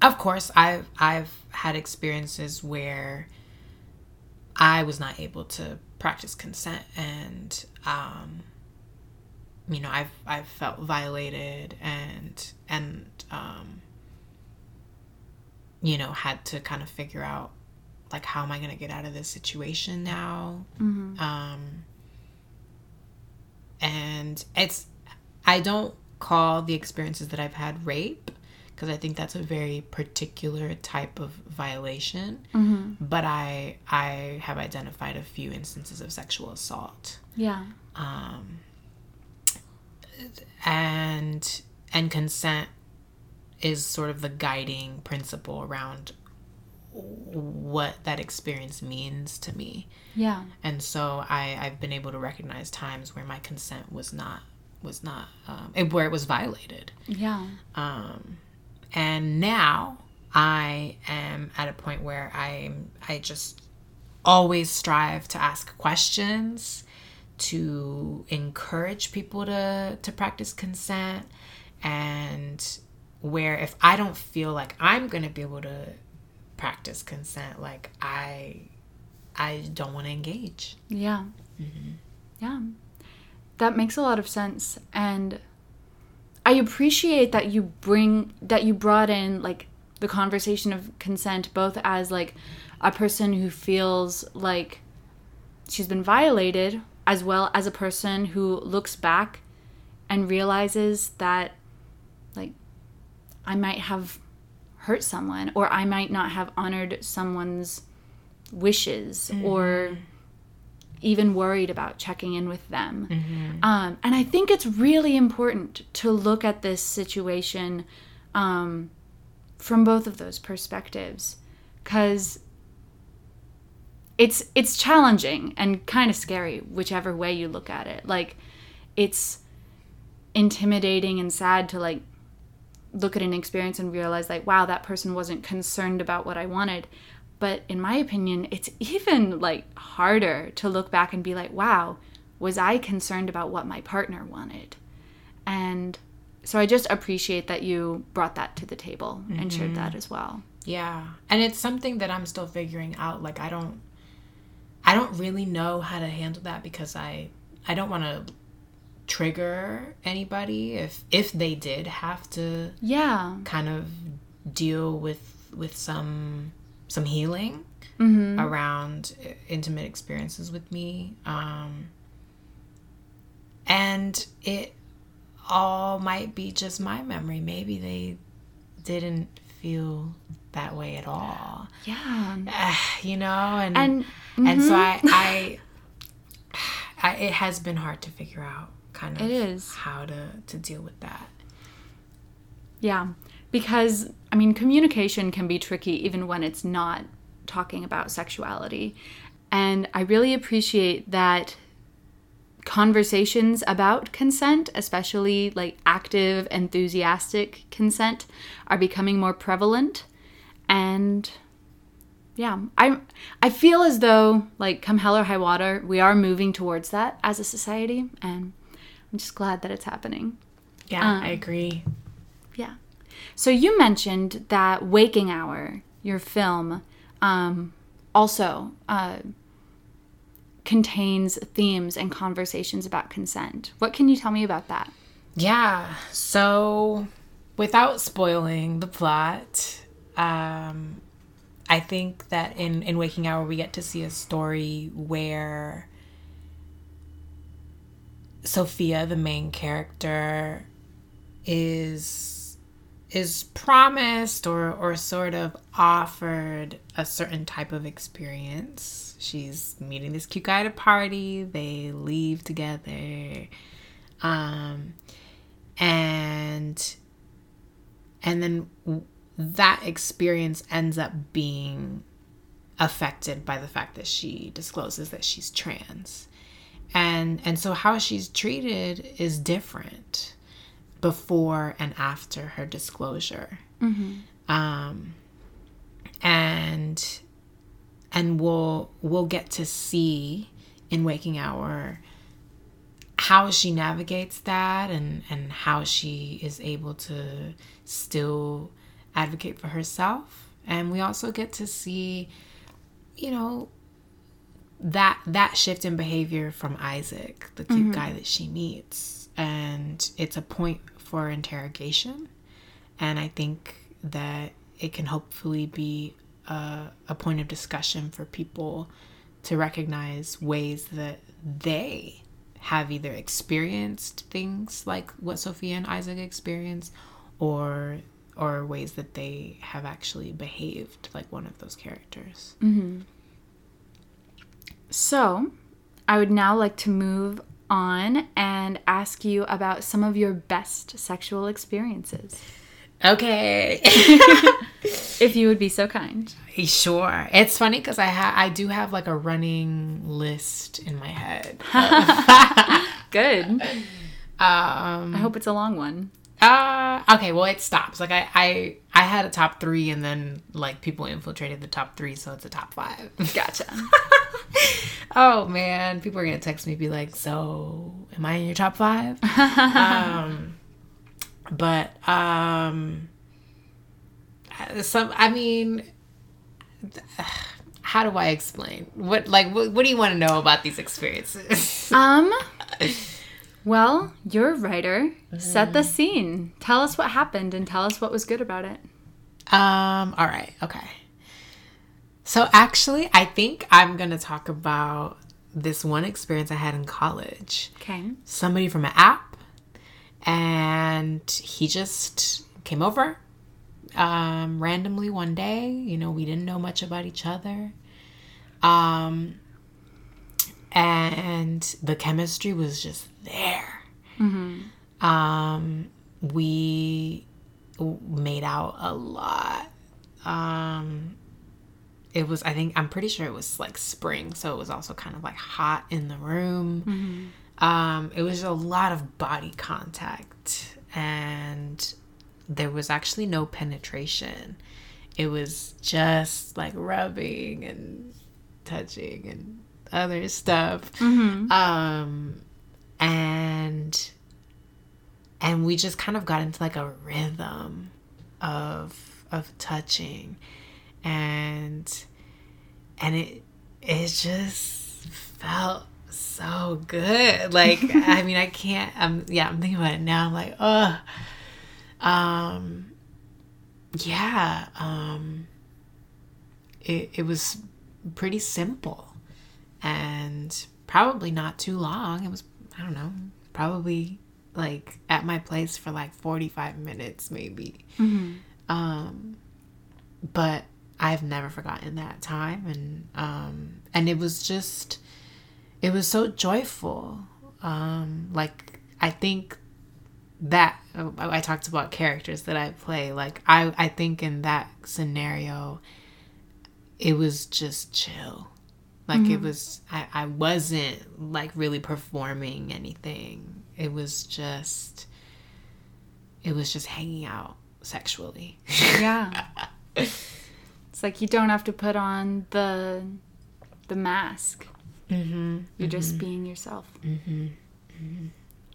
of 0.02 0.16
course 0.18 0.50
I've 0.56 0.88
I've 0.98 1.30
had 1.50 1.76
experiences 1.76 2.62
where 2.62 3.28
I 4.56 4.82
was 4.82 5.00
not 5.00 5.18
able 5.20 5.44
to 5.44 5.78
practice 5.98 6.34
consent 6.34 6.82
and 6.96 7.64
um 7.84 8.40
you 9.70 9.80
know 9.80 9.88
I've 9.90 10.10
I've 10.26 10.46
felt 10.46 10.80
violated 10.80 11.76
and 11.80 12.52
and 12.68 13.06
um 13.30 13.80
you 15.80 15.96
know 15.96 16.12
had 16.12 16.44
to 16.46 16.60
kind 16.60 16.82
of 16.82 16.88
figure 16.90 17.22
out 17.22 17.52
like 18.12 18.24
how 18.24 18.42
am 18.42 18.50
I 18.52 18.58
going 18.58 18.70
to 18.70 18.76
get 18.76 18.90
out 18.90 19.04
of 19.06 19.14
this 19.14 19.28
situation 19.28 20.02
now 20.04 20.66
um 21.18 21.84
and 23.80 24.44
it's 24.56 24.86
I 25.46 25.60
don't 25.60 25.94
call 26.18 26.62
the 26.62 26.74
experiences 26.74 27.28
that 27.28 27.40
I've 27.40 27.54
had 27.54 27.86
rape 27.86 28.30
because 28.74 28.88
I 28.88 28.96
think 28.96 29.16
that's 29.16 29.34
a 29.34 29.42
very 29.42 29.82
particular 29.90 30.74
type 30.74 31.18
of 31.20 31.30
violation. 31.30 32.46
But 33.00 33.24
I 33.24 33.76
I 33.90 34.38
have 34.42 34.58
identified 34.58 35.16
a 35.16 35.22
few 35.22 35.50
instances 35.52 36.00
of 36.00 36.12
sexual 36.12 36.50
assault, 36.50 37.18
Yeah. 37.36 37.64
um, 37.94 38.60
and 40.64 41.62
and 41.92 42.10
consent 42.10 42.68
is 43.60 43.84
sort 43.84 44.10
of 44.10 44.20
the 44.20 44.28
guiding 44.28 45.00
principle 45.02 45.62
around 45.62 46.12
what 46.92 47.94
that 48.04 48.18
experience 48.18 48.82
means 48.82 49.38
to 49.38 49.56
me. 49.56 49.86
Yeah. 50.14 50.44
And 50.62 50.82
so 50.82 51.24
I 51.28 51.56
I've 51.60 51.80
been 51.80 51.92
able 51.92 52.12
to 52.12 52.18
recognize 52.18 52.70
times 52.70 53.14
where 53.14 53.24
my 53.24 53.38
consent 53.38 53.92
was 53.92 54.12
not 54.12 54.42
was 54.82 55.04
not 55.04 55.28
um, 55.46 55.72
where 55.90 56.06
it 56.06 56.10
was 56.10 56.24
violated. 56.24 56.92
Yeah. 57.06 57.46
Um, 57.74 58.38
and 58.94 59.40
now 59.40 59.98
I 60.34 60.96
am 61.06 61.50
at 61.56 61.68
a 61.68 61.72
point 61.72 62.02
where 62.02 62.30
I 62.34 62.72
I 63.08 63.18
just 63.18 63.62
always 64.24 64.70
strive 64.70 65.28
to 65.28 65.38
ask 65.38 65.76
questions, 65.78 66.84
to 67.40 68.24
encourage 68.28 69.12
people 69.12 69.46
to 69.46 69.98
to 70.00 70.12
practice 70.12 70.52
consent, 70.52 71.26
and 71.82 72.78
where 73.20 73.56
if 73.56 73.76
I 73.82 73.96
don't 73.96 74.16
feel 74.16 74.52
like 74.52 74.74
I'm 74.80 75.08
going 75.08 75.24
to 75.24 75.30
be 75.30 75.42
able 75.42 75.62
to 75.62 75.86
practice 76.56 77.02
consent, 77.02 77.60
like 77.60 77.90
I 78.00 78.68
I 79.36 79.68
don't 79.72 79.94
want 79.94 80.06
to 80.06 80.12
engage. 80.12 80.76
Yeah. 80.88 81.24
Mm-hmm. 81.60 81.92
Yeah. 82.40 82.60
That 83.58 83.76
makes 83.76 83.96
a 83.96 84.02
lot 84.02 84.18
of 84.18 84.28
sense. 84.28 84.78
And 84.92 85.40
I 86.44 86.52
appreciate 86.52 87.32
that 87.32 87.46
you 87.46 87.62
bring, 87.62 88.32
that 88.42 88.64
you 88.64 88.74
brought 88.74 89.10
in 89.10 89.42
like 89.42 89.66
the 90.00 90.08
conversation 90.08 90.72
of 90.72 90.90
consent, 90.98 91.52
both 91.54 91.78
as 91.84 92.10
like 92.10 92.34
a 92.80 92.90
person 92.90 93.34
who 93.34 93.50
feels 93.50 94.24
like 94.34 94.80
she's 95.68 95.86
been 95.86 96.02
violated, 96.02 96.80
as 97.06 97.24
well 97.24 97.50
as 97.54 97.66
a 97.66 97.70
person 97.70 98.26
who 98.26 98.56
looks 98.60 98.96
back 98.96 99.40
and 100.08 100.28
realizes 100.28 101.10
that 101.18 101.52
like 102.36 102.52
I 103.44 103.54
might 103.56 103.78
have 103.78 104.18
hurt 104.78 105.02
someone 105.02 105.52
or 105.54 105.70
I 105.72 105.84
might 105.84 106.10
not 106.10 106.30
have 106.32 106.50
honored 106.56 106.98
someone's 107.04 107.82
wishes 108.52 109.30
or 109.44 109.98
even 111.02 111.34
worried 111.34 111.70
about 111.70 111.96
checking 111.98 112.34
in 112.34 112.48
with 112.48 112.68
them. 112.68 113.06
Um, 113.62 113.98
and 114.02 114.14
I 114.14 114.22
think 114.22 114.50
it's 114.50 114.66
really 114.66 115.16
important 115.16 115.82
to 115.94 116.10
look 116.10 116.44
at 116.44 116.62
this 116.62 116.82
situation 116.82 117.84
um, 118.34 118.90
from 119.58 119.84
both 119.84 120.06
of 120.06 120.18
those 120.18 120.38
perspectives 120.38 121.36
because 121.82 122.40
it's 124.20 124.44
it's 124.54 124.76
challenging 124.76 125.54
and 125.56 125.86
kind 125.86 126.10
of 126.10 126.16
scary 126.16 126.58
whichever 126.58 127.16
way 127.16 127.32
you 127.32 127.48
look 127.48 127.70
at 127.70 127.86
it. 127.86 128.04
Like 128.06 128.36
it's 128.94 129.38
intimidating 130.34 131.18
and 131.18 131.32
sad 131.32 131.70
to 131.70 131.78
like 131.80 132.02
look 132.92 133.16
at 133.16 133.22
an 133.22 133.32
experience 133.32 133.78
and 133.78 133.90
realize 133.90 134.28
like 134.28 134.46
wow 134.46 134.66
that 134.66 134.82
person 134.82 135.14
wasn't 135.14 135.42
concerned 135.42 136.02
about 136.02 136.26
what 136.26 136.36
i 136.36 136.44
wanted. 136.44 136.86
But 137.38 137.62
in 137.66 137.80
my 137.80 137.94
opinion 137.96 138.46
it's 138.50 138.68
even 138.78 139.40
like 139.40 139.64
harder 139.78 140.50
to 140.56 140.68
look 140.68 140.90
back 140.90 141.14
and 141.14 141.24
be 141.24 141.34
like 141.34 141.50
wow 141.50 141.96
was 142.38 142.58
i 142.58 142.76
concerned 142.76 143.30
about 143.30 143.48
what 143.48 143.66
my 143.66 143.80
partner 143.80 144.22
wanted? 144.22 144.76
And 145.46 145.98
so 146.44 146.58
i 146.58 146.66
just 146.66 146.86
appreciate 146.90 147.46
that 147.46 147.62
you 147.62 148.04
brought 148.12 148.34
that 148.34 148.54
to 148.56 148.66
the 148.66 148.76
table 148.76 149.24
and 149.30 149.50
shared 149.50 149.70
mm-hmm. 149.70 149.76
that 149.76 149.94
as 149.94 150.10
well. 150.10 150.42
Yeah. 150.66 151.06
And 151.30 151.40
it's 151.42 151.58
something 151.58 151.96
that 151.98 152.10
I'm 152.10 152.26
still 152.26 152.46
figuring 152.46 152.94
out. 152.96 153.22
Like 153.22 153.40
I 153.40 153.48
don't 153.48 153.80
I 154.84 154.94
don't 154.94 155.16
really 155.18 155.44
know 155.44 155.80
how 155.80 155.98
to 155.98 156.06
handle 156.06 156.42
that 156.42 156.62
because 156.62 156.96
I 156.96 157.28
I 157.66 157.74
don't 157.74 157.90
want 157.90 158.04
to 158.04 158.32
trigger 159.06 159.94
anybody 160.04 160.74
if 160.74 161.04
if 161.10 161.32
they 161.32 161.54
did 161.54 161.86
have 161.86 162.28
to 162.30 162.70
yeah. 162.80 163.36
kind 163.44 163.68
of 163.68 163.88
deal 164.54 164.96
with 164.98 165.48
with 165.54 165.76
some 165.76 166.52
some 166.88 167.04
healing 167.04 167.64
around 168.38 169.14
intimate 169.46 169.84
experiences 169.84 170.50
with 170.50 170.72
me 170.72 171.14
um 171.26 171.88
and 173.66 174.26
it 174.42 174.72
all 175.50 175.98
might 175.98 176.34
be 176.34 176.52
just 176.52 176.80
my 176.80 177.02
memory. 177.02 177.40
Maybe 177.40 177.78
they 177.78 178.16
didn't 178.84 179.28
feel 179.60 180.14
that 180.52 180.74
way 180.74 180.96
at 180.96 181.06
all. 181.06 181.68
Yeah. 181.84 182.74
You 183.02 183.16
know 183.16 183.26
and 183.26 183.78
and 183.78 184.04
and 184.46 184.62
so 184.62 184.74
I, 184.74 185.00
mm-hmm. 185.02 185.08
I 185.10 185.58
i 187.02 187.14
it 187.16 187.32
has 187.32 187.58
been 187.60 187.76
hard 187.76 188.02
to 188.02 188.10
figure 188.10 188.42
out 188.42 188.70
kind 188.92 189.20
of 189.20 189.30
It 189.30 189.32
is. 189.32 189.74
how 189.74 190.04
to 190.06 190.28
to 190.46 190.56
deal 190.56 190.82
with 190.82 190.98
that 191.00 191.28
Yeah, 192.80 193.08
because 193.50 194.10
I 194.32 194.36
mean, 194.36 194.54
communication 194.54 195.30
can 195.30 195.48
be 195.48 195.58
tricky 195.58 196.04
even 196.04 196.26
when 196.26 196.42
it's 196.42 196.64
not 196.64 197.04
talking 197.46 197.84
about 197.84 198.10
sexuality. 198.10 198.94
And 199.50 199.88
I 199.92 200.02
really 200.02 200.32
appreciate 200.32 201.10
that 201.10 201.56
conversations 202.64 203.64
about 203.66 204.12
consent, 204.12 204.70
especially 204.74 205.50
like 205.50 205.78
active, 205.84 206.46
enthusiastic 206.50 207.64
consent, 207.70 208.26
are 208.68 208.78
becoming 208.78 209.18
more 209.18 209.34
prevalent. 209.34 210.04
And 210.68 211.28
yeah, 212.44 212.56
I 212.78 212.86
I 213.46 213.50
feel 213.50 213.80
as 213.82 213.98
though 213.98 214.46
like 214.58 214.80
come 214.86 214.98
hell 215.04 215.16
or 215.16 215.24
high 215.24 215.36
water, 215.48 215.82
we 215.92 216.00
are 216.00 216.14
moving 216.14 216.52
towards 216.54 216.88
that 216.90 217.18
as 217.22 217.38
a 217.38 217.44
society, 217.44 218.00
and 218.22 218.52
I'm 219.12 219.18
just 219.18 219.34
glad 219.34 219.60
that 219.62 219.70
it's 219.70 219.84
happening. 219.92 220.26
yeah 220.94 221.20
i 221.22 221.28
agree 221.40 221.84
Yeah. 222.62 222.74
So 223.34 223.50
you 223.50 223.70
mentioned 223.78 224.32
that 224.48 224.76
Waking 224.96 225.30
Hour, 225.38 225.82
your 226.02 226.18
film, 226.18 226.82
um, 227.30 227.72
also 228.14 228.72
uh, 228.88 229.18
contains 230.64 231.38
themes 231.54 231.96
and 231.96 232.10
conversations 232.10 232.86
about 232.86 233.10
consent. 233.10 233.72
What 233.78 233.92
can 233.92 234.08
you 234.08 234.16
tell 234.16 234.30
me 234.30 234.44
about 234.44 234.68
that? 234.68 234.90
Yeah. 235.36 235.94
So, 236.12 237.06
without 237.56 238.00
spoiling 238.00 238.80
the 238.80 238.86
plot, 238.86 239.80
um, 240.16 241.00
I 241.70 241.78
think 241.78 242.28
that 242.30 242.56
in 242.56 242.82
in 242.82 242.98
Waking 242.98 243.28
Hour 243.28 243.44
we 243.46 243.54
get 243.54 243.74
to 243.74 243.82
see 243.82 244.02
a 244.02 244.10
story 244.10 244.90
where 244.92 245.88
Sophia, 248.42 249.06
the 249.06 249.16
main 249.16 249.52
character, 249.52 250.66
is 251.46 252.58
is 253.10 253.44
promised 253.54 254.48
or 254.48 254.72
or 254.72 254.96
sort 254.96 255.32
of 255.32 255.56
offered 255.78 256.80
a 256.96 257.04
certain 257.04 257.44
type 257.44 257.70
of 257.70 257.86
experience. 257.86 259.14
She's 259.20 259.76
meeting 259.80 260.12
this 260.12 260.26
cute 260.26 260.44
guy 260.44 260.60
at 260.60 260.66
a 260.66 260.70
party. 260.70 261.44
They 261.44 261.92
leave 261.92 262.42
together. 262.42 263.46
Um 264.22 264.94
and 265.78 266.96
and 268.24 268.42
then 268.42 268.68
that 269.40 269.80
experience 269.84 270.62
ends 270.70 270.98
up 270.98 271.12
being 271.32 272.04
affected 272.78 273.44
by 273.44 273.58
the 273.58 273.66
fact 273.66 273.94
that 273.96 274.06
she 274.06 274.50
discloses 274.54 275.10
that 275.10 275.24
she's 275.24 275.50
trans. 275.50 276.28
And 276.92 277.40
and 277.44 277.58
so 277.58 277.72
how 277.72 277.98
she's 277.98 278.28
treated 278.28 279.14
is 279.18 279.38
different 279.38 280.34
before 281.00 281.74
and 281.78 281.94
after 281.96 282.40
her 282.42 282.66
disclosure. 282.66 283.58
Um 284.48 285.14
and 286.22 287.20
and 288.12 288.40
we'll 288.40 288.90
we'll 289.00 289.26
get 289.26 289.50
to 289.50 289.64
see 289.64 290.50
in 290.90 291.04
waking 291.04 291.38
hour 291.38 292.00
how 293.16 293.50
she 293.50 293.70
navigates 293.70 294.40
that 294.40 294.90
and 294.90 295.22
and 295.30 295.52
how 295.52 295.84
she 295.84 296.40
is 296.42 296.60
able 296.60 296.94
to 296.94 297.54
still 297.84 298.70
advocate 299.20 299.58
for 299.58 299.68
herself. 299.68 300.48
And 300.66 300.90
we 300.90 301.00
also 301.00 301.30
get 301.32 301.52
to 301.54 301.66
see 301.66 302.28
you 303.16 303.30
know 303.30 303.68
that 304.80 305.20
that 305.26 305.56
shift 305.56 305.84
in 305.84 305.96
behavior 305.96 306.50
from 306.50 306.76
Isaac 306.80 307.50
the 307.56 307.64
cute 307.64 307.78
mm-hmm. 307.78 307.90
guy 307.90 308.12
that 308.12 308.26
she 308.26 308.48
meets. 308.48 309.28
And 309.36 310.10
it's 310.16 310.36
a 310.36 310.42
point 310.42 310.80
for 310.98 311.28
interrogation. 311.28 312.28
And 312.98 313.18
I 313.18 313.28
think 313.28 313.76
that 314.02 314.52
it 314.78 314.92
can 314.92 315.06
hopefully 315.06 315.66
be 315.66 316.14
a, 316.46 316.88
a 317.08 317.14
point 317.14 317.40
of 317.40 317.48
discussion 317.48 318.10
for 318.10 318.24
people 318.24 318.90
to 319.44 319.56
recognize 319.56 320.40
ways 320.40 320.86
that 320.86 321.18
they 321.44 322.22
have 322.60 322.90
either 322.90 323.10
experienced 323.10 324.26
things 324.30 324.86
like 324.86 325.10
what 325.12 325.38
Sophia 325.38 325.76
and 325.76 325.86
Isaac 325.86 326.18
experienced 326.18 326.92
or 327.38 327.98
or 328.40 328.64
ways 328.66 328.92
that 328.92 329.14
they 329.14 329.58
have 329.60 329.84
actually 329.84 330.32
behaved 330.32 331.10
like 331.14 331.30
one 331.30 331.46
of 331.46 331.56
those 331.58 331.76
characters. 331.76 332.54
So, 334.90 335.52
I 336.08 336.18
would 336.18 336.30
now 336.30 336.56
like 336.56 336.76
to 336.78 336.90
move 336.90 337.40
on 337.68 338.26
and 338.34 338.80
ask 338.86 339.24
you 339.24 339.44
about 339.44 339.84
some 339.84 340.02
of 340.02 340.16
your 340.16 340.32
best 340.32 340.98
sexual 340.98 341.46
experiences, 341.46 342.42
Okay. 343.04 343.80
if 345.20 345.34
you 345.36 345.48
would 345.48 345.58
be 345.58 345.68
so 345.70 345.86
kind. 345.86 346.34
sure. 346.58 347.28
It's 347.32 347.56
funny 347.56 347.78
because 347.78 347.98
I 347.98 348.06
ha- 348.06 348.34
I 348.36 348.48
do 348.50 348.68
have 348.68 348.92
like 348.92 349.06
a 349.06 349.16
running 349.16 350.02
list 350.06 350.80
in 350.80 350.98
my 350.98 351.06
head. 351.06 351.62
Good. 353.10 353.62
Um 354.40 355.14
I 355.14 355.18
hope 355.18 355.36
it's 355.36 355.46
a 355.46 355.52
long 355.52 355.76
one. 355.76 356.10
Uh 356.40 357.02
okay, 357.14 357.32
well 357.32 357.44
it 357.44 357.60
stops. 357.60 358.00
Like 358.00 358.10
I 358.10 358.28
I 358.34 358.76
I 358.94 359.02
had 359.02 359.26
a 359.26 359.30
top 359.30 359.60
3 359.60 359.90
and 359.90 360.04
then 360.04 360.42
like 360.52 360.80
people 360.80 361.06
infiltrated 361.06 361.60
the 361.60 361.66
top 361.66 361.96
3 361.96 362.14
so 362.14 362.32
it's 362.32 362.44
a 362.44 362.48
top 362.48 362.72
5. 362.74 363.32
Gotcha. 363.34 363.64
oh 365.16 365.46
man, 365.46 366.00
people 366.00 366.20
are 366.20 366.24
going 366.24 366.38
to 366.38 366.42
text 366.42 366.66
me 366.66 366.74
be 366.74 366.88
like, 366.88 367.14
"So, 367.14 367.94
am 368.16 368.24
I 368.24 368.34
in 368.34 368.46
your 368.46 368.54
top 368.54 368.76
5?" 368.76 369.18
um 369.76 370.54
but 371.50 371.90
um 372.08 373.08
some 374.82 375.12
I 375.16 375.30
mean 375.30 375.84
how 377.82 378.08
do 378.08 378.16
I 378.16 378.28
explain? 378.28 378.86
What 378.94 379.28
like 379.28 379.52
what, 379.52 379.72
what 379.72 379.84
do 379.84 379.90
you 379.90 379.96
want 379.96 380.12
to 380.12 380.18
know 380.18 380.38
about 380.38 380.62
these 380.62 380.78
experiences? 380.78 381.90
Um 381.92 382.32
well, 383.64 384.12
you're 384.28 384.54
writer. 384.54 385.12
Set 385.38 385.72
the 385.72 385.82
scene. 385.82 386.52
Tell 386.60 386.80
us 386.80 386.96
what 386.96 387.10
happened 387.10 387.54
and 387.54 387.66
tell 387.66 387.84
us 387.84 388.00
what 388.00 388.10
was 388.10 388.24
good 388.24 388.40
about 388.40 388.64
it. 388.64 388.80
Um, 389.52 390.14
all 390.16 390.26
right, 390.26 390.52
okay. 390.62 390.86
So 392.24 392.48
actually, 392.52 393.10
I 393.12 393.24
think 393.24 393.66
I'm 393.70 393.96
gonna 393.96 394.18
talk 394.18 394.48
about 394.48 395.18
this 395.54 395.84
one 395.84 396.04
experience 396.04 396.50
I 396.50 396.54
had 396.54 396.74
in 396.74 396.84
college. 396.84 397.72
Okay. 397.76 398.12
Somebody 398.24 398.68
from 398.68 398.84
an 398.84 398.92
app, 398.94 399.36
and 400.24 401.28
he 401.28 401.66
just 401.66 402.44
came 402.64 402.82
over 402.82 403.18
um, 403.94 404.62
randomly 404.62 405.10
one 405.10 405.34
day. 405.34 405.70
You 405.70 405.98
know, 405.98 406.10
we 406.10 406.24
didn't 406.24 406.44
know 406.44 406.58
much 406.58 406.82
about 406.82 407.06
each 407.06 407.26
other. 407.26 407.72
Um, 408.62 409.40
and 410.72 411.62
the 411.82 411.96
chemistry 411.96 412.52
was 412.52 412.82
just 412.82 413.08
there. 413.22 413.82
Um, 415.00 415.90
we 416.20 417.26
made 417.78 418.44
out 418.44 418.76
a 418.78 418.94
lot. 418.94 419.70
Um, 420.24 421.16
it 422.12 422.28
was, 422.28 422.42
I 422.42 422.52
think, 422.52 422.74
I'm 422.76 422.88
pretty 422.88 423.08
sure 423.08 423.26
it 423.26 423.32
was 423.32 423.58
like 423.58 423.78
spring, 423.78 424.34
so 424.34 424.52
it 424.52 424.58
was 424.58 424.68
also 424.68 424.92
kind 424.94 425.16
of 425.16 425.22
like 425.24 425.36
hot 425.36 425.84
in 425.90 426.08
the 426.08 426.16
room. 426.16 426.82
Um, 427.58 428.10
it 428.14 428.22
was 428.22 428.42
a 428.42 428.50
lot 428.52 428.92
of 428.92 429.16
body 429.18 429.52
contact, 429.56 430.76
and 430.94 431.94
there 432.48 432.70
was 432.70 432.90
actually 432.90 433.26
no 433.26 433.46
penetration. 433.46 434.56
It 435.16 435.28
was 435.28 435.74
just 435.80 436.56
like 436.56 436.72
rubbing 436.74 437.64
and 437.64 438.12
touching 438.64 439.26
and 439.28 439.60
other 439.92 440.28
stuff. 440.28 440.90
Um, 441.50 442.42
and 443.00 444.10
and 445.40 445.64
we 445.64 445.74
just 445.76 445.96
kind 445.98 446.16
of 446.16 446.24
got 446.24 446.42
into 446.42 446.62
like 446.62 446.76
a 446.76 446.90
rhythm 447.04 447.90
of 448.40 449.24
of 449.32 449.50
touching. 449.58 450.36
And 451.02 452.04
and 452.98 453.16
it 453.16 453.42
it 453.80 454.08
just 454.08 455.06
felt 455.08 455.84
so 456.10 456.82
good. 456.86 457.54
Like 457.54 457.80
i 457.94 458.22
mean 458.22 458.36
i 458.36 458.46
can't 458.46 458.92
i'm 458.96 459.24
yeah 459.28 459.48
i'm 459.48 459.60
thinking 459.60 459.78
about 459.78 459.94
it 459.94 460.00
now. 460.00 460.26
I'm 460.26 460.32
like 460.34 460.54
oh 460.60 461.00
um 462.00 462.92
yeah 463.96 464.68
um 464.78 465.46
it, 466.80 467.10
it 467.14 467.22
was 467.24 467.58
pretty 468.14 468.38
simple 468.38 469.14
and 469.82 470.66
probably 470.86 471.30
not 471.30 471.58
too 471.58 471.78
long. 471.78 472.24
It 472.24 472.30
was 472.30 472.42
i 472.80 472.84
don't 472.84 472.94
know 472.94 473.12
probably 473.52 474.18
like 474.54 474.98
at 475.08 475.24
my 475.24 475.38
place 475.38 475.76
for 475.76 475.90
like 475.90 476.14
45 476.14 476.78
minutes 476.78 477.30
maybe 477.30 477.84
um 478.68 479.36
but 480.32 480.64
i've 480.98 481.22
never 481.22 481.48
forgotten 481.50 481.96
that 481.96 482.20
time 482.22 482.64
and 482.66 483.08
um 483.14 483.82
and 483.94 484.08
it 484.08 484.18
was 484.18 484.42
just 484.42 484.98
it 485.82 485.92
was 485.92 486.06
so 486.08 486.28
joyful 486.28 487.20
um 487.62 488.30
like 488.32 488.80
i 489.00 489.10
think 489.10 489.56
that 490.42 490.80
I 490.94 491.40
talked 491.40 491.68
about 491.68 491.90
characters 491.90 492.42
that 492.42 492.56
I 492.56 492.70
play. 492.70 493.12
Like 493.12 493.42
I, 493.46 493.72
I 493.76 493.88
think 493.88 494.22
in 494.22 494.42
that 494.42 494.68
scenario, 494.84 495.80
it 496.98 497.16
was 497.16 497.46
just 497.46 497.92
chill. 497.92 498.48
Like 499.10 499.28
it 499.30 499.40
was, 499.40 499.80
I, 499.90 500.06
I 500.14 500.26
wasn't 500.26 501.32
like 501.32 501.50
really 501.54 501.80
performing 501.80 502.72
anything. 502.72 503.62
It 503.76 503.92
was 503.92 504.22
just, 504.24 505.06
it 506.44 506.54
was 506.54 506.72
just 506.72 506.86
hanging 506.86 507.24
out 507.24 507.56
sexually. 507.82 508.58
Yeah. 509.00 509.46
it's 509.96 511.02
like 511.02 511.20
you 511.20 511.26
don't 511.26 511.48
have 511.48 511.64
to 511.64 511.72
put 511.72 511.96
on 511.96 512.46
the 512.50 513.02
the 513.88 513.96
mask. 513.96 514.66
mm-hmm. 515.10 515.58
You're 515.78 515.88
just 515.88 516.16
being 516.18 516.46
yourself. 516.46 516.86
Mm-hmm. 517.04 518.26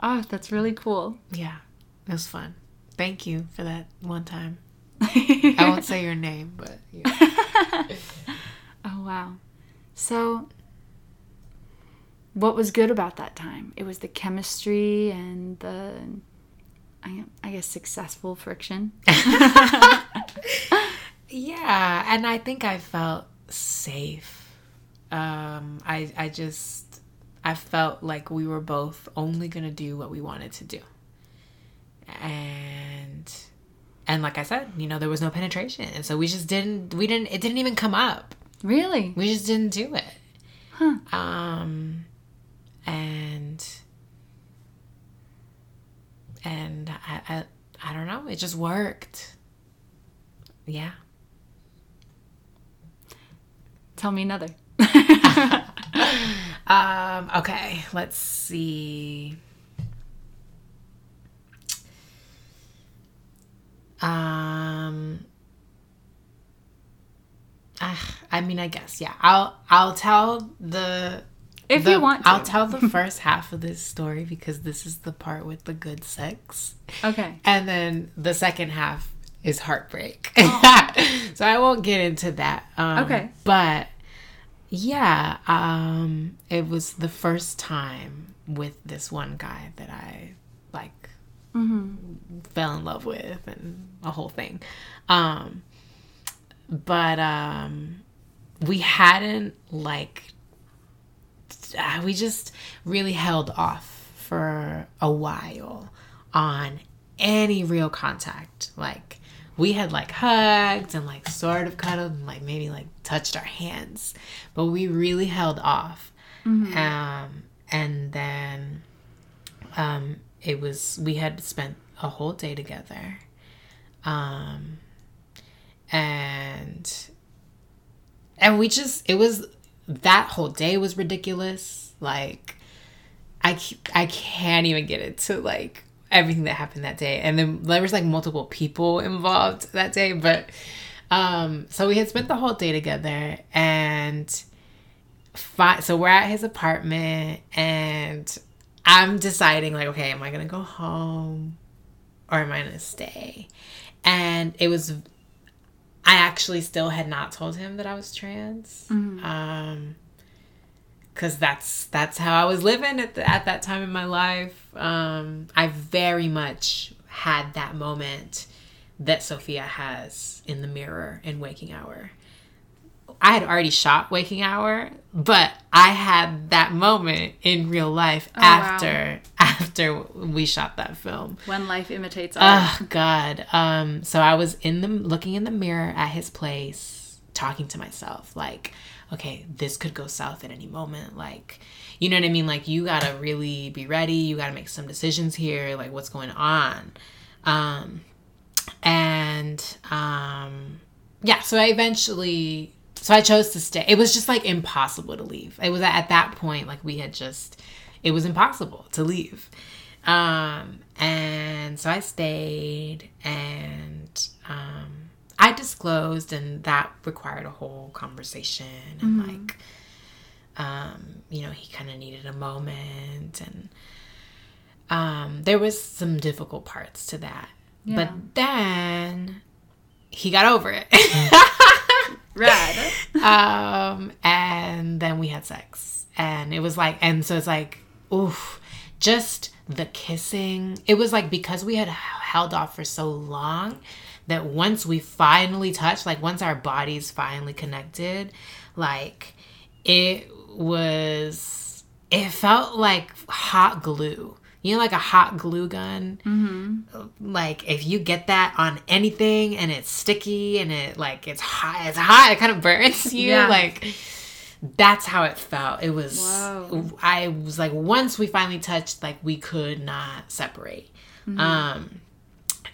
Oh, 0.01 0.23
that's 0.29 0.51
really 0.51 0.73
cool. 0.73 1.17
Yeah, 1.31 1.55
it 2.07 2.11
was 2.11 2.27
fun. 2.27 2.55
Thank 2.97 3.25
you 3.25 3.47
for 3.53 3.63
that 3.63 3.87
one 4.01 4.25
time. 4.25 4.57
I 5.01 5.55
won't 5.69 5.85
say 5.85 6.03
your 6.03 6.15
name, 6.15 6.53
but 6.57 6.77
yeah. 6.91 7.87
Oh 8.87 9.03
wow. 9.03 9.33
So 9.95 10.49
what 12.33 12.55
was 12.55 12.71
good 12.71 12.91
about 12.91 13.15
that 13.15 13.35
time? 13.35 13.73
It 13.75 13.85
was 13.85 13.99
the 13.99 14.07
chemistry 14.07 15.09
and 15.11 15.57
the 15.59 15.93
I, 17.43 17.51
guess 17.51 17.67
successful 17.67 18.35
friction. 18.35 18.91
Yeah, 21.35 22.05
and 22.07 22.25
I 22.25 22.37
think 22.37 22.63
I 22.63 22.77
felt 22.77 23.25
safe. 23.49 24.49
Um, 25.11 25.79
I 25.85 26.11
I 26.15 26.29
just 26.29 27.01
I 27.43 27.55
felt 27.55 28.03
like 28.03 28.29
we 28.29 28.47
were 28.47 28.61
both 28.61 29.09
only 29.17 29.47
gonna 29.47 29.71
do 29.71 29.97
what 29.97 30.09
we 30.11 30.21
wanted 30.21 30.51
to 30.53 30.63
do, 30.63 30.79
and 32.21 33.33
and 34.07 34.21
like 34.23 34.37
I 34.37 34.43
said, 34.43 34.71
you 34.77 34.87
know, 34.87 34.99
there 34.99 35.09
was 35.09 35.21
no 35.21 35.29
penetration, 35.29 35.85
and 35.93 36.05
so 36.05 36.15
we 36.15 36.27
just 36.27 36.47
didn't 36.47 36.93
we 36.93 37.07
didn't 37.07 37.27
it 37.33 37.41
didn't 37.41 37.57
even 37.57 37.75
come 37.75 37.95
up. 37.95 38.35
Really? 38.65 39.13
We 39.15 39.31
just 39.31 39.45
didn't 39.45 39.73
do 39.73 39.93
it. 39.93 40.03
Huh. 40.71 40.95
Um, 41.15 42.05
and 42.87 43.63
and 46.43 46.89
I, 46.89 47.21
I 47.29 47.43
I 47.83 47.93
don't 47.93 48.07
know, 48.07 48.27
it 48.27 48.37
just 48.37 48.55
worked. 48.55 49.35
Yeah. 50.65 50.93
Tell 53.95 54.11
me 54.11 54.23
another. 54.23 54.47
Um, 56.67 57.29
okay, 57.37 57.85
let's 57.93 58.17
see. 58.17 59.37
Um 64.01 65.25
ah, 67.81 68.17
I 68.31 68.41
mean 68.41 68.59
I 68.59 68.67
guess, 68.67 68.99
yeah. 69.01 69.13
I'll 69.21 69.55
I'll 69.69 69.93
tell 69.93 70.49
the 70.59 71.23
If 71.69 71.83
the- 71.83 71.91
you 71.91 71.99
want 72.01 72.23
to. 72.23 72.29
I'll 72.29 72.43
tell 72.43 72.67
the 72.67 72.87
first 72.89 73.19
half 73.19 73.51
of 73.53 73.61
this 73.61 73.81
story 73.81 74.23
because 74.25 74.61
this 74.61 74.85
is 74.85 74.99
the 74.99 75.11
part 75.11 75.45
with 75.45 75.63
the 75.65 75.73
good 75.73 76.03
sex. 76.03 76.75
Okay. 77.03 77.39
And 77.43 77.67
then 77.67 78.11
the 78.17 78.33
second 78.33 78.69
half 78.71 79.11
is 79.43 79.59
heartbreak. 79.59 80.31
so 81.35 81.45
I 81.45 81.57
won't 81.59 81.83
get 81.83 82.01
into 82.01 82.31
that. 82.33 82.65
Um, 82.77 83.03
Okay. 83.05 83.29
But 83.43 83.87
yeah, 84.69 85.37
um, 85.47 86.37
it 86.49 86.67
was 86.67 86.93
the 86.93 87.09
first 87.09 87.59
time 87.59 88.33
with 88.47 88.77
this 88.83 89.11
one 89.11 89.35
guy 89.37 89.71
that 89.77 89.89
I 89.89 90.33
like 90.73 91.09
fell 92.53 92.75
in 92.77 92.83
love 92.83 93.05
with 93.05 93.39
and 93.47 93.87
a 94.03 94.11
whole 94.11 94.29
thing. 94.29 94.59
Um, 95.07 95.63
but 96.69 97.19
um, 97.19 98.01
we 98.61 98.79
hadn't 98.79 99.55
like 99.71 100.23
uh, 101.77 102.01
we 102.03 102.13
just 102.13 102.51
really 102.85 103.13
held 103.13 103.51
off 103.57 104.11
for 104.15 104.87
a 105.01 105.11
while 105.11 105.91
on 106.33 106.79
any 107.19 107.63
real 107.63 107.89
contact. 107.89 108.71
Like 108.75 109.19
we 109.57 109.73
had 109.73 109.91
like 109.91 110.11
hugged 110.11 110.95
and 110.95 111.05
like 111.05 111.27
sort 111.29 111.67
of 111.67 111.77
cuddled 111.77 112.11
and 112.13 112.25
like 112.25 112.41
maybe 112.41 112.69
like 112.69 112.87
touched 113.03 113.35
our 113.35 113.43
hands, 113.43 114.13
but 114.53 114.65
we 114.65 114.87
really 114.87 115.25
held 115.27 115.59
off. 115.59 116.11
Um, 116.77 117.43
and 117.71 118.11
then 118.11 118.83
um, 119.77 120.17
it 120.41 120.59
was 120.61 120.99
we 121.01 121.15
had 121.15 121.41
spent 121.41 121.75
a 122.01 122.09
whole 122.09 122.33
day 122.33 122.53
together. 122.55 123.19
Um, 124.03 124.77
and 125.95 127.07
and 128.37 128.59
we 128.59 128.67
just 128.67 129.09
it 129.09 129.15
was 129.15 129.47
that 129.87 130.27
whole 130.29 130.49
day 130.49 130.75
was 130.77 130.97
ridiculous. 130.97 131.93
Like 132.01 132.57
i 133.41 133.57
i 133.93 134.05
can't 134.07 134.65
even 134.65 134.85
get 134.85 135.01
into 135.01 135.39
like 135.39 135.83
everything 136.11 136.43
that 136.43 136.55
happened 136.55 136.83
that 136.83 136.97
day. 136.97 137.19
And 137.19 137.39
then 137.39 137.63
there 137.63 137.81
was 137.81 137.93
like 137.93 138.03
multiple 138.03 138.45
people 138.45 138.99
involved 138.99 139.71
that 139.71 139.93
day. 139.93 140.11
But 140.11 140.49
um 141.11 141.67
so 141.69 141.87
we 141.87 141.95
had 141.95 142.09
spent 142.09 142.27
the 142.27 142.35
whole 142.35 142.55
day 142.55 142.73
together. 142.73 143.37
And 143.53 144.43
fi- 145.33 145.79
so 145.79 145.95
we're 145.95 146.09
at 146.09 146.29
his 146.29 146.43
apartment. 146.43 147.39
And 147.55 148.37
i'm 148.87 149.17
deciding 149.17 149.73
like 149.73 149.87
okay 149.87 150.11
am 150.11 150.21
i 150.21 150.29
gonna 150.29 150.45
go 150.45 150.59
home 150.59 151.57
or 152.29 152.39
am 152.39 152.51
i 152.51 152.61
gonna 152.63 152.79
stay? 152.79 153.47
And 154.03 154.53
it 154.59 154.67
was 154.67 154.93
I 156.05 156.15
actually 156.15 156.61
still 156.61 156.89
had 156.89 157.07
not 157.07 157.31
told 157.31 157.55
him 157.55 157.77
that 157.77 157.85
I 157.85 157.95
was 157.95 158.13
trans. 158.13 158.85
Um, 159.23 159.95
cause 161.15 161.37
that's 161.37 161.85
that's 161.85 162.17
how 162.17 162.41
I 162.41 162.45
was 162.45 162.63
living 162.63 162.99
at 162.99 163.15
the, 163.15 163.27
at 163.27 163.45
that 163.45 163.61
time 163.61 163.81
in 163.81 163.91
my 163.91 164.05
life. 164.05 164.67
Um, 164.75 165.47
I 165.55 165.67
very 165.67 166.27
much 166.27 166.93
had 167.07 167.53
that 167.53 167.75
moment 167.75 168.47
that 168.99 169.23
Sophia 169.23 169.61
has 169.63 170.41
in 170.45 170.61
the 170.61 170.67
mirror 170.67 171.21
in 171.23 171.39
Waking 171.39 171.71
Hour. 171.73 172.11
I 173.25 173.33
had 173.33 173.43
already 173.43 173.71
shot 173.71 174.11
Waking 174.11 174.43
Hour, 174.43 174.91
but 175.13 175.51
I 175.73 175.89
had 175.89 176.51
that 176.51 176.71
moment 176.73 177.33
in 177.41 177.69
real 177.69 177.89
life 177.91 178.29
Oh, 178.35 178.41
wow. 178.41 178.47
after 178.47 179.19
after 179.39 180.01
we 180.13 180.45
shot 180.45 180.77
that 180.77 180.95
film. 180.95 181.37
When 181.47 181.67
life 181.67 181.89
imitates 181.89 182.37
art. 182.37 182.81
Oh 182.81 182.85
God. 182.87 183.45
Um. 183.51 184.03
So 184.03 184.19
I 184.19 184.35
was 184.35 184.55
in 184.61 184.81
the 184.81 184.87
looking 184.87 185.33
in 185.33 185.43
the 185.43 185.51
mirror 185.51 185.91
at 185.95 186.09
his 186.09 186.29
place, 186.29 187.19
talking 187.33 187.67
to 187.69 187.79
myself, 187.79 188.35
like, 188.35 188.73
okay, 189.11 189.45
this 189.49 189.75
could 189.75 189.93
go 189.95 190.05
south 190.07 190.43
at 190.43 190.51
any 190.51 190.67
moment. 190.67 191.17
Like, 191.17 191.59
you 191.99 192.09
know 192.09 192.17
what 192.17 192.25
I 192.25 192.29
mean? 192.29 192.45
Like, 192.45 192.67
you 192.67 192.85
gotta 192.85 193.15
really 193.17 193.71
be 193.71 193.87
ready. 193.87 194.13
You 194.13 194.37
gotta 194.37 194.53
make 194.53 194.69
some 194.69 194.85
decisions 194.87 195.33
here. 195.33 195.75
Like, 195.75 195.91
what's 195.91 196.09
going 196.09 196.29
on? 196.31 196.91
Um, 197.43 198.01
and 198.83 199.77
um, 199.89 200.79
yeah. 201.23 201.39
So 201.41 201.57
I 201.57 201.65
eventually. 201.65 202.71
So 203.05 203.13
I 203.13 203.21
chose 203.21 203.49
to 203.49 203.59
stay. 203.59 203.85
It 203.87 203.99
was 203.99 204.15
just 204.15 204.27
like 204.27 204.45
impossible 204.45 205.15
to 205.15 205.21
leave. 205.21 205.59
It 205.61 205.69
was 205.69 205.83
at 205.83 206.09
that 206.09 206.37
point 206.37 206.65
like 206.65 206.83
we 206.83 206.97
had 206.97 207.13
just. 207.13 207.61
It 208.01 208.09
was 208.09 208.25
impossible 208.25 208.87
to 208.93 209.03
leave. 209.03 209.47
Um, 210.07 210.79
and 210.97 211.79
so 211.79 211.91
I 211.91 211.99
stayed 211.99 213.09
and 213.23 214.27
um, 214.49 215.11
I 215.37 215.51
disclosed, 215.51 216.33
and 216.33 216.63
that 216.63 216.91
required 217.05 217.45
a 217.45 217.51
whole 217.51 217.91
conversation. 217.93 218.65
And 218.99 219.27
like, 219.27 219.57
um, 220.57 221.21
you 221.29 221.43
know, 221.43 221.51
he 221.51 221.71
kind 221.71 221.91
of 221.91 221.99
needed 221.99 222.25
a 222.25 222.33
moment, 222.33 223.39
and 223.39 223.69
um, 224.89 225.43
there 225.43 225.59
was 225.59 225.79
some 225.79 226.17
difficult 226.17 226.65
parts 226.65 227.05
to 227.05 227.19
that. 227.19 227.49
Yeah. 227.83 227.97
But 227.97 228.33
then 228.33 229.43
he 230.09 230.31
got 230.31 230.47
over 230.47 230.71
it. 230.71 230.87
Rad. 232.35 232.93
um, 233.23 234.11
and 234.23 234.99
then 234.99 235.19
we 235.19 235.27
had 235.27 235.45
sex, 235.45 236.05
and 236.17 236.53
it 236.53 236.59
was 236.59 236.77
like, 236.77 236.97
and 237.01 237.25
so 237.25 237.35
it's 237.35 237.47
like, 237.47 237.79
oof, 238.13 238.59
just 238.99 239.51
the 239.67 239.85
kissing. 239.85 240.77
It 240.85 240.95
was 240.95 241.11
like 241.11 241.29
because 241.29 241.65
we 241.65 241.75
had 241.75 241.87
held 241.87 242.53
off 242.53 242.75
for 242.75 242.83
so 242.83 243.09
long 243.09 243.79
that 244.27 244.45
once 244.45 244.85
we 244.85 244.99
finally 244.99 245.71
touched, 245.71 246.05
like 246.05 246.21
once 246.21 246.41
our 246.41 246.55
bodies 246.55 247.11
finally 247.11 247.53
connected, 247.53 248.31
like 248.75 249.33
it 249.83 250.29
was, 250.49 251.83
it 252.11 252.29
felt 252.29 252.75
like 252.75 253.11
hot 253.29 253.83
glue. 253.83 254.37
You 254.65 254.73
know, 254.73 254.79
like 254.79 254.93
a 254.93 254.97
hot 254.97 255.37
glue 255.37 255.67
gun. 255.67 256.19
Mm-hmm. 256.25 257.31
Like 257.31 257.69
if 257.69 257.85
you 257.85 257.99
get 257.99 258.25
that 258.25 258.55
on 258.57 258.79
anything 258.87 259.55
and 259.55 259.71
it's 259.71 259.91
sticky 259.91 260.57
and 260.57 260.71
it 260.71 260.97
like 260.97 261.27
it's 261.27 261.39
hot, 261.39 261.85
it's 261.85 261.99
hot. 261.99 262.31
It 262.31 262.39
kind 262.39 262.51
of 262.51 262.61
burns 262.61 263.13
you. 263.13 263.29
Yeah. 263.29 263.47
Like 263.47 263.93
that's 264.75 265.05
how 265.05 265.25
it 265.25 265.37
felt. 265.37 265.83
It 265.83 265.91
was. 265.91 266.19
Whoa. 266.19 266.97
I 266.99 267.27
was 267.27 267.59
like, 267.59 267.73
once 267.73 268.17
we 268.17 268.25
finally 268.25 268.57
touched, 268.57 269.03
like 269.03 269.17
we 269.21 269.37
could 269.37 269.83
not 269.83 270.31
separate. 270.31 270.89
Um, 271.37 272.01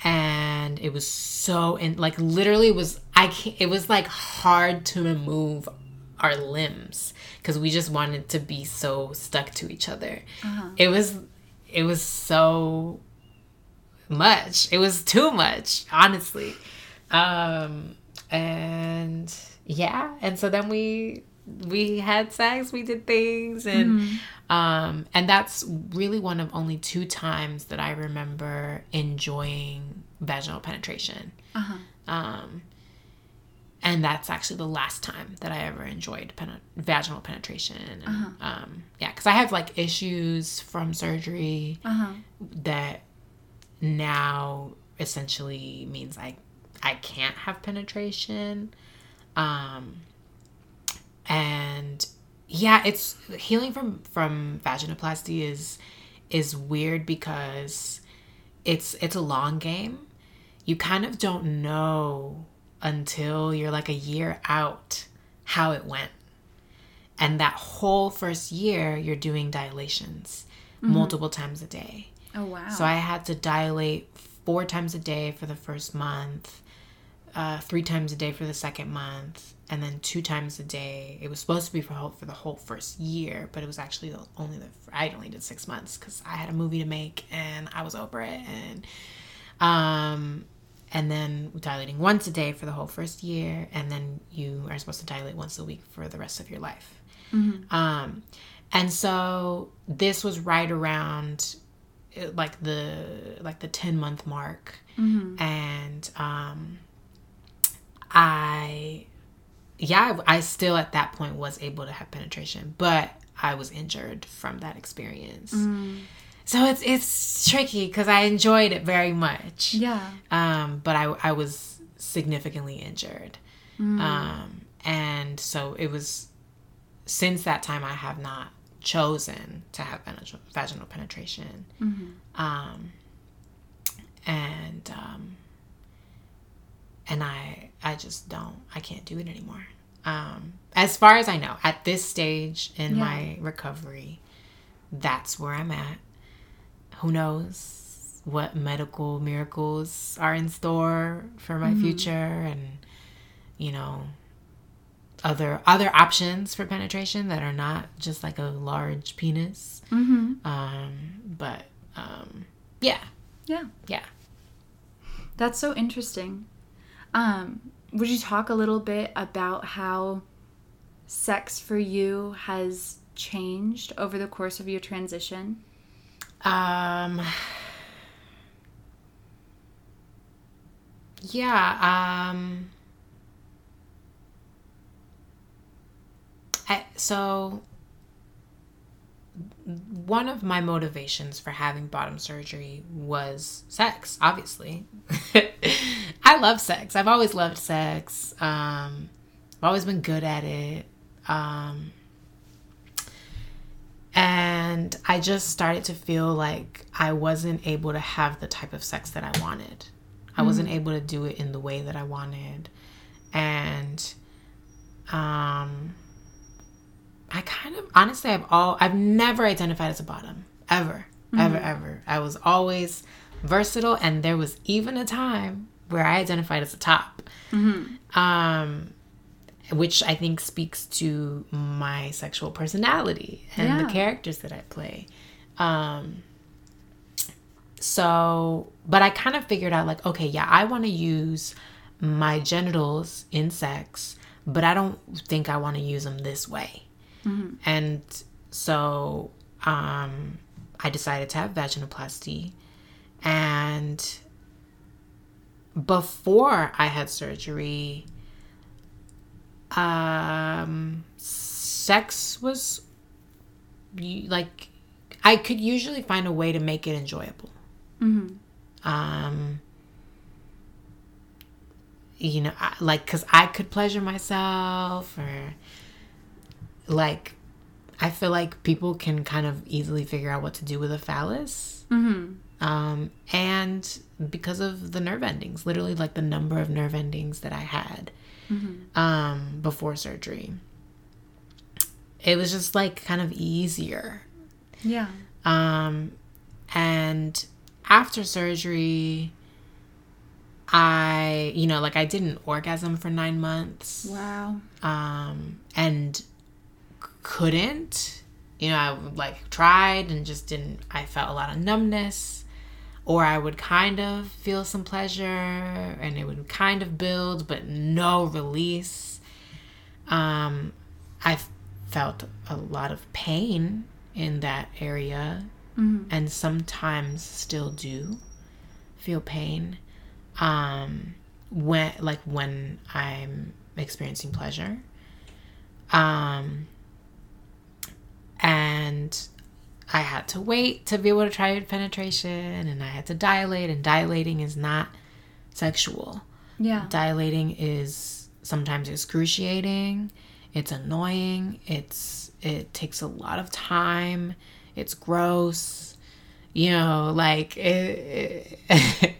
and 0.03 0.80
it 0.80 0.93
was 0.93 1.05
so 1.05 1.76
and 1.76 1.99
like 1.99 2.18
literally 2.18 2.72
was 2.72 3.01
I 3.13 3.27
can't. 3.27 3.57
It 3.59 3.69
was 3.69 3.89
like 3.89 4.07
hard 4.07 4.85
to 4.88 5.03
remove 5.03 5.68
our 6.22 6.38
limbs 6.38 7.13
because 7.39 7.59
we 7.59 7.69
just 7.69 7.89
wanted 7.89 8.30
to 8.30 8.39
be 8.39 8.63
so 8.63 9.11
stuck 9.11 9.51
to 9.55 9.69
each 9.69 9.89
other. 9.89 10.22
It 10.77 10.88
was. 10.88 11.19
It 11.72 11.84
was 11.84 12.02
so 12.02 12.99
much. 14.10 14.72
It 14.72 14.77
was 14.77 15.03
too 15.03 15.31
much, 15.31 15.85
honestly. 15.91 16.53
Um 17.10 17.95
and 18.30 19.34
yeah, 19.65 20.15
and 20.22 20.39
so 20.39 20.49
then 20.49 20.69
we 20.69 21.23
we 21.68 21.99
had 21.99 22.31
sex, 22.31 22.72
we 22.72 22.84
did 22.84 23.06
things 23.07 23.65
and 23.65 24.19
um 24.49 25.06
and 25.14 25.27
that's 25.27 25.65
really 25.93 26.19
one 26.19 26.39
of 26.39 26.49
only 26.53 26.77
two 26.77 27.06
times 27.06 27.65
that 27.65 27.80
I 27.80 27.91
remember 27.91 28.84
enjoying 28.91 30.03
vaginal 30.19 30.60
penetration. 30.60 31.31
Uh-huh. 31.56 31.77
Um 32.07 32.61
and 33.84 34.03
that's 34.03 34.30
actually 34.30 34.58
the 34.58 34.68
last 34.68 35.02
time 35.03 35.36
that 35.41 35.52
I 35.52 35.60
ever 35.62 35.84
enjoyed 35.84 36.34
pen- 36.36 36.62
vaginal 36.76 37.22
penetration. 37.22 37.78
And, 37.90 38.03
Uh-huh. 38.06 38.30
um, 38.40 38.84
yeah, 38.99 39.10
because 39.10 39.26
I 39.26 39.32
have 39.32 39.52
like 39.52 39.78
issues 39.78 40.60
from 40.60 40.94
surgery 40.94 41.80
Uh-huh. 41.84 42.14
that 42.40 43.02
now 43.82 44.74
essentially 44.99 45.88
means 45.91 46.18
I 46.18 46.36
I 46.84 46.95
can't 46.95 47.36
have 47.36 47.62
penetration. 47.64 48.74
Um 49.36 50.02
and 51.28 52.06
yeah, 52.48 52.82
it's 52.86 53.16
healing 53.38 53.72
from 53.72 53.99
from 54.12 54.60
vaginoplasty 54.66 55.41
is 55.41 55.78
is 56.30 56.56
weird 56.56 57.06
because 57.06 58.02
it's 58.66 58.94
it's 58.95 59.16
a 59.16 59.22
long 59.22 59.60
game. 59.60 59.99
You 60.66 60.76
kind 60.76 61.06
of 61.06 61.18
don't 61.18 61.62
know 61.62 62.45
until 62.82 63.53
you're 63.53 63.72
like 63.72 63.90
a 63.90 63.94
year 63.94 64.40
out 64.45 65.06
how 65.44 65.72
it 65.72 65.86
went. 65.86 66.12
And 67.20 67.40
that 67.40 67.53
whole 67.53 68.10
first 68.10 68.52
year 68.52 68.98
you're 68.98 69.16
doing 69.16 69.52
dilations 69.52 70.45
multiple 70.82 71.30
times 71.30 71.62
a 71.62 71.68
day. 71.68 72.08
Oh 72.36 72.45
wow. 72.45 72.70
So 72.70 72.84
I 72.84 72.95
had 72.95 73.26
to 73.26 73.36
dilate 73.36 74.08
four 74.45 74.66
times 74.66 74.95
a 74.95 74.99
day 74.99 75.32
for 75.32 75.45
the 75.45 75.56
first 75.56 75.94
month, 75.94 76.62
uh, 77.36 77.60
three 77.60 77.84
times 77.84 78.12
a 78.12 78.16
day 78.16 78.32
for 78.32 78.45
the 78.45 78.53
second 78.53 78.91
month, 78.91 79.53
and 79.70 79.82
then 79.84 79.99
two 79.99 80.22
times 80.22 80.60
a 80.60 80.64
day. 80.64 81.20
It 81.22 81.30
was 81.30 81.40
supposed 81.40 81.68
to 81.68 81.74
be 81.74 81.82
for 81.82 81.94
whole, 81.94 82.10
for 82.10 82.26
the 82.26 82.32
whole 82.32 82.56
first 82.56 82.99
year, 82.99 83.49
but 83.52 83.64
it 83.64 83.68
was 83.68 83.78
actually 83.80 84.16
only 84.38 84.58
the 84.58 84.68
I 84.91 85.10
only 85.10 85.30
did 85.30 85.44
six 85.44 85.68
months 85.68 85.98
because 85.98 86.22
I 86.26 86.36
had 86.36 86.49
a 86.49 86.53
movie 86.53 86.80
to 86.80 86.86
make 86.86 87.26
and 87.32 87.70
I 87.74 87.84
was 87.84 87.95
over 87.95 88.22
it, 88.22 88.41
and 88.48 88.88
um, 89.60 90.45
and 90.93 91.09
then 91.09 91.51
dilating 91.59 91.97
once 91.99 92.27
a 92.27 92.31
day 92.31 92.51
for 92.53 92.65
the 92.65 92.72
whole 92.72 92.88
first 92.88 93.23
year, 93.23 93.68
and 93.73 93.89
then 93.91 94.19
you 94.31 94.65
are 94.69 94.77
supposed 94.77 94.99
to 94.99 95.05
dilate 95.05 95.35
once 95.35 95.57
a 95.59 95.63
week 95.63 95.81
for 95.91 96.07
the 96.07 96.18
rest 96.18 96.39
of 96.39 96.49
your 96.49 96.59
life. 96.59 97.01
Um, 97.72 98.23
and 98.73 98.91
so 98.91 99.72
this 99.88 100.23
was 100.23 100.39
right 100.39 100.69
around 100.69 101.55
uh, 102.18 102.27
like 102.35 102.61
the 102.61 103.38
like 103.41 103.59
the 103.59 103.68
10 103.68 103.97
month 103.97 104.27
mark. 104.27 104.76
And 105.39 106.09
um 106.18 106.80
i 108.13 109.05
yeah 109.80 110.18
I, 110.27 110.35
I 110.35 110.39
still 110.41 110.76
at 110.76 110.91
that 110.91 111.13
point 111.13 111.35
was 111.35 111.61
able 111.61 111.85
to 111.85 111.91
have 111.91 112.11
penetration 112.11 112.76
but 112.77 113.09
i 113.41 113.55
was 113.55 113.72
injured 113.72 114.26
from 114.26 114.59
that 114.59 114.76
experience 114.77 115.53
so 116.52 116.57
it's 116.65 116.82
it's 116.94 117.49
tricky 117.49 117.88
because 117.88 118.07
i 118.07 118.22
enjoyed 118.22 118.72
it 118.72 118.84
very 118.84 119.14
much 119.14 119.73
yeah. 119.73 120.11
um, 120.32 120.82
but 120.84 120.95
I, 120.95 121.03
I 121.30 121.32
was 121.32 121.80
significantly 121.98 122.76
injured. 122.76 123.38
Um, 123.80 124.61
and 124.86 125.40
so 125.40 125.76
it 125.80 125.90
was 125.90 126.28
since 127.06 127.44
that 127.44 127.64
time 127.64 127.84
I 127.84 127.94
have 127.94 128.19
not 128.19 128.48
chosen 128.80 129.64
to 129.72 129.82
have 129.82 130.02
vaginal, 130.06 130.41
vaginal 130.53 130.86
penetration. 130.86 131.65
Um, 132.36 132.91
and 134.28 134.91
um, 134.95 135.38
and 137.07 137.23
I 137.23 137.69
I 137.84 137.95
just 137.95 138.30
don't 138.30 138.57
I 138.76 138.80
can't 138.82 139.06
do 139.06 139.18
it 139.18 139.28
anymore. 139.28 139.65
Um, 140.06 140.53
as 140.76 140.95
far 140.98 141.15
as 141.18 141.28
I 141.28 141.38
know, 141.38 141.56
at 141.64 141.84
this 141.86 142.03
stage 142.06 142.72
in 142.78 142.98
Yeah. 142.98 143.03
my 143.03 143.38
recovery, 143.40 144.19
that's 144.91 145.40
where 145.40 145.53
I'm 145.53 145.72
at. 145.72 145.98
Who 147.02 147.11
knows 147.11 148.22
what 148.26 148.56
medical 148.56 149.19
miracles 149.19 150.18
are 150.22 150.36
in 150.36 150.48
store 150.49 151.26
for 151.38 151.57
my 151.57 151.73
future 151.73 152.10
and 152.11 152.78
you 153.57 153.72
know 153.72 154.03
other 155.23 155.61
other 155.65 155.90
options 155.95 156.53
for 156.56 156.65
penetration 156.65 157.28
that 157.30 157.41
are 157.41 157.53
not 157.53 157.88
just 157.99 158.23
like 158.23 158.38
a 158.40 158.44
large 158.44 159.15
penis. 159.18 159.82
Mm-hmm. 159.91 160.45
Um, 160.45 160.94
but 161.38 161.64
um, 161.95 162.45
yeah, 162.80 162.99
Yeah. 163.45 163.65
yeah. 163.88 164.03
That's 165.38 165.60
so 165.60 165.73
interesting. 165.76 166.45
Um, 167.14 167.61
would 167.94 168.10
you 168.10 168.19
talk 168.19 168.49
a 168.49 168.53
little 168.53 168.80
bit 168.80 169.11
about 169.15 169.65
how 169.65 170.22
sex 171.07 171.60
for 171.60 171.78
you 171.78 172.34
has 172.34 172.98
changed 173.15 173.91
over 173.98 174.18
the 174.18 174.28
course 174.28 174.60
of 174.60 174.69
your 174.69 174.80
transition? 174.80 175.64
Um, 176.43 177.22
yeah. 181.22 182.30
Um, 182.31 182.69
I, 186.68 186.85
so 186.95 187.61
one 190.05 190.27
of 190.27 190.43
my 190.43 190.61
motivations 190.61 191.39
for 191.39 191.51
having 191.51 191.88
bottom 191.88 192.18
surgery 192.18 192.84
was 192.91 193.63
sex, 193.68 194.18
obviously. 194.22 194.85
I 196.23 196.38
love 196.39 196.59
sex. 196.59 196.95
I've 196.95 197.07
always 197.07 197.34
loved 197.34 197.57
sex. 197.57 198.34
Um, 198.39 199.09
I've 199.57 199.63
always 199.63 199.85
been 199.85 200.01
good 200.01 200.23
at 200.23 200.43
it. 200.43 200.85
Um, 201.27 201.91
and 204.14 204.98
i 205.08 205.20
just 205.20 205.50
started 205.50 205.84
to 205.84 205.94
feel 205.94 206.34
like 206.34 206.86
i 206.98 207.14
wasn't 207.14 207.66
able 207.66 207.92
to 207.94 208.00
have 208.00 208.40
the 208.40 208.48
type 208.48 208.74
of 208.74 208.84
sex 208.84 209.12
that 209.12 209.24
i 209.24 209.42
wanted 209.42 209.86
i 210.36 210.42
wasn't 210.42 210.68
able 210.68 210.92
to 210.92 211.00
do 211.00 211.26
it 211.26 211.38
in 211.38 211.52
the 211.52 211.60
way 211.60 211.82
that 211.82 211.96
i 211.96 212.04
wanted 212.04 212.70
and 213.34 214.14
um 215.12 215.96
I 217.34 217.42
kind 217.42 217.76
of 217.76 217.86
honestly 217.96 218.32
I've 218.32 218.46
all 218.50 218.78
I've 218.80 218.94
never 218.94 219.46
identified 219.46 219.92
as 219.92 220.00
a 220.00 220.04
bottom 220.04 220.46
ever 220.70 221.06
mm-hmm. 221.32 221.40
ever 221.40 221.58
ever. 221.58 222.04
I 222.06 222.20
was 222.20 222.38
always 222.44 223.04
versatile 223.44 223.98
and 224.02 224.22
there 224.24 224.38
was 224.38 224.58
even 224.66 224.98
a 224.98 225.06
time 225.06 225.68
where 225.90 226.06
I 226.06 226.18
identified 226.18 226.62
as 226.62 226.74
a 226.74 226.78
top. 226.78 227.24
Mm-hmm. 227.52 228.20
Um 228.20 228.94
which 229.72 230.03
I 230.03 230.15
think 230.15 230.39
speaks 230.39 230.85
to 230.88 231.45
my 231.52 232.11
sexual 232.11 232.52
personality 232.52 233.48
and 233.57 233.68
yeah. 233.68 233.84
the 233.84 233.91
characters 233.91 234.39
that 234.39 234.52
I 234.52 234.61
play. 234.69 235.07
Um 235.57 236.23
so 237.80 238.72
but 238.85 239.02
I 239.02 239.10
kind 239.10 239.35
of 239.35 239.45
figured 239.45 239.73
out 239.73 239.88
like 239.88 240.06
okay, 240.06 240.27
yeah, 240.27 240.48
I 240.49 240.65
want 240.65 240.84
to 240.84 240.89
use 240.89 241.56
my 241.99 242.39
genitals 242.39 243.26
in 243.31 243.52
sex, 243.52 244.18
but 244.45 244.64
I 244.64 244.73
don't 244.73 244.99
think 245.27 245.49
I 245.49 245.57
want 245.57 245.77
to 245.77 245.81
use 245.81 246.03
them 246.03 246.18
this 246.18 246.49
way. 246.49 246.84
Mm-hmm. 247.26 247.56
And 247.65 248.02
so 248.49 249.31
um, 249.64 250.39
I 250.80 250.89
decided 250.89 251.30
to 251.30 251.38
have 251.38 251.53
vaginoplasty. 251.53 252.52
And 253.23 254.19
before 255.85 256.72
I 256.77 256.88
had 256.88 257.10
surgery, 257.10 258.06
um, 259.76 261.03
sex 261.18 262.41
was 262.41 262.81
like 263.99 264.69
I 265.23 265.35
could 265.35 265.60
usually 265.60 266.02
find 266.02 266.27
a 266.27 266.31
way 266.31 266.52
to 266.52 266.60
make 266.60 266.88
it 266.88 266.95
enjoyable. 266.95 267.49
Mm-hmm. 268.02 268.35
Um, 268.88 269.61
you 272.18 272.41
know, 272.41 272.52
I, 272.60 272.76
like 272.80 273.06
because 273.06 273.26
I 273.31 273.48
could 273.48 273.69
pleasure 273.69 274.02
myself, 274.02 275.18
or 275.18 275.53
like 276.88 277.34
I 277.99 278.10
feel 278.10 278.31
like 278.31 278.64
people 278.64 278.95
can 278.95 279.23
kind 279.23 279.45
of 279.45 279.68
easily 279.68 280.06
figure 280.06 280.31
out 280.31 280.41
what 280.41 280.56
to 280.56 280.65
do 280.65 280.80
with 280.80 280.91
a 280.91 280.99
phallus. 280.99 281.85
Mm-hmm. 281.91 282.34
Um, 282.64 283.11
and 283.34 283.99
because 284.30 284.60
of 284.60 284.91
the 284.91 284.99
nerve 284.99 285.23
endings, 285.23 285.65
literally 285.65 285.95
like 285.95 286.14
the 286.14 286.22
number 286.22 286.60
of 286.60 286.69
nerve 286.69 286.93
endings 286.93 287.39
that 287.41 287.53
I 287.53 287.61
had 287.61 288.11
mm-hmm. 288.52 288.99
um, 288.99 289.60
before 289.61 289.95
surgery, 289.95 290.53
it 292.23 292.36
was 292.36 292.52
just 292.52 292.76
like 292.76 293.03
kind 293.03 293.22
of 293.22 293.32
easier. 293.32 294.22
Yeah. 294.84 295.07
Um, 295.45 296.14
and 296.73 297.45
after 297.90 298.23
surgery, 298.23 299.32
I, 300.69 301.52
you 301.56 301.68
know, 301.68 301.80
like 301.80 301.95
I 301.95 302.06
didn't 302.06 302.40
orgasm 302.45 302.98
for 302.98 303.10
nine 303.10 303.40
months. 303.40 304.06
Wow. 304.10 304.61
Um, 304.84 305.60
and 305.76 306.22
couldn't. 307.23 308.23
You 308.60 308.69
know, 308.69 308.78
I 308.78 308.91
like 309.15 309.49
tried 309.49 310.11
and 310.11 310.26
just 310.26 310.48
didn't. 310.48 310.80
I 310.91 311.06
felt 311.06 311.30
a 311.30 311.34
lot 311.34 311.49
of 311.56 311.61
numbness, 311.61 312.40
or 313.06 313.23
I 313.26 313.38
would 313.38 313.57
kind 313.57 313.99
of 313.99 314.28
feel 314.28 314.64
some 314.64 314.84
pleasure 314.84 315.23
and 315.26 316.18
it 316.18 316.26
would 316.26 316.48
kind 316.48 316.82
of 316.82 316.98
build, 316.98 317.48
but 317.48 317.65
no 317.65 318.26
release. 318.26 319.19
Um, 320.07 320.73
I 321.23 321.40
felt 321.88 322.26
a 322.49 322.56
lot 322.56 322.91
of 322.91 323.11
pain 323.14 323.86
in 324.14 324.41
that 324.41 324.69
area, 324.80 325.45
mm-hmm. 325.78 326.03
and 326.11 326.32
sometimes 326.32 327.23
still 327.23 327.69
do 327.72 328.18
feel 328.98 329.22
pain. 329.22 329.78
Um, 330.40 331.15
when 331.52 331.94
like 331.99 332.19
when 332.26 332.80
I'm 332.94 333.53
experiencing 333.78 334.32
pleasure. 334.32 334.80
Um, 335.91 336.68
and 338.40 339.28
I 339.93 339.99
had 339.99 340.27
to 340.30 340.41
wait 340.41 340.85
to 340.88 340.97
be 340.97 341.09
able 341.09 341.23
to 341.23 341.30
try 341.30 341.59
penetration 341.59 342.68
and 342.68 342.81
I 342.84 342.88
had 342.88 343.05
to 343.07 343.13
dilate 343.13 343.69
and 343.69 343.84
dilating 343.84 344.39
is 344.39 344.55
not 344.55 344.88
sexual. 345.53 346.22
Yeah. 346.59 346.85
Dilating 346.89 347.51
is 347.57 348.30
sometimes 348.43 348.89
excruciating, 348.89 350.11
it's 350.53 350.72
annoying, 350.72 351.59
it's 351.68 352.31
it 352.41 352.73
takes 352.73 353.01
a 353.01 353.07
lot 353.07 353.39
of 353.39 353.51
time, 353.51 354.35
it's 354.76 354.93
gross. 354.93 355.97
You 356.53 356.72
know, 356.72 357.13
like 357.15 357.55
it, 357.55 358.59
it 358.69 359.15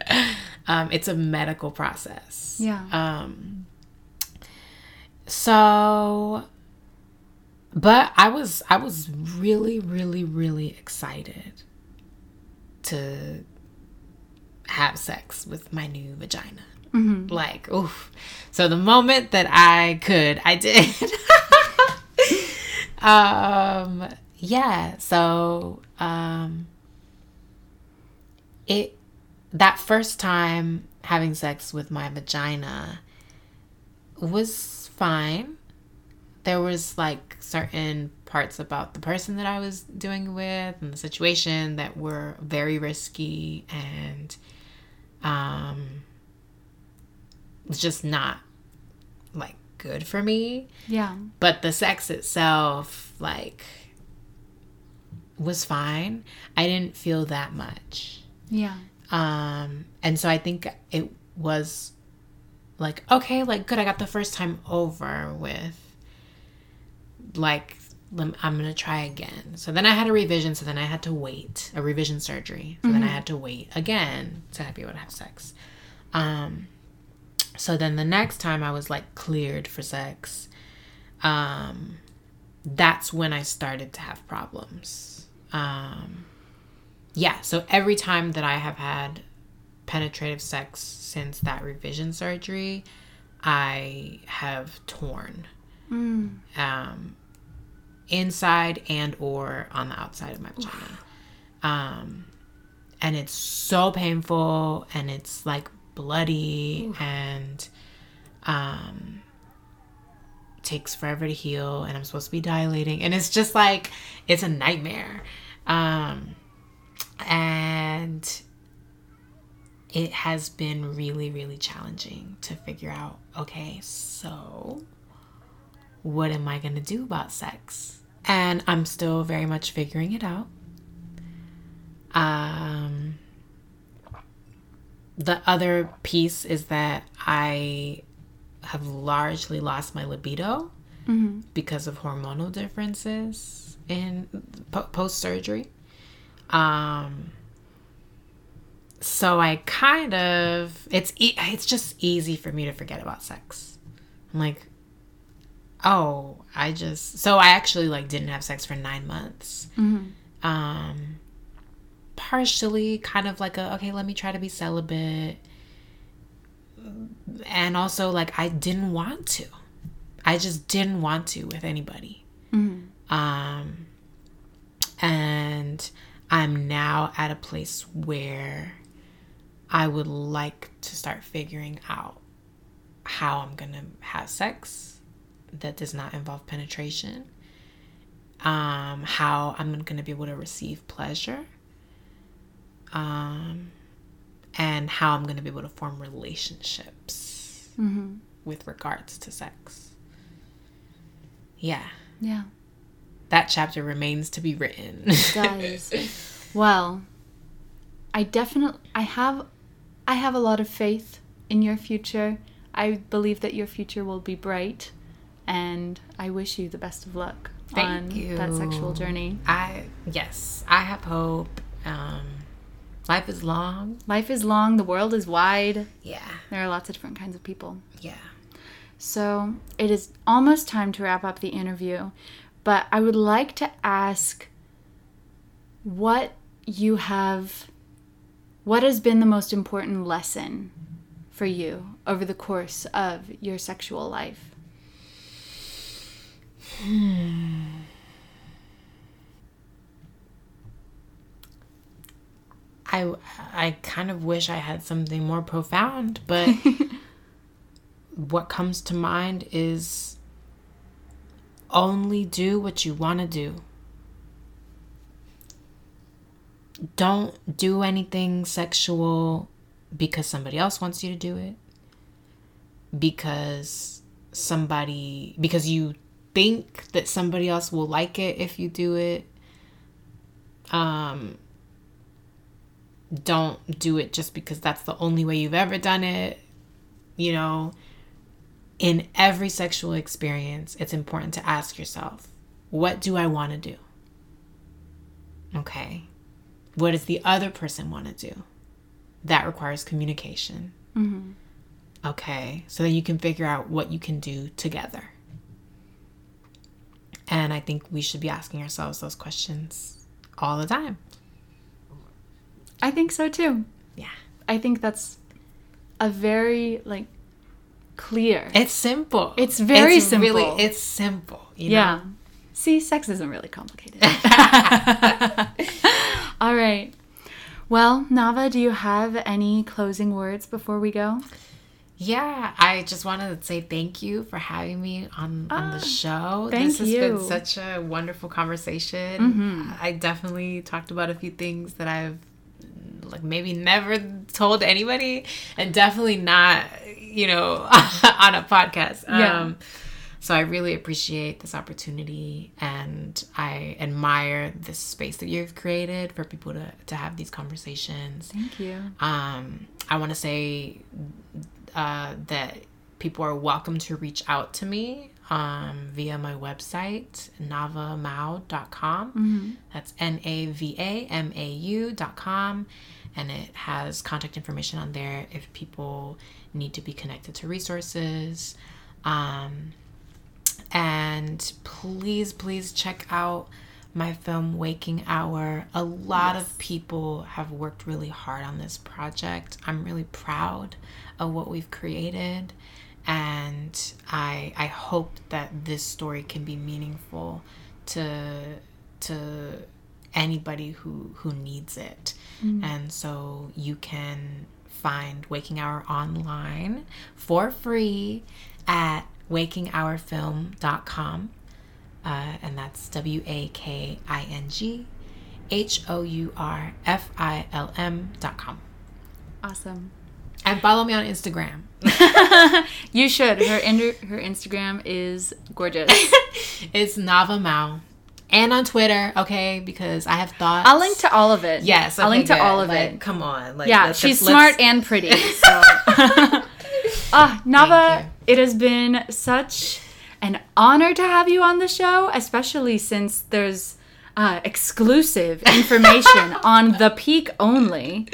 um, 0.68 0.90
it's 0.92 1.08
a 1.08 1.16
medical 1.16 1.72
process. 1.72 2.58
Yeah. 2.60 2.86
Um 2.92 3.66
so 5.28 6.44
but 7.74 8.12
I 8.18 8.30
was 8.30 8.62
I 8.70 8.78
was 8.78 9.10
really 9.10 9.80
really 9.80 10.24
really 10.24 10.70
excited 10.70 11.64
to 12.84 13.46
have 14.68 14.98
sex 14.98 15.46
with 15.46 15.72
my 15.72 15.88
new 15.88 16.16
vagina. 16.16 16.64
Mm-hmm. 16.94 17.28
Like, 17.28 17.72
oof. 17.72 18.12
So 18.52 18.68
the 18.68 18.78
moment 18.78 19.32
that 19.32 19.48
I 19.50 20.00
could, 20.02 20.42
I 20.44 20.56
did. 20.56 20.96
um 23.02 24.10
yeah, 24.38 24.98
so 24.98 25.82
um 26.00 26.68
it 28.68 28.98
that 29.54 29.80
first 29.80 30.20
time 30.20 30.88
having 31.04 31.34
sex 31.34 31.74
with 31.74 31.92
my 31.92 32.10
vagina 32.10 33.00
was 34.20 34.90
fine 34.96 35.58
there 36.44 36.60
was 36.60 36.98
like 36.98 37.38
certain 37.40 38.12
parts 38.26 38.60
about 38.60 38.94
the 38.94 39.00
person 39.00 39.36
that 39.38 39.46
I 39.46 39.60
was 39.60 39.82
doing 39.82 40.34
with 40.34 40.76
and 40.82 40.94
the 40.94 40.98
situation 40.98 41.76
that 41.76 41.98
were 41.98 42.38
very 42.42 42.80
risky 42.80 43.66
and 43.70 44.36
um 45.24 46.04
just 47.70 48.04
not 48.04 48.38
like 49.34 49.56
good 49.78 50.06
for 50.06 50.22
me. 50.22 50.68
Yeah. 50.88 51.16
But 51.40 51.62
the 51.62 51.72
sex 51.72 52.10
itself 52.10 53.14
like 53.20 53.64
was 55.38 55.64
fine. 55.64 56.24
I 56.58 56.66
didn't 56.68 56.96
feel 56.96 57.26
that 57.26 57.54
much. 57.54 58.22
Yeah. 58.50 58.76
Um 59.12 59.86
and 60.02 60.20
so 60.20 60.28
I 60.28 60.38
think 60.38 60.68
it 60.92 61.12
was 61.38 61.92
like 62.80 63.04
okay, 63.12 63.44
like 63.44 63.68
good, 63.68 63.78
I 63.78 63.86
got 63.86 64.00
the 64.00 64.08
first 64.08 64.34
time 64.34 64.60
over 64.68 65.34
with 65.34 65.78
like 67.36 67.78
I'm 68.14 68.36
gonna 68.40 68.74
try 68.74 69.02
again. 69.04 69.56
So 69.56 69.72
then 69.72 69.86
I 69.86 69.92
had 69.92 70.08
a 70.08 70.12
revision. 70.12 70.56
So 70.56 70.66
then 70.66 70.78
I 70.78 70.84
had 70.84 71.04
to 71.04 71.14
wait 71.14 71.72
a 71.76 71.82
revision 71.82 72.20
surgery. 72.20 72.78
So 72.82 72.88
mm-hmm. 72.88 72.94
then 72.94 73.04
I 73.04 73.06
mm-hmm. 73.06 73.16
had 73.16 73.26
to 73.28 73.38
wait 73.38 73.70
again 73.76 74.44
to 74.54 74.66
be 74.74 74.82
able 74.82 74.92
to 74.94 74.98
have 74.98 75.12
sex. 75.12 75.54
Um, 76.14 76.68
so 77.58 77.78
then 77.78 77.96
the 77.96 78.06
next 78.06 78.40
time 78.40 78.64
I 78.64 78.72
was 78.72 78.90
like 78.90 79.16
cleared 79.16 79.68
for 79.68 79.82
sex, 79.82 80.50
um, 81.24 81.98
that's 82.66 83.14
when 83.14 83.34
I 83.34 83.44
started 83.44 83.94
to 83.94 84.02
have 84.02 84.28
problems. 84.28 85.28
Um, 85.54 86.26
yeah. 87.14 87.42
So 87.42 87.64
every 87.70 87.96
time 87.96 88.34
that 88.34 88.44
I 88.44 88.58
have 88.58 88.76
had 88.76 89.22
penetrative 89.86 90.42
sex 90.42 90.80
since 90.80 91.40
that 91.40 91.64
revision 91.64 92.14
surgery, 92.14 92.84
I 93.44 94.20
have 94.26 94.86
torn. 94.86 95.48
Mm. 95.92 96.38
Um, 96.58 97.16
inside 98.10 98.82
and 98.90 99.16
or 99.20 99.68
on 99.72 99.90
the 99.90 100.00
outside 100.00 100.34
of 100.34 100.42
my 100.42 100.50
vagina. 100.50 101.00
Um, 101.64 102.26
and 103.02 103.16
it's 103.16 103.34
so 103.34 103.92
painful 103.92 104.88
and 104.94 105.10
it's 105.10 105.46
like 105.46 105.70
bloody 105.96 106.88
Oof. 106.90 107.02
and 107.02 107.68
um 108.44 109.22
takes 110.64 110.94
forever 110.96 111.28
to 111.28 111.34
heal 111.34 111.84
and 111.84 111.98
I'm 111.98 112.04
supposed 112.04 112.28
to 112.28 112.32
be 112.32 112.40
dilating 112.40 113.02
and 113.02 113.14
it's 113.14 113.30
just 113.30 113.56
like 113.56 113.92
it's 114.28 114.44
a 114.44 114.50
nightmare. 114.50 115.24
Um 115.66 116.36
and 117.28 118.42
it 119.94 120.12
has 120.12 120.50
been 120.50 120.96
really 120.96 121.32
really 121.32 121.58
challenging 121.58 122.38
to 122.42 122.56
figure 122.56 122.92
out 122.92 123.18
okay, 123.38 123.80
so 123.82 124.82
what 126.04 126.32
am 126.32 126.48
I 126.48 126.60
going 126.60 126.76
to 126.76 126.82
do 126.82 127.04
about 127.04 127.32
sex? 127.32 128.00
And 128.26 128.64
I'm 128.68 128.86
still 128.86 129.24
very 129.24 129.46
much 129.46 129.72
figuring 129.72 130.14
it 130.14 130.24
out. 130.24 130.48
Um, 132.14 133.20
the 135.18 135.42
other 135.46 135.90
piece 136.04 136.46
is 136.46 136.66
that 136.66 137.04
I 137.26 138.04
have 138.64 138.86
largely 138.86 139.60
lost 139.60 139.96
my 139.96 140.06
libido 140.06 140.72
mm-hmm. 141.08 141.42
because 141.54 141.88
of 141.88 142.00
hormonal 142.00 142.52
differences 142.52 143.78
in 143.88 144.28
po- 144.72 144.84
post 144.84 145.20
surgery. 145.20 145.68
Um, 146.50 147.32
so 149.00 149.40
I 149.40 149.62
kind 149.66 150.14
of 150.14 150.88
it's 150.92 151.12
e- 151.18 151.34
it's 151.38 151.66
just 151.66 151.96
easy 152.00 152.36
for 152.36 152.52
me 152.52 152.66
to 152.66 152.72
forget 152.72 153.02
about 153.02 153.24
sex. 153.24 153.80
I'm 154.34 154.40
like, 154.40 154.68
oh, 155.84 156.38
I 156.56 156.72
just 156.72 157.20
so 157.20 157.38
I 157.38 157.50
actually 157.50 157.88
like 157.88 158.08
didn't 158.08 158.30
have 158.30 158.44
sex 158.44 158.66
for 158.66 158.76
nine 158.76 159.08
months. 159.08 159.68
Mm-hmm. 159.78 160.08
Um, 160.44 161.20
partially 162.16 162.98
kind 162.98 163.28
of 163.28 163.40
like 163.40 163.58
a 163.58 163.74
okay, 163.76 163.92
let 163.92 164.06
me 164.06 164.14
try 164.14 164.32
to 164.32 164.40
be 164.40 164.50
celibate, 164.50 165.38
and 167.46 167.78
also 167.78 168.12
like 168.12 168.38
I 168.38 168.50
didn't 168.50 168.92
want 168.92 169.28
to. 169.28 169.46
I 170.26 170.38
just 170.38 170.68
didn't 170.68 171.02
want 171.02 171.28
to 171.28 171.46
with 171.46 171.64
anybody. 171.64 172.24
Mm-hmm. 172.54 173.14
Um, 173.14 173.88
and 175.02 175.90
I'm 176.30 176.68
now 176.68 177.12
at 177.18 177.32
a 177.32 177.36
place 177.36 177.86
where 177.94 178.74
I 179.70 179.88
would 179.88 180.08
like 180.08 180.70
to 180.82 180.96
start 180.96 181.24
figuring 181.24 181.80
out 181.90 182.22
how 183.04 183.40
I'm 183.40 183.56
going 183.56 183.74
to 183.74 183.84
have 184.02 184.30
sex 184.30 185.01
that 185.60 185.78
does 185.78 185.94
not 185.94 186.14
involve 186.14 186.46
penetration, 186.48 187.26
um, 188.44 189.04
how 189.04 189.56
I'm 189.58 189.72
going 189.84 189.98
to 189.98 190.04
be 190.04 190.12
able 190.12 190.26
to 190.28 190.36
receive 190.36 190.88
pleasure, 190.88 191.46
um, 192.94 193.72
and 194.58 194.90
how 194.90 195.16
I'm 195.16 195.24
going 195.24 195.38
to 195.38 195.42
be 195.42 195.50
able 195.50 195.62
to 195.62 195.70
form 195.70 196.02
relationships 196.02 197.70
mm-hmm. 197.80 198.16
with 198.46 198.68
regards 198.68 199.18
to 199.20 199.32
sex. 199.32 199.92
Yeah. 201.60 201.84
Yeah. 202.20 202.44
That 203.30 203.46
chapter 203.46 203.84
remains 203.84 204.30
to 204.32 204.42
be 204.42 204.56
written. 204.56 205.04
It 205.06 205.32
does. 205.34 206.50
well, 206.54 207.02
I 208.14 208.24
definitely 208.24 208.80
I 208.94 209.02
have 209.02 209.46
I 210.08 210.16
have 210.16 210.36
a 210.36 210.40
lot 210.40 210.60
of 210.60 210.68
faith 210.68 211.20
in 211.50 211.62
your 211.62 211.78
future. 211.78 212.40
I 212.74 212.92
believe 213.10 213.40
that 213.42 213.54
your 213.54 213.68
future 213.68 214.04
will 214.04 214.20
be 214.20 214.36
bright, 214.36 214.92
and 215.52 216.00
I 216.18 216.30
wish 216.30 216.58
you 216.58 216.70
the 216.70 216.78
best 216.78 217.06
of 217.06 217.14
luck 217.14 217.52
Thank 217.74 217.90
on 217.90 218.12
you. 218.12 218.38
that 218.38 218.54
sexual 218.54 218.94
journey. 218.94 219.38
I 219.46 219.84
yes, 220.10 220.64
I 220.66 220.82
have 220.82 221.04
hope. 221.04 221.60
Um, 221.84 222.26
life 223.10 223.28
is 223.28 223.44
long. 223.44 224.00
Life 224.08 224.30
is 224.30 224.46
long. 224.46 224.78
The 224.78 224.86
world 224.86 225.14
is 225.14 225.28
wide. 225.28 225.88
Yeah, 226.04 226.30
there 226.50 226.64
are 226.64 226.70
lots 226.70 226.90
of 226.90 226.96
different 226.96 227.20
kinds 227.20 227.36
of 227.36 227.44
people. 227.44 227.78
Yeah. 228.00 228.16
So 228.98 229.56
it 229.78 229.92
is 229.92 230.14
almost 230.26 230.70
time 230.70 230.94
to 230.94 231.04
wrap 231.04 231.26
up 231.26 231.40
the 231.40 231.50
interview, 231.50 232.12
but 232.64 232.86
I 232.90 233.02
would 233.02 233.16
like 233.16 233.54
to 233.56 233.72
ask 233.84 234.48
what 235.84 236.32
you 236.66 236.96
have 236.96 237.68
what 238.64 238.84
has 238.84 239.02
been 239.02 239.20
the 239.20 239.26
most 239.26 239.52
important 239.52 240.06
lesson 240.06 240.72
for 241.30 241.46
you 241.46 241.96
over 242.08 242.24
the 242.24 242.36
course 242.36 242.86
of 242.94 243.24
your 243.42 243.58
sexual 243.58 244.08
life? 244.08 244.51
Hmm. 246.82 247.64
I 252.94 253.14
I 253.54 253.78
kind 253.84 254.12
of 254.12 254.26
wish 254.26 254.50
I 254.50 254.58
had 254.58 254.84
something 254.84 255.24
more 255.24 255.42
profound, 255.42 256.20
but 256.28 256.50
what 258.16 258.50
comes 258.50 258.82
to 258.82 258.94
mind 258.94 259.48
is 259.52 260.18
only 261.70 262.26
do 262.26 262.60
what 262.60 262.84
you 262.84 262.94
want 262.94 263.20
to 263.22 263.28
do. 263.28 263.62
don't 266.96 267.58
do 267.58 267.84
anything 267.84 268.46
sexual 268.46 269.50
because 269.96 270.26
somebody 270.26 270.58
else 270.58 270.82
wants 270.82 271.04
you 271.04 271.12
to 271.12 271.18
do 271.18 271.38
it. 271.38 271.56
Because 272.98 274.02
somebody, 274.32 275.36
because 275.40 275.70
you 275.70 275.96
think 276.34 276.92
that 276.92 277.08
somebody 277.08 277.50
else 277.50 277.72
will 277.72 277.88
like 277.88 278.20
it 278.20 278.38
if 278.38 278.60
you 278.60 278.70
do 278.70 278.96
it. 278.96 279.26
Um, 280.72 281.38
don't 283.24 283.80
do 283.80 283.98
it 283.98 284.14
just 284.14 284.34
because 284.34 284.60
that's 284.60 284.84
the 284.84 284.98
only 284.98 285.26
way 285.26 285.38
you've 285.38 285.54
ever 285.54 285.78
done 285.78 286.04
it. 286.04 286.40
You 287.18 287.34
know, 287.34 287.74
in 288.80 289.08
every 289.16 289.50
sexual 289.50 289.94
experience, 289.94 290.76
it's 290.80 290.94
important 290.94 291.34
to 291.36 291.48
ask 291.48 291.78
yourself, 291.78 292.28
what 292.70 293.02
do 293.02 293.18
I 293.18 293.28
want 293.28 293.52
to 293.52 293.58
do? 293.58 293.76
Okay. 295.56 296.04
What 296.76 296.92
does 296.92 297.06
the 297.06 297.22
other 297.26 297.50
person 297.50 297.92
want 297.92 298.06
to 298.08 298.30
do? 298.30 298.44
That 299.24 299.46
requires 299.46 299.84
communication. 299.84 300.72
Mm-hmm. 300.96 301.32
Okay, 302.04 302.66
so 302.68 302.82
that 302.82 302.90
you 302.90 303.04
can 303.04 303.20
figure 303.20 303.46
out 303.46 303.70
what 303.70 303.92
you 303.92 304.00
can 304.00 304.20
do 304.20 304.50
together. 304.58 305.12
And 307.32 307.54
I 307.54 307.62
think 307.62 307.84
we 307.90 308.02
should 308.02 308.20
be 308.20 308.30
asking 308.30 308.62
ourselves 308.62 309.00
those 309.00 309.16
questions 309.16 310.06
all 310.38 310.58
the 310.58 310.68
time. 310.68 310.98
I 312.82 312.92
think 312.92 313.12
so 313.12 313.30
too. 313.30 313.64
Yeah. 313.96 314.10
I 314.50 314.58
think 314.58 314.82
that's 314.82 315.18
a 316.02 316.10
very 316.10 316.82
like 316.84 317.06
clear. 317.96 318.52
It's 318.54 318.74
simple. 318.74 319.34
It's 319.38 319.60
very 319.60 319.96
it's 319.96 320.08
simple. 320.08 320.30
Really, 320.30 320.64
it's 320.64 320.80
simple. 320.80 321.42
yeah. 321.56 321.96
Know? 321.96 322.02
See, 322.54 322.82
sex 322.82 323.08
isn't 323.08 323.30
really 323.30 323.48
complicated. 323.48 324.04
All 326.42 326.56
right. 326.56 326.94
Well, 327.70 328.06
Nava, 328.12 328.52
do 328.52 328.60
you 328.60 328.72
have 328.72 329.16
any 329.26 329.64
closing 329.64 330.14
words 330.14 330.46
before 330.46 330.80
we 330.80 330.92
go? 330.92 331.22
Yeah, 332.04 332.56
I 332.58 332.82
just 332.82 333.06
wanted 333.06 333.40
to 333.40 333.46
say 333.46 333.62
thank 333.62 334.02
you 334.02 334.24
for 334.24 334.40
having 334.40 334.82
me 334.82 335.08
on, 335.16 335.46
on 335.52 335.70
the 335.70 335.78
ah, 335.78 335.80
show. 335.80 336.48
Thank 336.50 336.70
this 336.70 336.80
has 336.80 336.90
you. 336.90 337.00
been 337.00 337.20
such 337.20 337.60
a 337.60 337.78
wonderful 337.78 338.28
conversation. 338.28 339.22
Mm-hmm. 339.22 339.72
I 339.80 339.92
definitely 339.92 340.64
talked 340.64 340.90
about 340.90 341.12
a 341.12 341.14
few 341.14 341.30
things 341.30 341.76
that 341.76 341.88
I've 341.88 342.18
like 343.04 343.22
maybe 343.22 343.54
never 343.54 344.00
told 344.34 344.64
anybody 344.64 345.26
and 345.60 345.72
definitely 345.76 346.18
not, 346.18 346.66
you 347.00 347.28
know, 347.28 347.58
on 348.20 348.34
a 348.34 348.48
podcast. 348.50 349.04
Yeah. 349.08 349.40
Um, 349.40 349.58
so 350.20 350.34
I 350.34 350.40
really 350.40 350.74
appreciate 350.74 351.42
this 351.42 351.54
opportunity 351.54 352.52
and 352.60 353.24
I 353.38 353.78
admire 353.80 354.54
this 354.60 354.80
space 354.80 355.18
that 355.18 355.30
you've 355.30 355.54
created 355.54 356.14
for 356.14 356.24
people 356.24 356.54
to, 356.54 356.72
to 356.88 356.96
have 356.96 357.16
these 357.16 357.30
conversations. 357.30 358.32
Thank 358.34 358.60
you. 358.60 358.78
Um, 359.00 359.68
I 359.88 359.98
want 359.98 360.10
to 360.10 360.16
say 360.16 360.82
uh, 361.76 362.16
that 362.28 362.58
people 363.00 363.26
are 363.26 363.36
welcome 363.36 363.78
to 363.80 363.96
reach 363.96 364.24
out 364.28 364.54
to 364.54 364.66
me 364.66 365.12
um, 365.32 365.90
via 365.94 366.18
my 366.18 366.34
website, 366.34 367.30
navamau.com. 367.42 369.10
Mm-hmm. 369.10 369.50
That's 369.74 369.94
N 369.98 370.20
A 370.24 370.48
V 370.48 370.76
A 370.78 371.08
M 371.10 371.32
A 371.36 371.48
U.com. 371.48 372.68
And 373.16 373.32
it 373.32 373.56
has 373.56 374.02
contact 374.02 374.38
information 374.38 374.78
on 374.80 374.92
there 374.92 375.26
if 375.32 375.52
people 375.54 376.18
need 376.54 376.74
to 376.74 376.82
be 376.82 376.94
connected 376.94 377.36
to 377.36 377.48
resources. 377.48 378.56
Um, 379.04 379.74
and 380.72 381.52
please, 381.64 382.34
please 382.34 382.72
check 382.72 383.08
out 383.10 383.48
my 383.94 384.14
film 384.14 384.58
Waking 384.58 385.04
Hour. 385.08 385.66
A 385.74 385.84
lot 385.84 386.36
yes. 386.36 386.44
of 386.46 386.58
people 386.58 387.24
have 387.24 387.52
worked 387.52 387.86
really 387.86 388.10
hard 388.10 388.44
on 388.46 388.58
this 388.58 388.78
project. 388.78 389.58
I'm 389.66 389.84
really 389.84 390.06
proud 390.06 390.76
of 391.22 391.34
what 391.34 391.48
we've 391.48 391.72
created 391.72 392.52
and 393.08 393.94
I 394.10 394.54
I 394.58 394.68
hope 394.68 395.20
that 395.30 395.66
this 395.66 395.84
story 395.84 396.24
can 396.24 396.44
be 396.44 396.56
meaningful 396.56 397.42
to 397.88 398.58
to 399.02 399.64
anybody 400.14 400.72
who 400.72 401.12
who 401.16 401.34
needs 401.34 401.78
it. 401.78 402.14
Mm. 402.44 402.64
And 402.64 402.92
so 402.92 403.52
you 403.56 403.76
can 403.76 404.46
find 404.66 405.26
Waking 405.28 405.60
Hour 405.60 405.84
online 405.90 406.86
for 407.16 407.52
free 407.52 408.24
at 408.68 409.02
wakinghourfilm.com. 409.30 411.30
Uh, 412.04 412.34
and 412.42 412.58
that's 412.58 412.90
W 412.90 413.22
A 413.26 413.48
K 413.50 414.00
I 414.08 414.24
N 414.24 414.50
G 414.50 414.88
H 415.50 415.84
O 415.88 416.02
U 416.02 416.34
R 416.36 416.74
F 416.86 417.12
I 417.18 417.46
L 417.54 417.74
M.com. 417.78 418.60
Awesome. 419.44 419.92
And 420.46 420.62
follow 420.62 420.84
me 420.84 420.94
on 420.94 421.06
Instagram. 421.06 421.62
you 422.92 423.10
should. 423.10 423.40
Her 423.40 423.60
her 423.60 424.20
Instagram 424.20 424.82
is 424.86 425.34
gorgeous. 425.56 425.90
it's 426.74 426.98
Nava 426.98 427.42
Mau. 427.42 427.80
And 428.30 428.54
on 428.54 428.64
Twitter, 428.64 429.12
okay, 429.18 429.60
because 429.60 430.08
I 430.08 430.14
have 430.14 430.32
thoughts. 430.32 430.68
I'll 430.68 430.80
link 430.80 430.98
to 431.00 431.14
all 431.14 431.34
of 431.34 431.44
it. 431.44 431.64
Yes, 431.64 432.00
okay, 432.00 432.04
I'll 432.06 432.10
link 432.10 432.28
to 432.28 432.42
all 432.42 432.62
of 432.62 432.70
like, 432.70 432.94
it. 432.94 433.02
Come 433.02 433.22
on, 433.22 433.58
like, 433.58 433.68
yeah, 433.68 433.92
she's 433.92 434.22
smart 434.22 434.60
and 434.60 434.84
pretty. 434.84 435.12
So. 435.34 435.62
Ah, 437.14 437.42
Nava, 437.46 438.10
it 438.26 438.38
has 438.38 438.54
been 438.54 439.04
such 439.10 439.82
an 440.22 440.40
honor 440.56 440.94
to 440.94 441.02
have 441.02 441.28
you 441.28 441.44
on 441.44 441.60
the 441.60 441.68
show, 441.68 442.10
especially 442.14 442.78
since 442.78 443.22
there's 443.30 443.76
uh, 444.16 444.40
exclusive 444.46 445.44
information 445.44 446.36
on 446.44 446.74
the 446.78 446.90
peak 446.92 447.30
only. 447.40 448.08